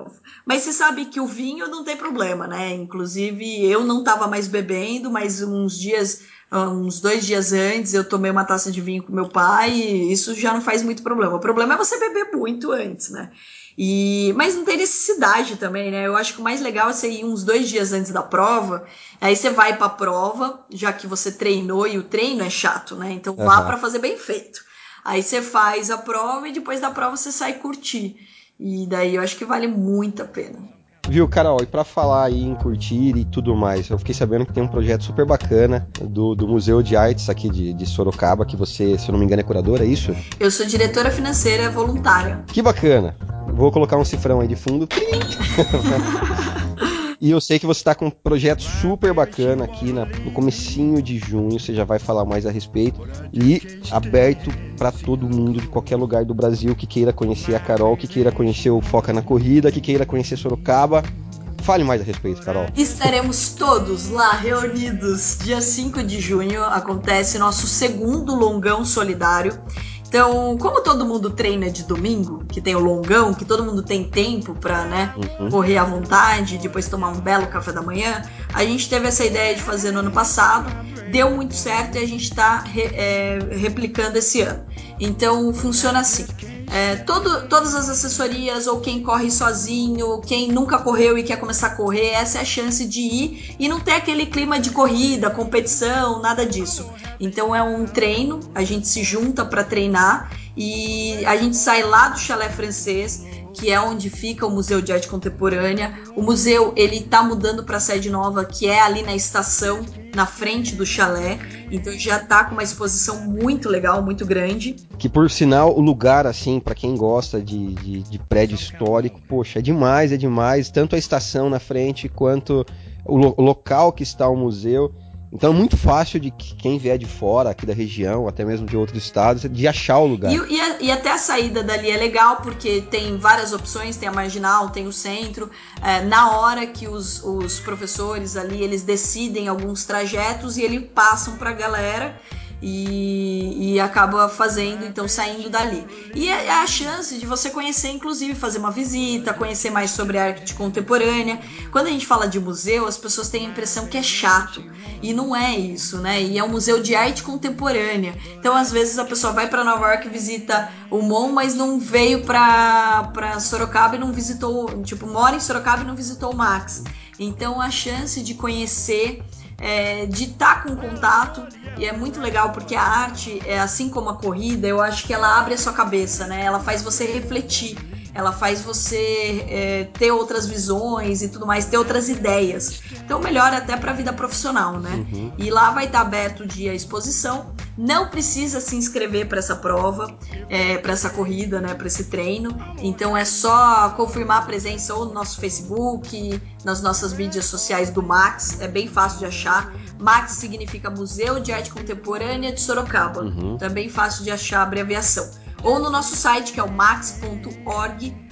Mas 0.46 0.62
você 0.62 0.72
sabe 0.72 1.06
que 1.06 1.20
o 1.20 1.26
vinho 1.26 1.68
não 1.68 1.84
tem 1.84 1.96
problema, 1.96 2.46
né? 2.46 2.74
Inclusive, 2.74 3.64
eu 3.64 3.84
não 3.84 3.98
estava 3.98 4.26
mais 4.26 4.46
bebendo, 4.46 5.10
mas 5.10 5.42
uns 5.42 5.78
dias 5.78 6.22
uns 6.50 7.00
dois 7.00 7.26
dias 7.26 7.52
antes, 7.52 7.92
eu 7.92 8.02
tomei 8.02 8.30
uma 8.30 8.44
taça 8.44 8.70
de 8.70 8.80
vinho 8.80 9.02
com 9.02 9.12
meu 9.12 9.28
pai, 9.28 9.70
e 9.70 10.12
isso 10.12 10.34
já 10.34 10.52
não 10.52 10.62
faz 10.62 10.82
muito 10.82 11.02
problema. 11.02 11.36
O 11.36 11.40
problema 11.40 11.74
é 11.74 11.76
você 11.76 11.98
beber 11.98 12.30
muito 12.32 12.72
antes, 12.72 13.10
né? 13.10 13.30
E, 13.76 14.32
mas 14.36 14.56
não 14.56 14.64
tem 14.64 14.76
necessidade 14.76 15.56
também, 15.56 15.90
né? 15.90 16.06
Eu 16.06 16.16
acho 16.16 16.34
que 16.34 16.40
o 16.40 16.44
mais 16.44 16.60
legal 16.60 16.90
é 16.90 16.92
você 16.92 17.08
ir 17.08 17.24
uns 17.24 17.44
dois 17.44 17.68
dias 17.68 17.92
antes 17.92 18.10
da 18.10 18.22
prova. 18.22 18.84
Aí 19.20 19.36
você 19.36 19.50
vai 19.50 19.76
para 19.76 19.86
a 19.86 19.90
prova, 19.90 20.66
já 20.70 20.92
que 20.92 21.06
você 21.06 21.30
treinou 21.30 21.86
e 21.86 21.96
o 21.96 22.02
treino 22.02 22.42
é 22.42 22.50
chato, 22.50 22.96
né? 22.96 23.12
Então 23.12 23.36
vá 23.36 23.62
para 23.62 23.76
fazer 23.76 24.00
bem 24.00 24.16
feito. 24.18 24.64
Aí 25.04 25.22
você 25.22 25.40
faz 25.40 25.90
a 25.90 25.98
prova 25.98 26.48
e 26.48 26.52
depois 26.52 26.80
da 26.80 26.90
prova 26.90 27.16
você 27.16 27.30
sai 27.30 27.54
curtir. 27.54 28.16
E 28.58 28.86
daí 28.88 29.14
eu 29.14 29.22
acho 29.22 29.36
que 29.36 29.44
vale 29.44 29.68
muito 29.68 30.22
a 30.22 30.26
pena. 30.26 30.77
Viu, 31.08 31.26
Carol, 31.26 31.62
e 31.62 31.66
para 31.66 31.84
falar 31.84 32.24
aí 32.24 32.44
em 32.44 32.54
curtir 32.54 33.16
e 33.16 33.24
tudo 33.24 33.56
mais, 33.56 33.88
eu 33.88 33.98
fiquei 33.98 34.14
sabendo 34.14 34.44
que 34.44 34.52
tem 34.52 34.62
um 34.62 34.68
projeto 34.68 35.04
super 35.04 35.24
bacana 35.24 35.88
do, 36.02 36.34
do 36.34 36.46
Museu 36.46 36.82
de 36.82 36.96
Artes 36.96 37.30
aqui 37.30 37.48
de, 37.48 37.72
de 37.72 37.86
Sorocaba, 37.86 38.44
que 38.44 38.54
você, 38.54 38.98
se 38.98 39.08
eu 39.08 39.12
não 39.12 39.18
me 39.18 39.24
engano, 39.24 39.40
é 39.40 39.42
curadora, 39.42 39.84
é 39.84 39.86
isso? 39.86 40.14
Eu 40.38 40.50
sou 40.50 40.66
diretora 40.66 41.10
financeira 41.10 41.70
voluntária. 41.70 42.44
Que 42.48 42.60
bacana! 42.60 43.16
Vou 43.54 43.72
colocar 43.72 43.96
um 43.96 44.04
cifrão 44.04 44.40
aí 44.40 44.48
de 44.48 44.56
fundo. 44.56 44.86
E 47.20 47.30
eu 47.30 47.40
sei 47.40 47.58
que 47.58 47.66
você 47.66 47.80
está 47.80 47.94
com 47.96 48.06
um 48.06 48.10
projeto 48.10 48.62
super 48.62 49.12
bacana 49.12 49.64
aqui 49.64 49.92
na, 49.92 50.04
no 50.04 50.30
comecinho 50.30 51.02
de 51.02 51.18
junho, 51.18 51.58
você 51.58 51.74
já 51.74 51.84
vai 51.84 51.98
falar 51.98 52.24
mais 52.24 52.46
a 52.46 52.50
respeito. 52.50 53.00
E 53.32 53.80
aberto 53.90 54.50
para 54.76 54.92
todo 54.92 55.28
mundo 55.28 55.60
de 55.60 55.66
qualquer 55.66 55.96
lugar 55.96 56.24
do 56.24 56.32
Brasil 56.32 56.76
que 56.76 56.86
queira 56.86 57.12
conhecer 57.12 57.56
a 57.56 57.60
Carol, 57.60 57.96
que 57.96 58.06
queira 58.06 58.30
conhecer 58.30 58.70
o 58.70 58.80
Foca 58.80 59.12
na 59.12 59.20
Corrida, 59.20 59.72
que 59.72 59.80
queira 59.80 60.06
conhecer 60.06 60.36
Sorocaba. 60.36 61.02
Fale 61.62 61.82
mais 61.82 62.00
a 62.00 62.04
respeito, 62.04 62.40
Carol. 62.40 62.66
Estaremos 62.76 63.50
todos 63.54 64.08
lá 64.08 64.32
reunidos. 64.32 65.38
Dia 65.42 65.60
5 65.60 66.02
de 66.04 66.20
junho 66.20 66.62
acontece 66.64 67.36
nosso 67.36 67.66
segundo 67.66 68.34
longão 68.34 68.84
solidário. 68.84 69.60
Então, 70.08 70.56
como 70.56 70.82
todo 70.82 71.04
mundo 71.04 71.28
treina 71.28 71.70
de 71.70 71.82
domingo, 71.82 72.42
que 72.58 72.60
tem 72.60 72.74
o 72.74 72.80
longão, 72.80 73.32
que 73.32 73.44
todo 73.44 73.64
mundo 73.64 73.84
tem 73.84 74.02
tempo 74.02 74.52
para 74.52 74.84
né, 74.84 75.14
uhum. 75.38 75.48
correr 75.48 75.78
à 75.78 75.84
vontade, 75.84 76.58
depois 76.58 76.88
tomar 76.88 77.10
um 77.10 77.20
belo 77.20 77.46
café 77.46 77.70
da 77.70 77.80
manhã, 77.80 78.22
a 78.52 78.64
gente 78.64 78.88
teve 78.88 79.06
essa 79.06 79.24
ideia 79.24 79.54
de 79.54 79.62
fazer 79.62 79.92
no 79.92 80.00
ano 80.00 80.10
passado, 80.10 80.68
deu 81.12 81.30
muito 81.30 81.54
certo 81.54 81.96
e 81.96 81.98
a 81.98 82.06
gente 82.06 82.24
está 82.24 82.58
re, 82.58 82.82
é, 82.92 83.38
replicando 83.52 84.18
esse 84.18 84.40
ano. 84.40 84.64
Então, 84.98 85.54
funciona 85.54 86.00
assim. 86.00 86.26
É, 86.70 86.96
todo, 86.96 87.48
todas 87.48 87.74
as 87.74 87.88
assessorias, 87.88 88.66
ou 88.66 88.80
quem 88.80 89.02
corre 89.02 89.30
sozinho, 89.30 90.20
quem 90.20 90.50
nunca 90.50 90.78
correu 90.78 91.16
e 91.16 91.22
quer 91.22 91.36
começar 91.36 91.68
a 91.68 91.74
correr, 91.76 92.08
essa 92.08 92.38
é 92.38 92.40
a 92.42 92.44
chance 92.44 92.84
de 92.84 93.00
ir 93.00 93.56
e 93.58 93.68
não 93.68 93.78
ter 93.80 93.92
aquele 93.92 94.26
clima 94.26 94.58
de 94.58 94.70
corrida, 94.70 95.30
competição, 95.30 96.20
nada 96.20 96.44
disso. 96.44 96.90
Então 97.20 97.54
é 97.54 97.62
um 97.62 97.86
treino, 97.86 98.40
a 98.54 98.64
gente 98.64 98.86
se 98.86 99.02
junta 99.02 99.44
para 99.44 99.64
treinar 99.64 100.30
e 100.60 101.24
a 101.24 101.36
gente 101.36 101.56
sai 101.56 101.84
lá 101.84 102.08
do 102.08 102.18
chalé 102.18 102.48
francês, 102.48 103.24
que 103.54 103.70
é 103.70 103.80
onde 103.80 104.10
fica 104.10 104.44
o 104.44 104.50
Museu 104.50 104.82
de 104.82 104.92
Arte 104.92 105.06
Contemporânea. 105.06 105.96
O 106.16 106.22
museu 106.22 106.72
ele 106.74 106.96
está 106.96 107.22
mudando 107.22 107.62
para 107.62 107.76
a 107.76 107.80
sede 107.80 108.10
nova, 108.10 108.44
que 108.44 108.66
é 108.66 108.80
ali 108.80 109.02
na 109.02 109.14
estação, 109.14 109.86
na 110.16 110.26
frente 110.26 110.74
do 110.74 110.84
chalé. 110.84 111.38
Então 111.70 111.92
já 111.92 112.16
está 112.16 112.42
com 112.42 112.54
uma 112.54 112.62
exposição 112.64 113.24
muito 113.24 113.68
legal, 113.68 114.02
muito 114.02 114.26
grande. 114.26 114.74
Que 114.98 115.08
por 115.08 115.30
sinal 115.30 115.76
o 115.76 115.80
lugar 115.80 116.26
assim, 116.26 116.58
para 116.58 116.74
quem 116.74 116.96
gosta 116.96 117.40
de, 117.40 117.74
de, 117.74 118.02
de 118.02 118.18
prédio 118.18 118.56
histórico, 118.56 119.20
poxa, 119.28 119.60
é 119.60 119.62
demais, 119.62 120.10
é 120.10 120.16
demais. 120.16 120.70
Tanto 120.70 120.96
a 120.96 120.98
estação 120.98 121.48
na 121.48 121.60
frente 121.60 122.08
quanto 122.08 122.66
o 123.04 123.40
local 123.40 123.92
que 123.92 124.02
está 124.02 124.28
o 124.28 124.36
museu. 124.36 124.92
Então 125.32 125.52
é 125.52 125.54
muito 125.54 125.76
fácil 125.76 126.18
de 126.18 126.30
quem 126.30 126.78
vier 126.78 126.98
de 126.98 127.06
fora, 127.06 127.50
aqui 127.50 127.66
da 127.66 127.74
região, 127.74 128.26
até 128.26 128.44
mesmo 128.44 128.66
de 128.66 128.76
outros 128.76 129.02
estados, 129.02 129.42
de 129.42 129.68
achar 129.68 129.98
o 129.98 130.06
lugar. 130.06 130.32
E, 130.32 130.36
e, 130.36 130.86
e 130.86 130.90
até 130.90 131.10
a 131.10 131.18
saída 131.18 131.62
dali 131.62 131.90
é 131.90 131.96
legal, 131.96 132.36
porque 132.36 132.80
tem 132.82 133.18
várias 133.18 133.52
opções, 133.52 133.96
tem 133.96 134.08
a 134.08 134.12
marginal, 134.12 134.70
tem 134.70 134.86
o 134.86 134.92
centro. 134.92 135.50
É, 135.82 136.00
na 136.02 136.38
hora 136.38 136.66
que 136.66 136.88
os, 136.88 137.22
os 137.22 137.60
professores 137.60 138.36
ali, 138.36 138.62
eles 138.62 138.82
decidem 138.82 139.48
alguns 139.48 139.84
trajetos 139.84 140.56
e 140.56 140.62
eles 140.62 140.84
passam 140.94 141.36
para 141.36 141.50
a 141.50 141.54
galera 141.54 142.18
e, 142.60 143.74
e, 143.74 143.80
acaba 143.80 144.28
fazendo, 144.28 144.84
então 144.84 145.06
saindo 145.06 145.48
dali. 145.48 145.86
E 146.14 146.28
é, 146.28 146.46
é 146.46 146.50
a 146.50 146.66
chance 146.66 147.16
de 147.16 147.24
você 147.24 147.50
conhecer, 147.50 147.90
inclusive, 147.90 148.34
fazer 148.34 148.58
uma 148.58 148.70
visita, 148.70 149.32
conhecer 149.32 149.70
mais 149.70 149.92
sobre 149.92 150.18
arte 150.18 150.54
contemporânea. 150.54 151.40
Quando 151.70 151.86
a 151.86 151.90
gente 151.90 152.06
fala 152.06 152.26
de 152.26 152.40
museu, 152.40 152.86
as 152.86 152.98
pessoas 152.98 153.28
têm 153.28 153.46
a 153.46 153.48
impressão 153.50 153.86
que 153.86 153.96
é 153.96 154.02
chato. 154.02 154.64
E 155.00 155.12
não 155.12 155.34
é 155.34 155.56
isso, 155.56 155.98
né? 155.98 156.20
E 156.20 156.36
é 156.36 156.42
um 156.42 156.48
museu 156.48 156.82
de 156.82 156.94
arte 156.94 157.22
contemporânea. 157.22 158.16
Então, 158.36 158.56
às 158.56 158.72
vezes, 158.72 158.98
a 158.98 159.04
pessoa 159.04 159.32
vai 159.32 159.48
para 159.48 159.62
Nova 159.62 159.86
York 159.92 160.08
visita 160.08 160.68
o 160.90 161.00
MON, 161.00 161.30
mas 161.30 161.54
não 161.54 161.78
veio 161.78 162.24
para 162.24 163.38
Sorocaba 163.38 163.94
e 163.94 163.98
não 163.98 164.12
visitou, 164.12 164.82
tipo, 164.82 165.06
mora 165.06 165.36
em 165.36 165.40
Sorocaba 165.40 165.82
e 165.82 165.86
não 165.86 165.94
visitou 165.94 166.32
o 166.32 166.36
Max. 166.36 166.82
Então, 167.18 167.60
a 167.60 167.70
chance 167.70 168.22
de 168.22 168.34
conhecer 168.34 169.22
é, 169.60 170.06
de 170.06 170.24
estar 170.24 170.56
tá 170.56 170.60
com 170.62 170.76
contato 170.76 171.46
e 171.76 171.84
é 171.84 171.92
muito 171.92 172.20
legal 172.20 172.50
porque 172.50 172.74
a 172.74 172.82
arte, 172.82 173.40
é 173.44 173.58
assim 173.58 173.88
como 173.88 174.08
a 174.08 174.14
corrida, 174.16 174.66
eu 174.66 174.80
acho 174.80 175.06
que 175.06 175.12
ela 175.12 175.38
abre 175.38 175.54
a 175.54 175.58
sua 175.58 175.72
cabeça, 175.72 176.26
né? 176.26 176.44
Ela 176.44 176.60
faz 176.60 176.82
você 176.82 177.04
refletir 177.04 177.76
ela 178.18 178.32
faz 178.32 178.60
você 178.60 179.46
é, 179.48 179.84
ter 179.96 180.10
outras 180.10 180.44
visões 180.44 181.22
e 181.22 181.28
tudo 181.28 181.46
mais, 181.46 181.66
ter 181.66 181.78
outras 181.78 182.08
ideias. 182.08 182.82
Então 183.04 183.20
melhora 183.20 183.58
até 183.58 183.76
para 183.76 183.92
a 183.92 183.94
vida 183.94 184.12
profissional, 184.12 184.80
né? 184.80 185.06
Uhum. 185.12 185.32
E 185.38 185.48
lá 185.50 185.70
vai 185.70 185.86
estar 185.86 186.00
aberto 186.00 186.40
o 186.40 186.46
dia 186.46 186.72
a 186.72 186.74
exposição. 186.74 187.54
Não 187.76 188.08
precisa 188.08 188.60
se 188.60 188.74
inscrever 188.74 189.28
para 189.28 189.38
essa 189.38 189.54
prova, 189.54 190.12
é, 190.48 190.78
para 190.78 190.94
essa 190.94 191.10
corrida, 191.10 191.60
né? 191.60 191.74
Para 191.74 191.86
esse 191.86 192.06
treino. 192.06 192.50
Então 192.82 193.16
é 193.16 193.24
só 193.24 193.90
confirmar 193.90 194.42
a 194.42 194.46
presença 194.46 194.92
ou 194.94 195.04
no 195.04 195.14
nosso 195.14 195.40
Facebook, 195.40 196.42
nas 196.64 196.82
nossas 196.82 197.12
mídias 197.12 197.44
sociais 197.44 197.88
do 197.88 198.02
Max. 198.02 198.60
É 198.60 198.66
bem 198.66 198.88
fácil 198.88 199.20
de 199.20 199.26
achar. 199.26 199.72
Max 199.96 200.32
significa 200.32 200.90
Museu 200.90 201.38
de 201.38 201.52
Arte 201.52 201.70
Contemporânea 201.70 202.50
de 202.50 202.60
Sorocaba. 202.60 203.22
Uhum. 203.22 203.54
Então 203.54 203.68
é 203.68 203.70
bem 203.70 203.88
fácil 203.88 204.24
de 204.24 204.32
achar 204.32 204.58
a 204.58 204.62
abreviação 204.64 205.30
ou 205.62 205.78
no 205.78 205.90
nosso 205.90 206.16
site 206.16 206.52
que 206.52 206.60
é 206.60 206.62
o 206.62 206.70
max.org.br. 206.70 208.28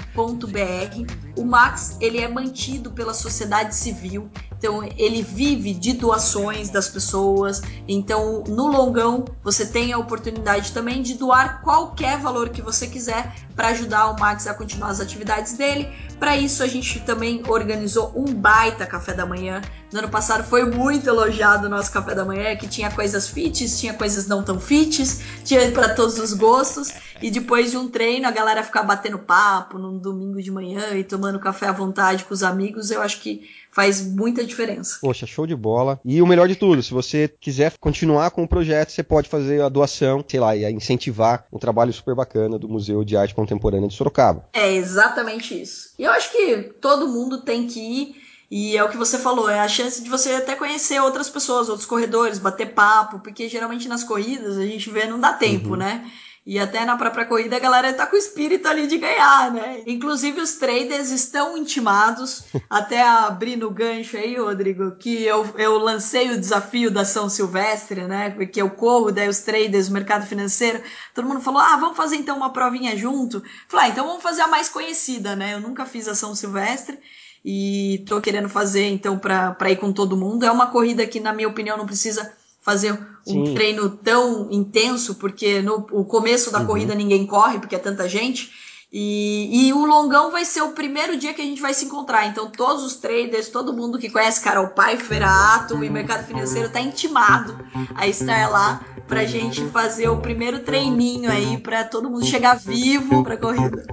O 1.36 1.44
Max 1.44 1.96
ele 2.00 2.18
é 2.18 2.28
mantido 2.28 2.90
pela 2.90 3.12
sociedade 3.12 3.74
civil, 3.74 4.30
então 4.56 4.82
ele 4.96 5.22
vive 5.22 5.74
de 5.74 5.92
doações 5.92 6.70
das 6.70 6.88
pessoas. 6.88 7.60
Então 7.86 8.42
no 8.48 8.66
longão 8.68 9.24
você 9.42 9.66
tem 9.66 9.92
a 9.92 9.98
oportunidade 9.98 10.72
também 10.72 11.02
de 11.02 11.14
doar 11.14 11.60
qualquer 11.62 12.18
valor 12.18 12.48
que 12.48 12.62
você 12.62 12.86
quiser 12.86 13.34
para 13.54 13.68
ajudar 13.68 14.08
o 14.08 14.18
Max 14.18 14.46
a 14.46 14.54
continuar 14.54 14.88
as 14.88 15.00
atividades 15.00 15.52
dele. 15.54 15.88
Para 16.18 16.36
isso 16.36 16.62
a 16.62 16.66
gente 16.66 17.00
também 17.00 17.42
organizou 17.46 18.12
um 18.16 18.24
baita 18.24 18.86
café 18.86 19.12
da 19.12 19.26
manhã. 19.26 19.60
No 19.92 20.00
ano 20.00 20.08
passado 20.08 20.44
foi 20.44 20.64
muito 20.64 21.06
elogiado 21.06 21.66
o 21.66 21.70
nosso 21.70 21.92
café 21.92 22.14
da 22.14 22.24
manhã, 22.24 22.56
que 22.56 22.66
tinha 22.66 22.90
coisas 22.90 23.28
fits, 23.28 23.78
tinha 23.78 23.94
coisas 23.94 24.26
não 24.26 24.42
tão 24.42 24.58
fits, 24.58 25.20
tinha 25.44 25.70
para 25.70 25.94
todos 25.94 26.18
os 26.18 26.32
gostos. 26.32 26.92
E 27.22 27.30
depois 27.30 27.70
de 27.70 27.76
um 27.76 27.88
treino, 27.88 28.26
a 28.26 28.30
galera 28.30 28.62
ficar 28.62 28.82
batendo 28.82 29.18
papo 29.18 29.78
num 29.78 29.98
domingo 29.98 30.42
de 30.42 30.50
manhã 30.50 30.94
e 30.94 31.04
tomando 31.04 31.38
café 31.38 31.66
à 31.66 31.72
vontade 31.72 32.24
com 32.24 32.34
os 32.34 32.42
amigos, 32.42 32.90
eu 32.90 33.00
acho 33.00 33.20
que 33.20 33.48
faz 33.76 34.00
muita 34.00 34.42
diferença. 34.42 34.96
Poxa, 35.02 35.26
show 35.26 35.46
de 35.46 35.54
bola. 35.54 36.00
E 36.02 36.22
o 36.22 36.26
melhor 36.26 36.48
de 36.48 36.56
tudo, 36.56 36.82
se 36.82 36.94
você 36.94 37.28
quiser 37.28 37.74
continuar 37.78 38.30
com 38.30 38.42
o 38.42 38.48
projeto, 38.48 38.90
você 38.90 39.02
pode 39.02 39.28
fazer 39.28 39.60
a 39.60 39.68
doação, 39.68 40.24
sei 40.26 40.40
lá, 40.40 40.56
e 40.56 40.64
incentivar 40.72 41.44
um 41.52 41.58
trabalho 41.58 41.92
super 41.92 42.14
bacana 42.14 42.58
do 42.58 42.70
Museu 42.70 43.04
de 43.04 43.18
Arte 43.18 43.34
Contemporânea 43.34 43.86
de 43.86 43.94
Sorocaba. 43.94 44.48
É 44.54 44.72
exatamente 44.72 45.60
isso. 45.60 45.90
E 45.98 46.05
eu 46.06 46.12
acho 46.12 46.30
que 46.30 46.56
todo 46.80 47.08
mundo 47.08 47.42
tem 47.42 47.66
que 47.66 47.80
ir. 47.80 48.26
E 48.48 48.76
é 48.76 48.84
o 48.84 48.88
que 48.88 48.96
você 48.96 49.18
falou, 49.18 49.50
é 49.50 49.58
a 49.58 49.66
chance 49.66 50.00
de 50.00 50.08
você 50.08 50.34
até 50.34 50.54
conhecer 50.54 51.00
outras 51.00 51.28
pessoas, 51.28 51.68
outros 51.68 51.86
corredores, 51.86 52.38
bater 52.38 52.74
papo, 52.74 53.18
porque 53.18 53.48
geralmente 53.48 53.88
nas 53.88 54.04
corridas 54.04 54.56
a 54.56 54.64
gente 54.64 54.88
vê 54.88 55.04
não 55.04 55.18
dá 55.18 55.32
tempo, 55.32 55.70
uhum. 55.70 55.76
né? 55.76 56.08
E 56.46 56.60
até 56.60 56.84
na 56.84 56.96
própria 56.96 57.26
corrida 57.26 57.56
a 57.56 57.58
galera 57.58 57.92
tá 57.92 58.06
com 58.06 58.14
o 58.14 58.18
espírito 58.18 58.68
ali 58.68 58.86
de 58.86 58.98
ganhar, 58.98 59.50
né? 59.52 59.82
Inclusive 59.84 60.40
os 60.40 60.52
traders 60.52 61.10
estão 61.10 61.58
intimados, 61.58 62.44
até 62.70 63.02
abrir 63.02 63.56
no 63.56 63.68
gancho 63.68 64.16
aí, 64.16 64.36
Rodrigo, 64.36 64.92
que 64.92 65.24
eu, 65.24 65.44
eu 65.58 65.76
lancei 65.76 66.30
o 66.30 66.38
desafio 66.38 66.88
da 66.88 67.04
São 67.04 67.28
Silvestre, 67.28 68.02
né? 68.02 68.30
Porque 68.30 68.62
eu 68.62 68.70
corro, 68.70 69.10
daí 69.10 69.28
os 69.28 69.40
traders, 69.40 69.88
o 69.88 69.92
mercado 69.92 70.24
financeiro, 70.24 70.80
todo 71.12 71.26
mundo 71.26 71.40
falou, 71.40 71.60
ah, 71.60 71.76
vamos 71.78 71.96
fazer 71.96 72.14
então 72.14 72.36
uma 72.36 72.52
provinha 72.52 72.96
junto. 72.96 73.42
Falei, 73.66 73.86
ah, 73.86 73.88
então 73.88 74.06
vamos 74.06 74.22
fazer 74.22 74.42
a 74.42 74.46
mais 74.46 74.68
conhecida, 74.68 75.34
né? 75.34 75.54
Eu 75.54 75.60
nunca 75.60 75.84
fiz 75.84 76.06
a 76.06 76.14
São 76.14 76.32
Silvestre 76.32 76.96
e 77.44 78.04
tô 78.06 78.20
querendo 78.20 78.48
fazer 78.48 78.86
então 78.86 79.18
para 79.18 79.68
ir 79.68 79.78
com 79.78 79.92
todo 79.92 80.16
mundo. 80.16 80.46
É 80.46 80.50
uma 80.52 80.68
corrida 80.68 81.04
que, 81.08 81.18
na 81.18 81.32
minha 81.32 81.48
opinião, 81.48 81.76
não 81.76 81.86
precisa 81.86 82.32
fazer 82.66 82.98
um 83.24 83.46
Sim. 83.46 83.54
treino 83.54 83.88
tão 83.88 84.50
intenso, 84.50 85.14
porque 85.14 85.62
no 85.62 85.86
o 85.92 86.04
começo 86.04 86.50
da 86.50 86.58
uhum. 86.58 86.66
corrida 86.66 86.96
ninguém 86.96 87.24
corre, 87.24 87.60
porque 87.60 87.76
é 87.76 87.78
tanta 87.78 88.08
gente. 88.08 88.50
E, 88.92 89.66
e, 89.66 89.72
o 89.72 89.84
longão 89.84 90.30
vai 90.30 90.44
ser 90.44 90.62
o 90.62 90.70
primeiro 90.70 91.16
dia 91.16 91.34
que 91.34 91.42
a 91.42 91.44
gente 91.44 91.60
vai 91.60 91.74
se 91.74 91.84
encontrar. 91.84 92.26
Então, 92.26 92.48
todos 92.48 92.84
os 92.84 92.94
traders, 92.94 93.48
todo 93.48 93.72
mundo 93.72 93.98
que 93.98 94.08
conhece 94.08 94.40
Carol 94.40 94.68
Pfeiffer, 94.68 95.22
Atom 95.22 95.82
e 95.82 95.90
mercado 95.90 96.24
financeiro 96.24 96.68
está 96.68 96.80
intimado 96.80 97.58
a 97.96 98.06
estar 98.06 98.48
lá 98.48 98.80
para 99.08 99.20
a 99.20 99.24
gente 99.24 99.64
fazer 99.66 100.08
o 100.08 100.18
primeiro 100.18 100.60
treininho 100.60 101.30
aí 101.30 101.58
para 101.58 101.84
todo 101.84 102.10
mundo 102.10 102.24
chegar 102.24 102.56
vivo 102.56 103.22
para 103.22 103.34
a 103.34 103.36
corrida. 103.36 103.84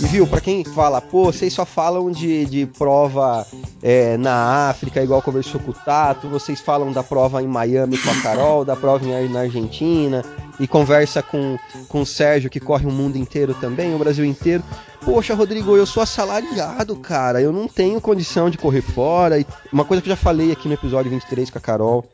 E 0.00 0.06
viu, 0.06 0.26
para 0.26 0.40
quem 0.40 0.64
fala, 0.64 1.00
pô, 1.00 1.26
vocês 1.32 1.52
só 1.52 1.64
falam 1.64 2.10
de, 2.10 2.44
de 2.46 2.66
prova 2.66 3.46
é, 3.82 4.16
na 4.16 4.68
África, 4.68 5.02
igual 5.02 5.22
conversou 5.22 5.60
com 5.60 5.70
o 5.70 5.74
Tato, 5.74 6.28
vocês 6.28 6.60
falam 6.60 6.92
da 6.92 7.02
prova 7.02 7.42
em 7.42 7.46
Miami 7.46 7.98
com 7.98 8.10
a 8.10 8.22
Carol, 8.22 8.64
da 8.64 8.76
prova 8.76 9.04
em, 9.04 9.28
na 9.28 9.40
Argentina, 9.40 10.24
e 10.58 10.66
conversa 10.66 11.22
com, 11.22 11.58
com 11.88 12.00
o 12.00 12.06
Sérgio, 12.06 12.50
que 12.50 12.60
corre 12.60 12.86
o 12.86 12.90
mundo 12.90 13.16
inteiro 13.16 13.54
também, 13.54 13.85
o 13.94 13.98
Brasil 13.98 14.24
inteiro. 14.24 14.62
Poxa, 15.04 15.34
Rodrigo, 15.34 15.76
eu 15.76 15.86
sou 15.86 16.02
assalariado, 16.02 16.96
cara, 16.96 17.40
eu 17.40 17.52
não 17.52 17.68
tenho 17.68 18.00
condição 18.00 18.50
de 18.50 18.58
correr 18.58 18.82
fora. 18.82 19.38
E 19.38 19.46
uma 19.72 19.84
coisa 19.84 20.02
que 20.02 20.08
eu 20.08 20.16
já 20.16 20.20
falei 20.20 20.50
aqui 20.50 20.66
no 20.68 20.74
episódio 20.74 21.10
23 21.10 21.50
com 21.50 21.58
a 21.58 21.60
Carol, 21.60 22.04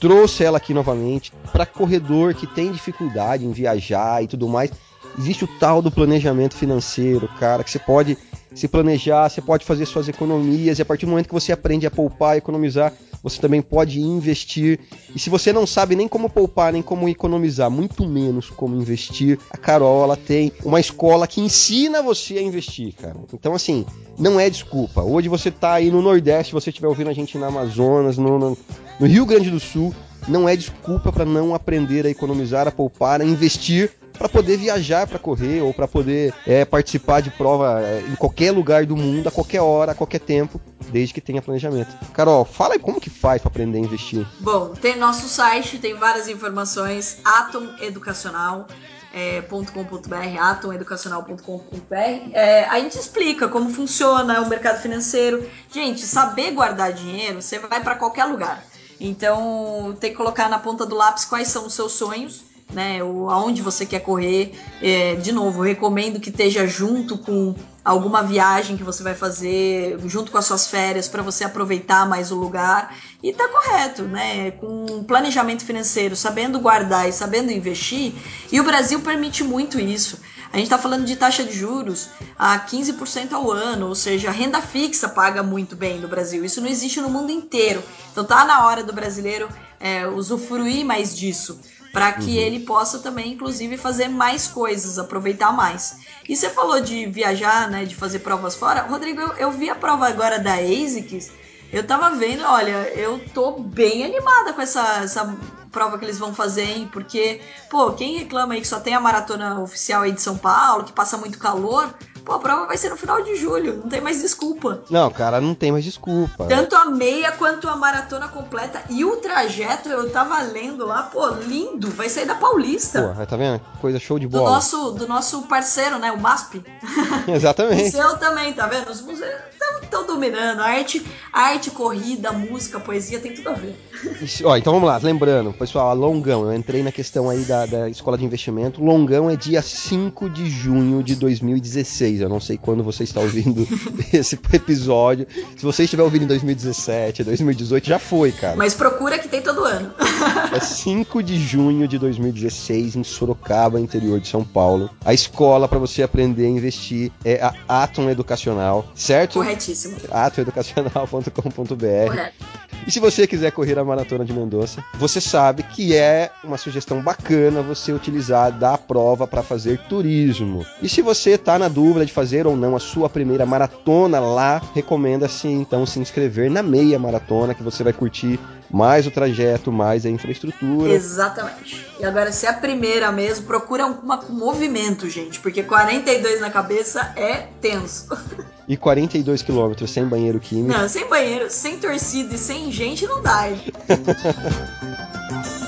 trouxe 0.00 0.44
ela 0.44 0.58
aqui 0.58 0.72
novamente, 0.72 1.32
para 1.52 1.66
corredor 1.66 2.34
que 2.34 2.46
tem 2.46 2.72
dificuldade 2.72 3.44
em 3.44 3.52
viajar 3.52 4.22
e 4.22 4.26
tudo 4.26 4.48
mais 4.48 4.70
existe 5.18 5.44
o 5.44 5.48
tal 5.58 5.80
do 5.80 5.90
planejamento 5.90 6.54
financeiro, 6.54 7.28
cara, 7.38 7.64
que 7.64 7.70
você 7.70 7.78
pode 7.78 8.16
se 8.54 8.68
planejar, 8.68 9.28
você 9.28 9.40
pode 9.40 9.64
fazer 9.64 9.84
suas 9.84 10.08
economias 10.08 10.78
e 10.78 10.82
a 10.82 10.84
partir 10.84 11.06
do 11.06 11.10
momento 11.10 11.26
que 11.26 11.34
você 11.34 11.52
aprende 11.52 11.86
a 11.86 11.90
poupar 11.90 12.36
economizar, 12.36 12.92
você 13.22 13.40
também 13.40 13.60
pode 13.60 14.00
investir. 14.00 14.78
E 15.14 15.18
se 15.18 15.28
você 15.28 15.52
não 15.52 15.66
sabe 15.66 15.96
nem 15.96 16.06
como 16.06 16.30
poupar, 16.30 16.72
nem 16.72 16.82
como 16.82 17.08
economizar, 17.08 17.70
muito 17.70 18.06
menos 18.06 18.50
como 18.50 18.76
investir, 18.76 19.38
a 19.50 19.56
Carol 19.56 20.04
ela 20.04 20.16
tem 20.16 20.52
uma 20.64 20.78
escola 20.78 21.26
que 21.26 21.40
ensina 21.40 22.02
você 22.02 22.38
a 22.38 22.42
investir, 22.42 22.94
cara. 22.94 23.16
Então 23.32 23.54
assim, 23.54 23.84
não 24.18 24.38
é 24.38 24.48
desculpa. 24.48 25.02
Hoje 25.02 25.28
você 25.28 25.50
tá 25.50 25.72
aí 25.72 25.90
no 25.90 26.02
Nordeste, 26.02 26.52
você 26.52 26.70
estiver 26.70 26.86
ouvindo 26.88 27.10
a 27.10 27.14
gente 27.14 27.36
na 27.36 27.48
Amazonas, 27.48 28.16
no, 28.18 28.38
no, 28.38 28.58
no 29.00 29.06
Rio 29.06 29.26
Grande 29.26 29.50
do 29.50 29.58
Sul, 29.58 29.92
não 30.28 30.48
é 30.48 30.54
desculpa 30.54 31.10
para 31.10 31.24
não 31.24 31.54
aprender 31.54 32.06
a 32.06 32.10
economizar, 32.10 32.68
a 32.68 32.70
poupar, 32.70 33.20
a 33.20 33.24
investir 33.24 33.90
para 34.18 34.28
poder 34.28 34.56
viajar 34.56 35.06
para 35.06 35.18
correr 35.18 35.60
ou 35.60 35.74
para 35.74 35.86
poder 35.88 36.32
é, 36.46 36.64
participar 36.64 37.20
de 37.20 37.30
prova 37.30 37.82
é, 37.82 38.00
em 38.00 38.14
qualquer 38.14 38.52
lugar 38.52 38.86
do 38.86 38.96
mundo, 38.96 39.28
a 39.28 39.32
qualquer 39.32 39.60
hora, 39.60 39.92
a 39.92 39.94
qualquer 39.94 40.20
tempo, 40.20 40.60
desde 40.90 41.12
que 41.12 41.20
tenha 41.20 41.42
planejamento. 41.42 41.94
Carol, 42.12 42.44
fala 42.44 42.74
aí 42.74 42.78
como 42.78 43.00
que 43.00 43.10
faz 43.10 43.42
para 43.42 43.50
aprender 43.50 43.78
a 43.78 43.80
investir. 43.80 44.26
Bom, 44.40 44.68
tem 44.68 44.96
nosso 44.96 45.28
site, 45.28 45.78
tem 45.78 45.94
várias 45.94 46.28
informações, 46.28 47.18
Atom 47.24 47.68
Educacional. 47.80 48.66
É, 49.16 49.42
.com.br, 49.42 50.40
atomeducacional.com.br, 50.40 51.94
é, 52.32 52.64
a 52.64 52.80
gente 52.80 52.98
explica 52.98 53.46
como 53.46 53.70
funciona 53.70 54.40
o 54.40 54.48
mercado 54.48 54.82
financeiro. 54.82 55.48
Gente, 55.70 56.00
saber 56.00 56.50
guardar 56.50 56.92
dinheiro, 56.92 57.40
você 57.40 57.60
vai 57.60 57.80
para 57.80 57.94
qualquer 57.94 58.24
lugar. 58.24 58.64
Então, 58.98 59.96
tem 60.00 60.10
que 60.10 60.16
colocar 60.16 60.48
na 60.48 60.58
ponta 60.58 60.84
do 60.84 60.96
lápis 60.96 61.24
quais 61.24 61.46
são 61.46 61.64
os 61.64 61.74
seus 61.74 61.92
sonhos 61.92 62.42
né? 62.72 63.00
Aonde 63.00 63.62
você 63.62 63.84
quer 63.84 64.00
correr. 64.00 64.52
É, 64.82 65.14
de 65.16 65.32
novo, 65.32 65.62
recomendo 65.62 66.20
que 66.20 66.30
esteja 66.30 66.66
junto 66.66 67.18
com 67.18 67.54
alguma 67.84 68.22
viagem 68.22 68.76
que 68.76 68.82
você 68.82 69.02
vai 69.02 69.14
fazer, 69.14 69.98
junto 70.06 70.32
com 70.32 70.38
as 70.38 70.46
suas 70.46 70.66
férias, 70.66 71.06
para 71.06 71.22
você 71.22 71.44
aproveitar 71.44 72.08
mais 72.08 72.30
o 72.32 72.36
lugar. 72.36 72.96
E 73.22 73.32
tá 73.32 73.48
correto, 73.48 74.02
né? 74.02 74.52
Com 74.52 75.04
planejamento 75.04 75.64
financeiro, 75.64 76.16
sabendo 76.16 76.58
guardar 76.60 77.08
e 77.08 77.12
sabendo 77.12 77.52
investir. 77.52 78.12
E 78.50 78.60
o 78.60 78.64
Brasil 78.64 79.00
permite 79.00 79.44
muito 79.44 79.78
isso. 79.78 80.18
A 80.52 80.56
gente 80.56 80.66
está 80.66 80.78
falando 80.78 81.04
de 81.04 81.16
taxa 81.16 81.42
de 81.42 81.52
juros 81.52 82.10
a 82.38 82.60
15% 82.60 83.32
ao 83.32 83.50
ano, 83.50 83.88
ou 83.88 83.94
seja, 83.94 84.28
a 84.28 84.32
renda 84.32 84.62
fixa 84.62 85.08
paga 85.08 85.42
muito 85.42 85.74
bem 85.74 85.98
no 85.98 86.06
Brasil. 86.06 86.44
Isso 86.44 86.60
não 86.60 86.68
existe 86.68 87.00
no 87.00 87.10
mundo 87.10 87.32
inteiro. 87.32 87.82
Então 88.12 88.24
tá 88.24 88.44
na 88.44 88.64
hora 88.64 88.84
do 88.84 88.92
brasileiro 88.92 89.48
é, 89.80 90.06
usufruir 90.06 90.84
mais 90.84 91.16
disso 91.16 91.60
para 91.94 92.12
que 92.12 92.36
uhum. 92.36 92.42
ele 92.42 92.60
possa 92.60 92.98
também, 92.98 93.32
inclusive, 93.32 93.76
fazer 93.76 94.08
mais 94.08 94.48
coisas, 94.48 94.98
aproveitar 94.98 95.52
mais. 95.52 96.00
E 96.28 96.34
você 96.34 96.50
falou 96.50 96.80
de 96.80 97.06
viajar, 97.06 97.70
né, 97.70 97.84
de 97.84 97.94
fazer 97.94 98.18
provas 98.18 98.56
fora. 98.56 98.82
Rodrigo, 98.82 99.20
eu, 99.20 99.32
eu 99.34 99.50
vi 99.52 99.70
a 99.70 99.76
prova 99.76 100.08
agora 100.08 100.40
da 100.40 100.54
ASICS, 100.54 101.30
eu 101.72 101.86
tava 101.86 102.10
vendo, 102.10 102.44
olha, 102.44 102.88
eu 102.96 103.20
tô 103.32 103.52
bem 103.60 104.04
animada 104.04 104.52
com 104.52 104.60
essa, 104.60 105.04
essa 105.04 105.36
prova 105.70 105.96
que 105.96 106.04
eles 106.04 106.18
vão 106.18 106.34
fazer, 106.34 106.64
hein? 106.64 106.90
Porque, 106.92 107.40
pô, 107.70 107.92
quem 107.92 108.18
reclama 108.18 108.54
aí 108.54 108.60
que 108.60 108.66
só 108.66 108.80
tem 108.80 108.94
a 108.94 109.00
maratona 109.00 109.60
oficial 109.60 110.02
aí 110.02 110.10
de 110.10 110.20
São 110.20 110.36
Paulo, 110.36 110.82
que 110.82 110.92
passa 110.92 111.16
muito 111.16 111.38
calor, 111.38 111.94
Pô, 112.24 112.32
a 112.32 112.38
prova 112.38 112.66
vai 112.66 112.76
ser 112.78 112.88
no 112.88 112.96
final 112.96 113.22
de 113.22 113.36
julho, 113.36 113.76
não 113.76 113.88
tem 113.88 114.00
mais 114.00 114.22
desculpa. 114.22 114.82
Não, 114.88 115.10
cara, 115.10 115.40
não 115.40 115.54
tem 115.54 115.70
mais 115.70 115.84
desculpa. 115.84 116.46
Tanto 116.46 116.74
a 116.74 116.86
meia 116.86 117.32
quanto 117.32 117.68
a 117.68 117.76
maratona 117.76 118.28
completa. 118.28 118.82
E 118.88 119.04
o 119.04 119.16
trajeto, 119.16 119.88
eu 119.90 120.10
tava 120.10 120.40
lendo 120.40 120.86
lá, 120.86 121.02
pô, 121.02 121.28
lindo, 121.28 121.90
vai 121.90 122.08
sair 122.08 122.26
da 122.26 122.34
Paulista. 122.34 123.14
Pô, 123.14 123.26
tá 123.26 123.36
vendo? 123.36 123.60
Coisa 123.80 123.98
show 123.98 124.18
de 124.18 124.26
bola. 124.26 124.44
Do 124.44 124.54
nosso, 124.54 124.90
do 124.92 125.06
nosso 125.06 125.42
parceiro, 125.42 125.98
né, 125.98 126.10
o 126.12 126.18
MASP. 126.18 126.64
Exatamente. 127.28 127.88
o 127.88 127.92
seu 127.92 128.16
também, 128.16 128.52
tá 128.54 128.66
vendo? 128.66 128.90
Os 128.90 129.02
museus 129.02 129.54
estão 129.82 130.06
dominando. 130.06 130.60
A 130.60 130.64
arte, 130.64 131.04
arte, 131.32 131.70
corrida, 131.70 132.32
música, 132.32 132.80
poesia, 132.80 133.20
tem 133.20 133.34
tudo 133.34 133.50
a 133.50 133.52
ver. 133.52 133.76
Ó, 134.44 134.56
então 134.56 134.72
vamos 134.72 134.88
lá, 134.88 134.98
lembrando, 135.02 135.52
pessoal, 135.52 135.90
a 135.90 135.92
Longão, 135.92 136.44
eu 136.44 136.54
entrei 136.54 136.82
na 136.82 136.90
questão 136.90 137.30
aí 137.30 137.44
da, 137.44 137.66
da 137.66 137.88
escola 137.88 138.18
de 138.18 138.24
investimento. 138.24 138.82
Longão 138.82 139.30
é 139.30 139.36
dia 139.36 139.62
5 139.62 140.28
de 140.30 140.48
junho 140.48 141.02
de 141.02 141.14
2016. 141.14 142.13
2016. 142.14 142.20
Eu 142.20 142.28
não 142.28 142.40
sei 142.40 142.56
quando 142.58 142.82
você 142.82 143.04
está 143.04 143.20
ouvindo 143.20 143.66
esse 144.12 144.38
episódio. 144.52 145.26
Se 145.56 145.64
você 145.64 145.84
estiver 145.84 146.02
ouvindo 146.02 146.24
em 146.24 146.28
2017, 146.28 147.24
2018, 147.24 147.86
já 147.86 147.98
foi, 147.98 148.32
cara. 148.32 148.56
Mas 148.56 148.74
procura 148.74 149.18
que 149.18 149.28
tem 149.28 149.42
todo 149.42 149.64
ano. 149.64 149.92
é 150.54 150.60
5 150.60 151.22
de 151.22 151.38
junho 151.38 151.86
de 151.88 151.98
2016, 151.98 152.96
em 152.96 153.04
Sorocaba, 153.04 153.80
interior 153.80 154.20
de 154.20 154.28
São 154.28 154.44
Paulo. 154.44 154.90
A 155.04 155.12
escola 155.12 155.68
para 155.68 155.78
você 155.78 156.02
aprender 156.02 156.46
a 156.46 156.50
investir 156.50 157.10
é 157.24 157.42
a 157.42 157.82
Atom 157.82 158.08
Educacional, 158.10 158.86
certo? 158.94 159.34
Corretíssimo. 159.34 159.96
atomeducacional.com.br. 160.10 162.06
Correto. 162.06 162.63
E 162.86 162.90
se 162.90 163.00
você 163.00 163.26
quiser 163.26 163.50
correr 163.52 163.78
a 163.78 163.84
maratona 163.84 164.24
de 164.24 164.32
Mendoza, 164.32 164.84
você 164.94 165.20
sabe 165.20 165.62
que 165.62 165.94
é 165.94 166.30
uma 166.42 166.58
sugestão 166.58 167.00
bacana 167.00 167.62
você 167.62 167.92
utilizar 167.92 168.52
da 168.52 168.76
prova 168.76 169.26
para 169.26 169.42
fazer 169.42 169.78
turismo. 169.88 170.66
E 170.82 170.88
se 170.88 171.00
você 171.00 171.30
está 171.30 171.58
na 171.58 171.68
dúvida 171.68 172.04
de 172.04 172.12
fazer 172.12 172.46
ou 172.46 172.56
não 172.56 172.76
a 172.76 172.80
sua 172.80 173.08
primeira 173.08 173.46
maratona 173.46 174.20
lá, 174.20 174.60
recomenda-se 174.74 175.48
então 175.48 175.86
se 175.86 175.98
inscrever 175.98 176.50
na 176.50 176.62
meia 176.62 176.98
maratona 176.98 177.54
que 177.54 177.62
você 177.62 177.82
vai 177.82 177.92
curtir 177.92 178.38
mais 178.70 179.06
o 179.06 179.10
trajeto, 179.10 179.70
mais 179.70 180.04
a 180.04 180.10
infraestrutura. 180.10 180.92
Exatamente. 180.92 181.86
E 181.98 182.04
agora, 182.04 182.32
se 182.32 182.46
é 182.46 182.50
a 182.50 182.54
primeira 182.54 183.12
mesmo, 183.12 183.46
procura 183.46 183.86
um, 183.86 184.00
uma, 184.00 184.24
um 184.24 184.34
movimento, 184.34 185.08
gente, 185.08 185.38
porque 185.40 185.62
42 185.62 186.40
na 186.40 186.50
cabeça 186.50 187.12
é 187.16 187.46
tenso. 187.60 188.08
E 188.66 188.78
42 188.78 189.42
quilômetros 189.42 189.90
sem 189.90 190.06
banheiro 190.06 190.40
químico. 190.40 190.72
Não, 190.72 190.88
sem 190.88 191.06
banheiro, 191.06 191.50
sem 191.50 191.76
torcida 191.76 192.34
e 192.34 192.38
sem 192.38 192.72
gente 192.72 193.06
não 193.06 193.22
dá. 193.22 193.50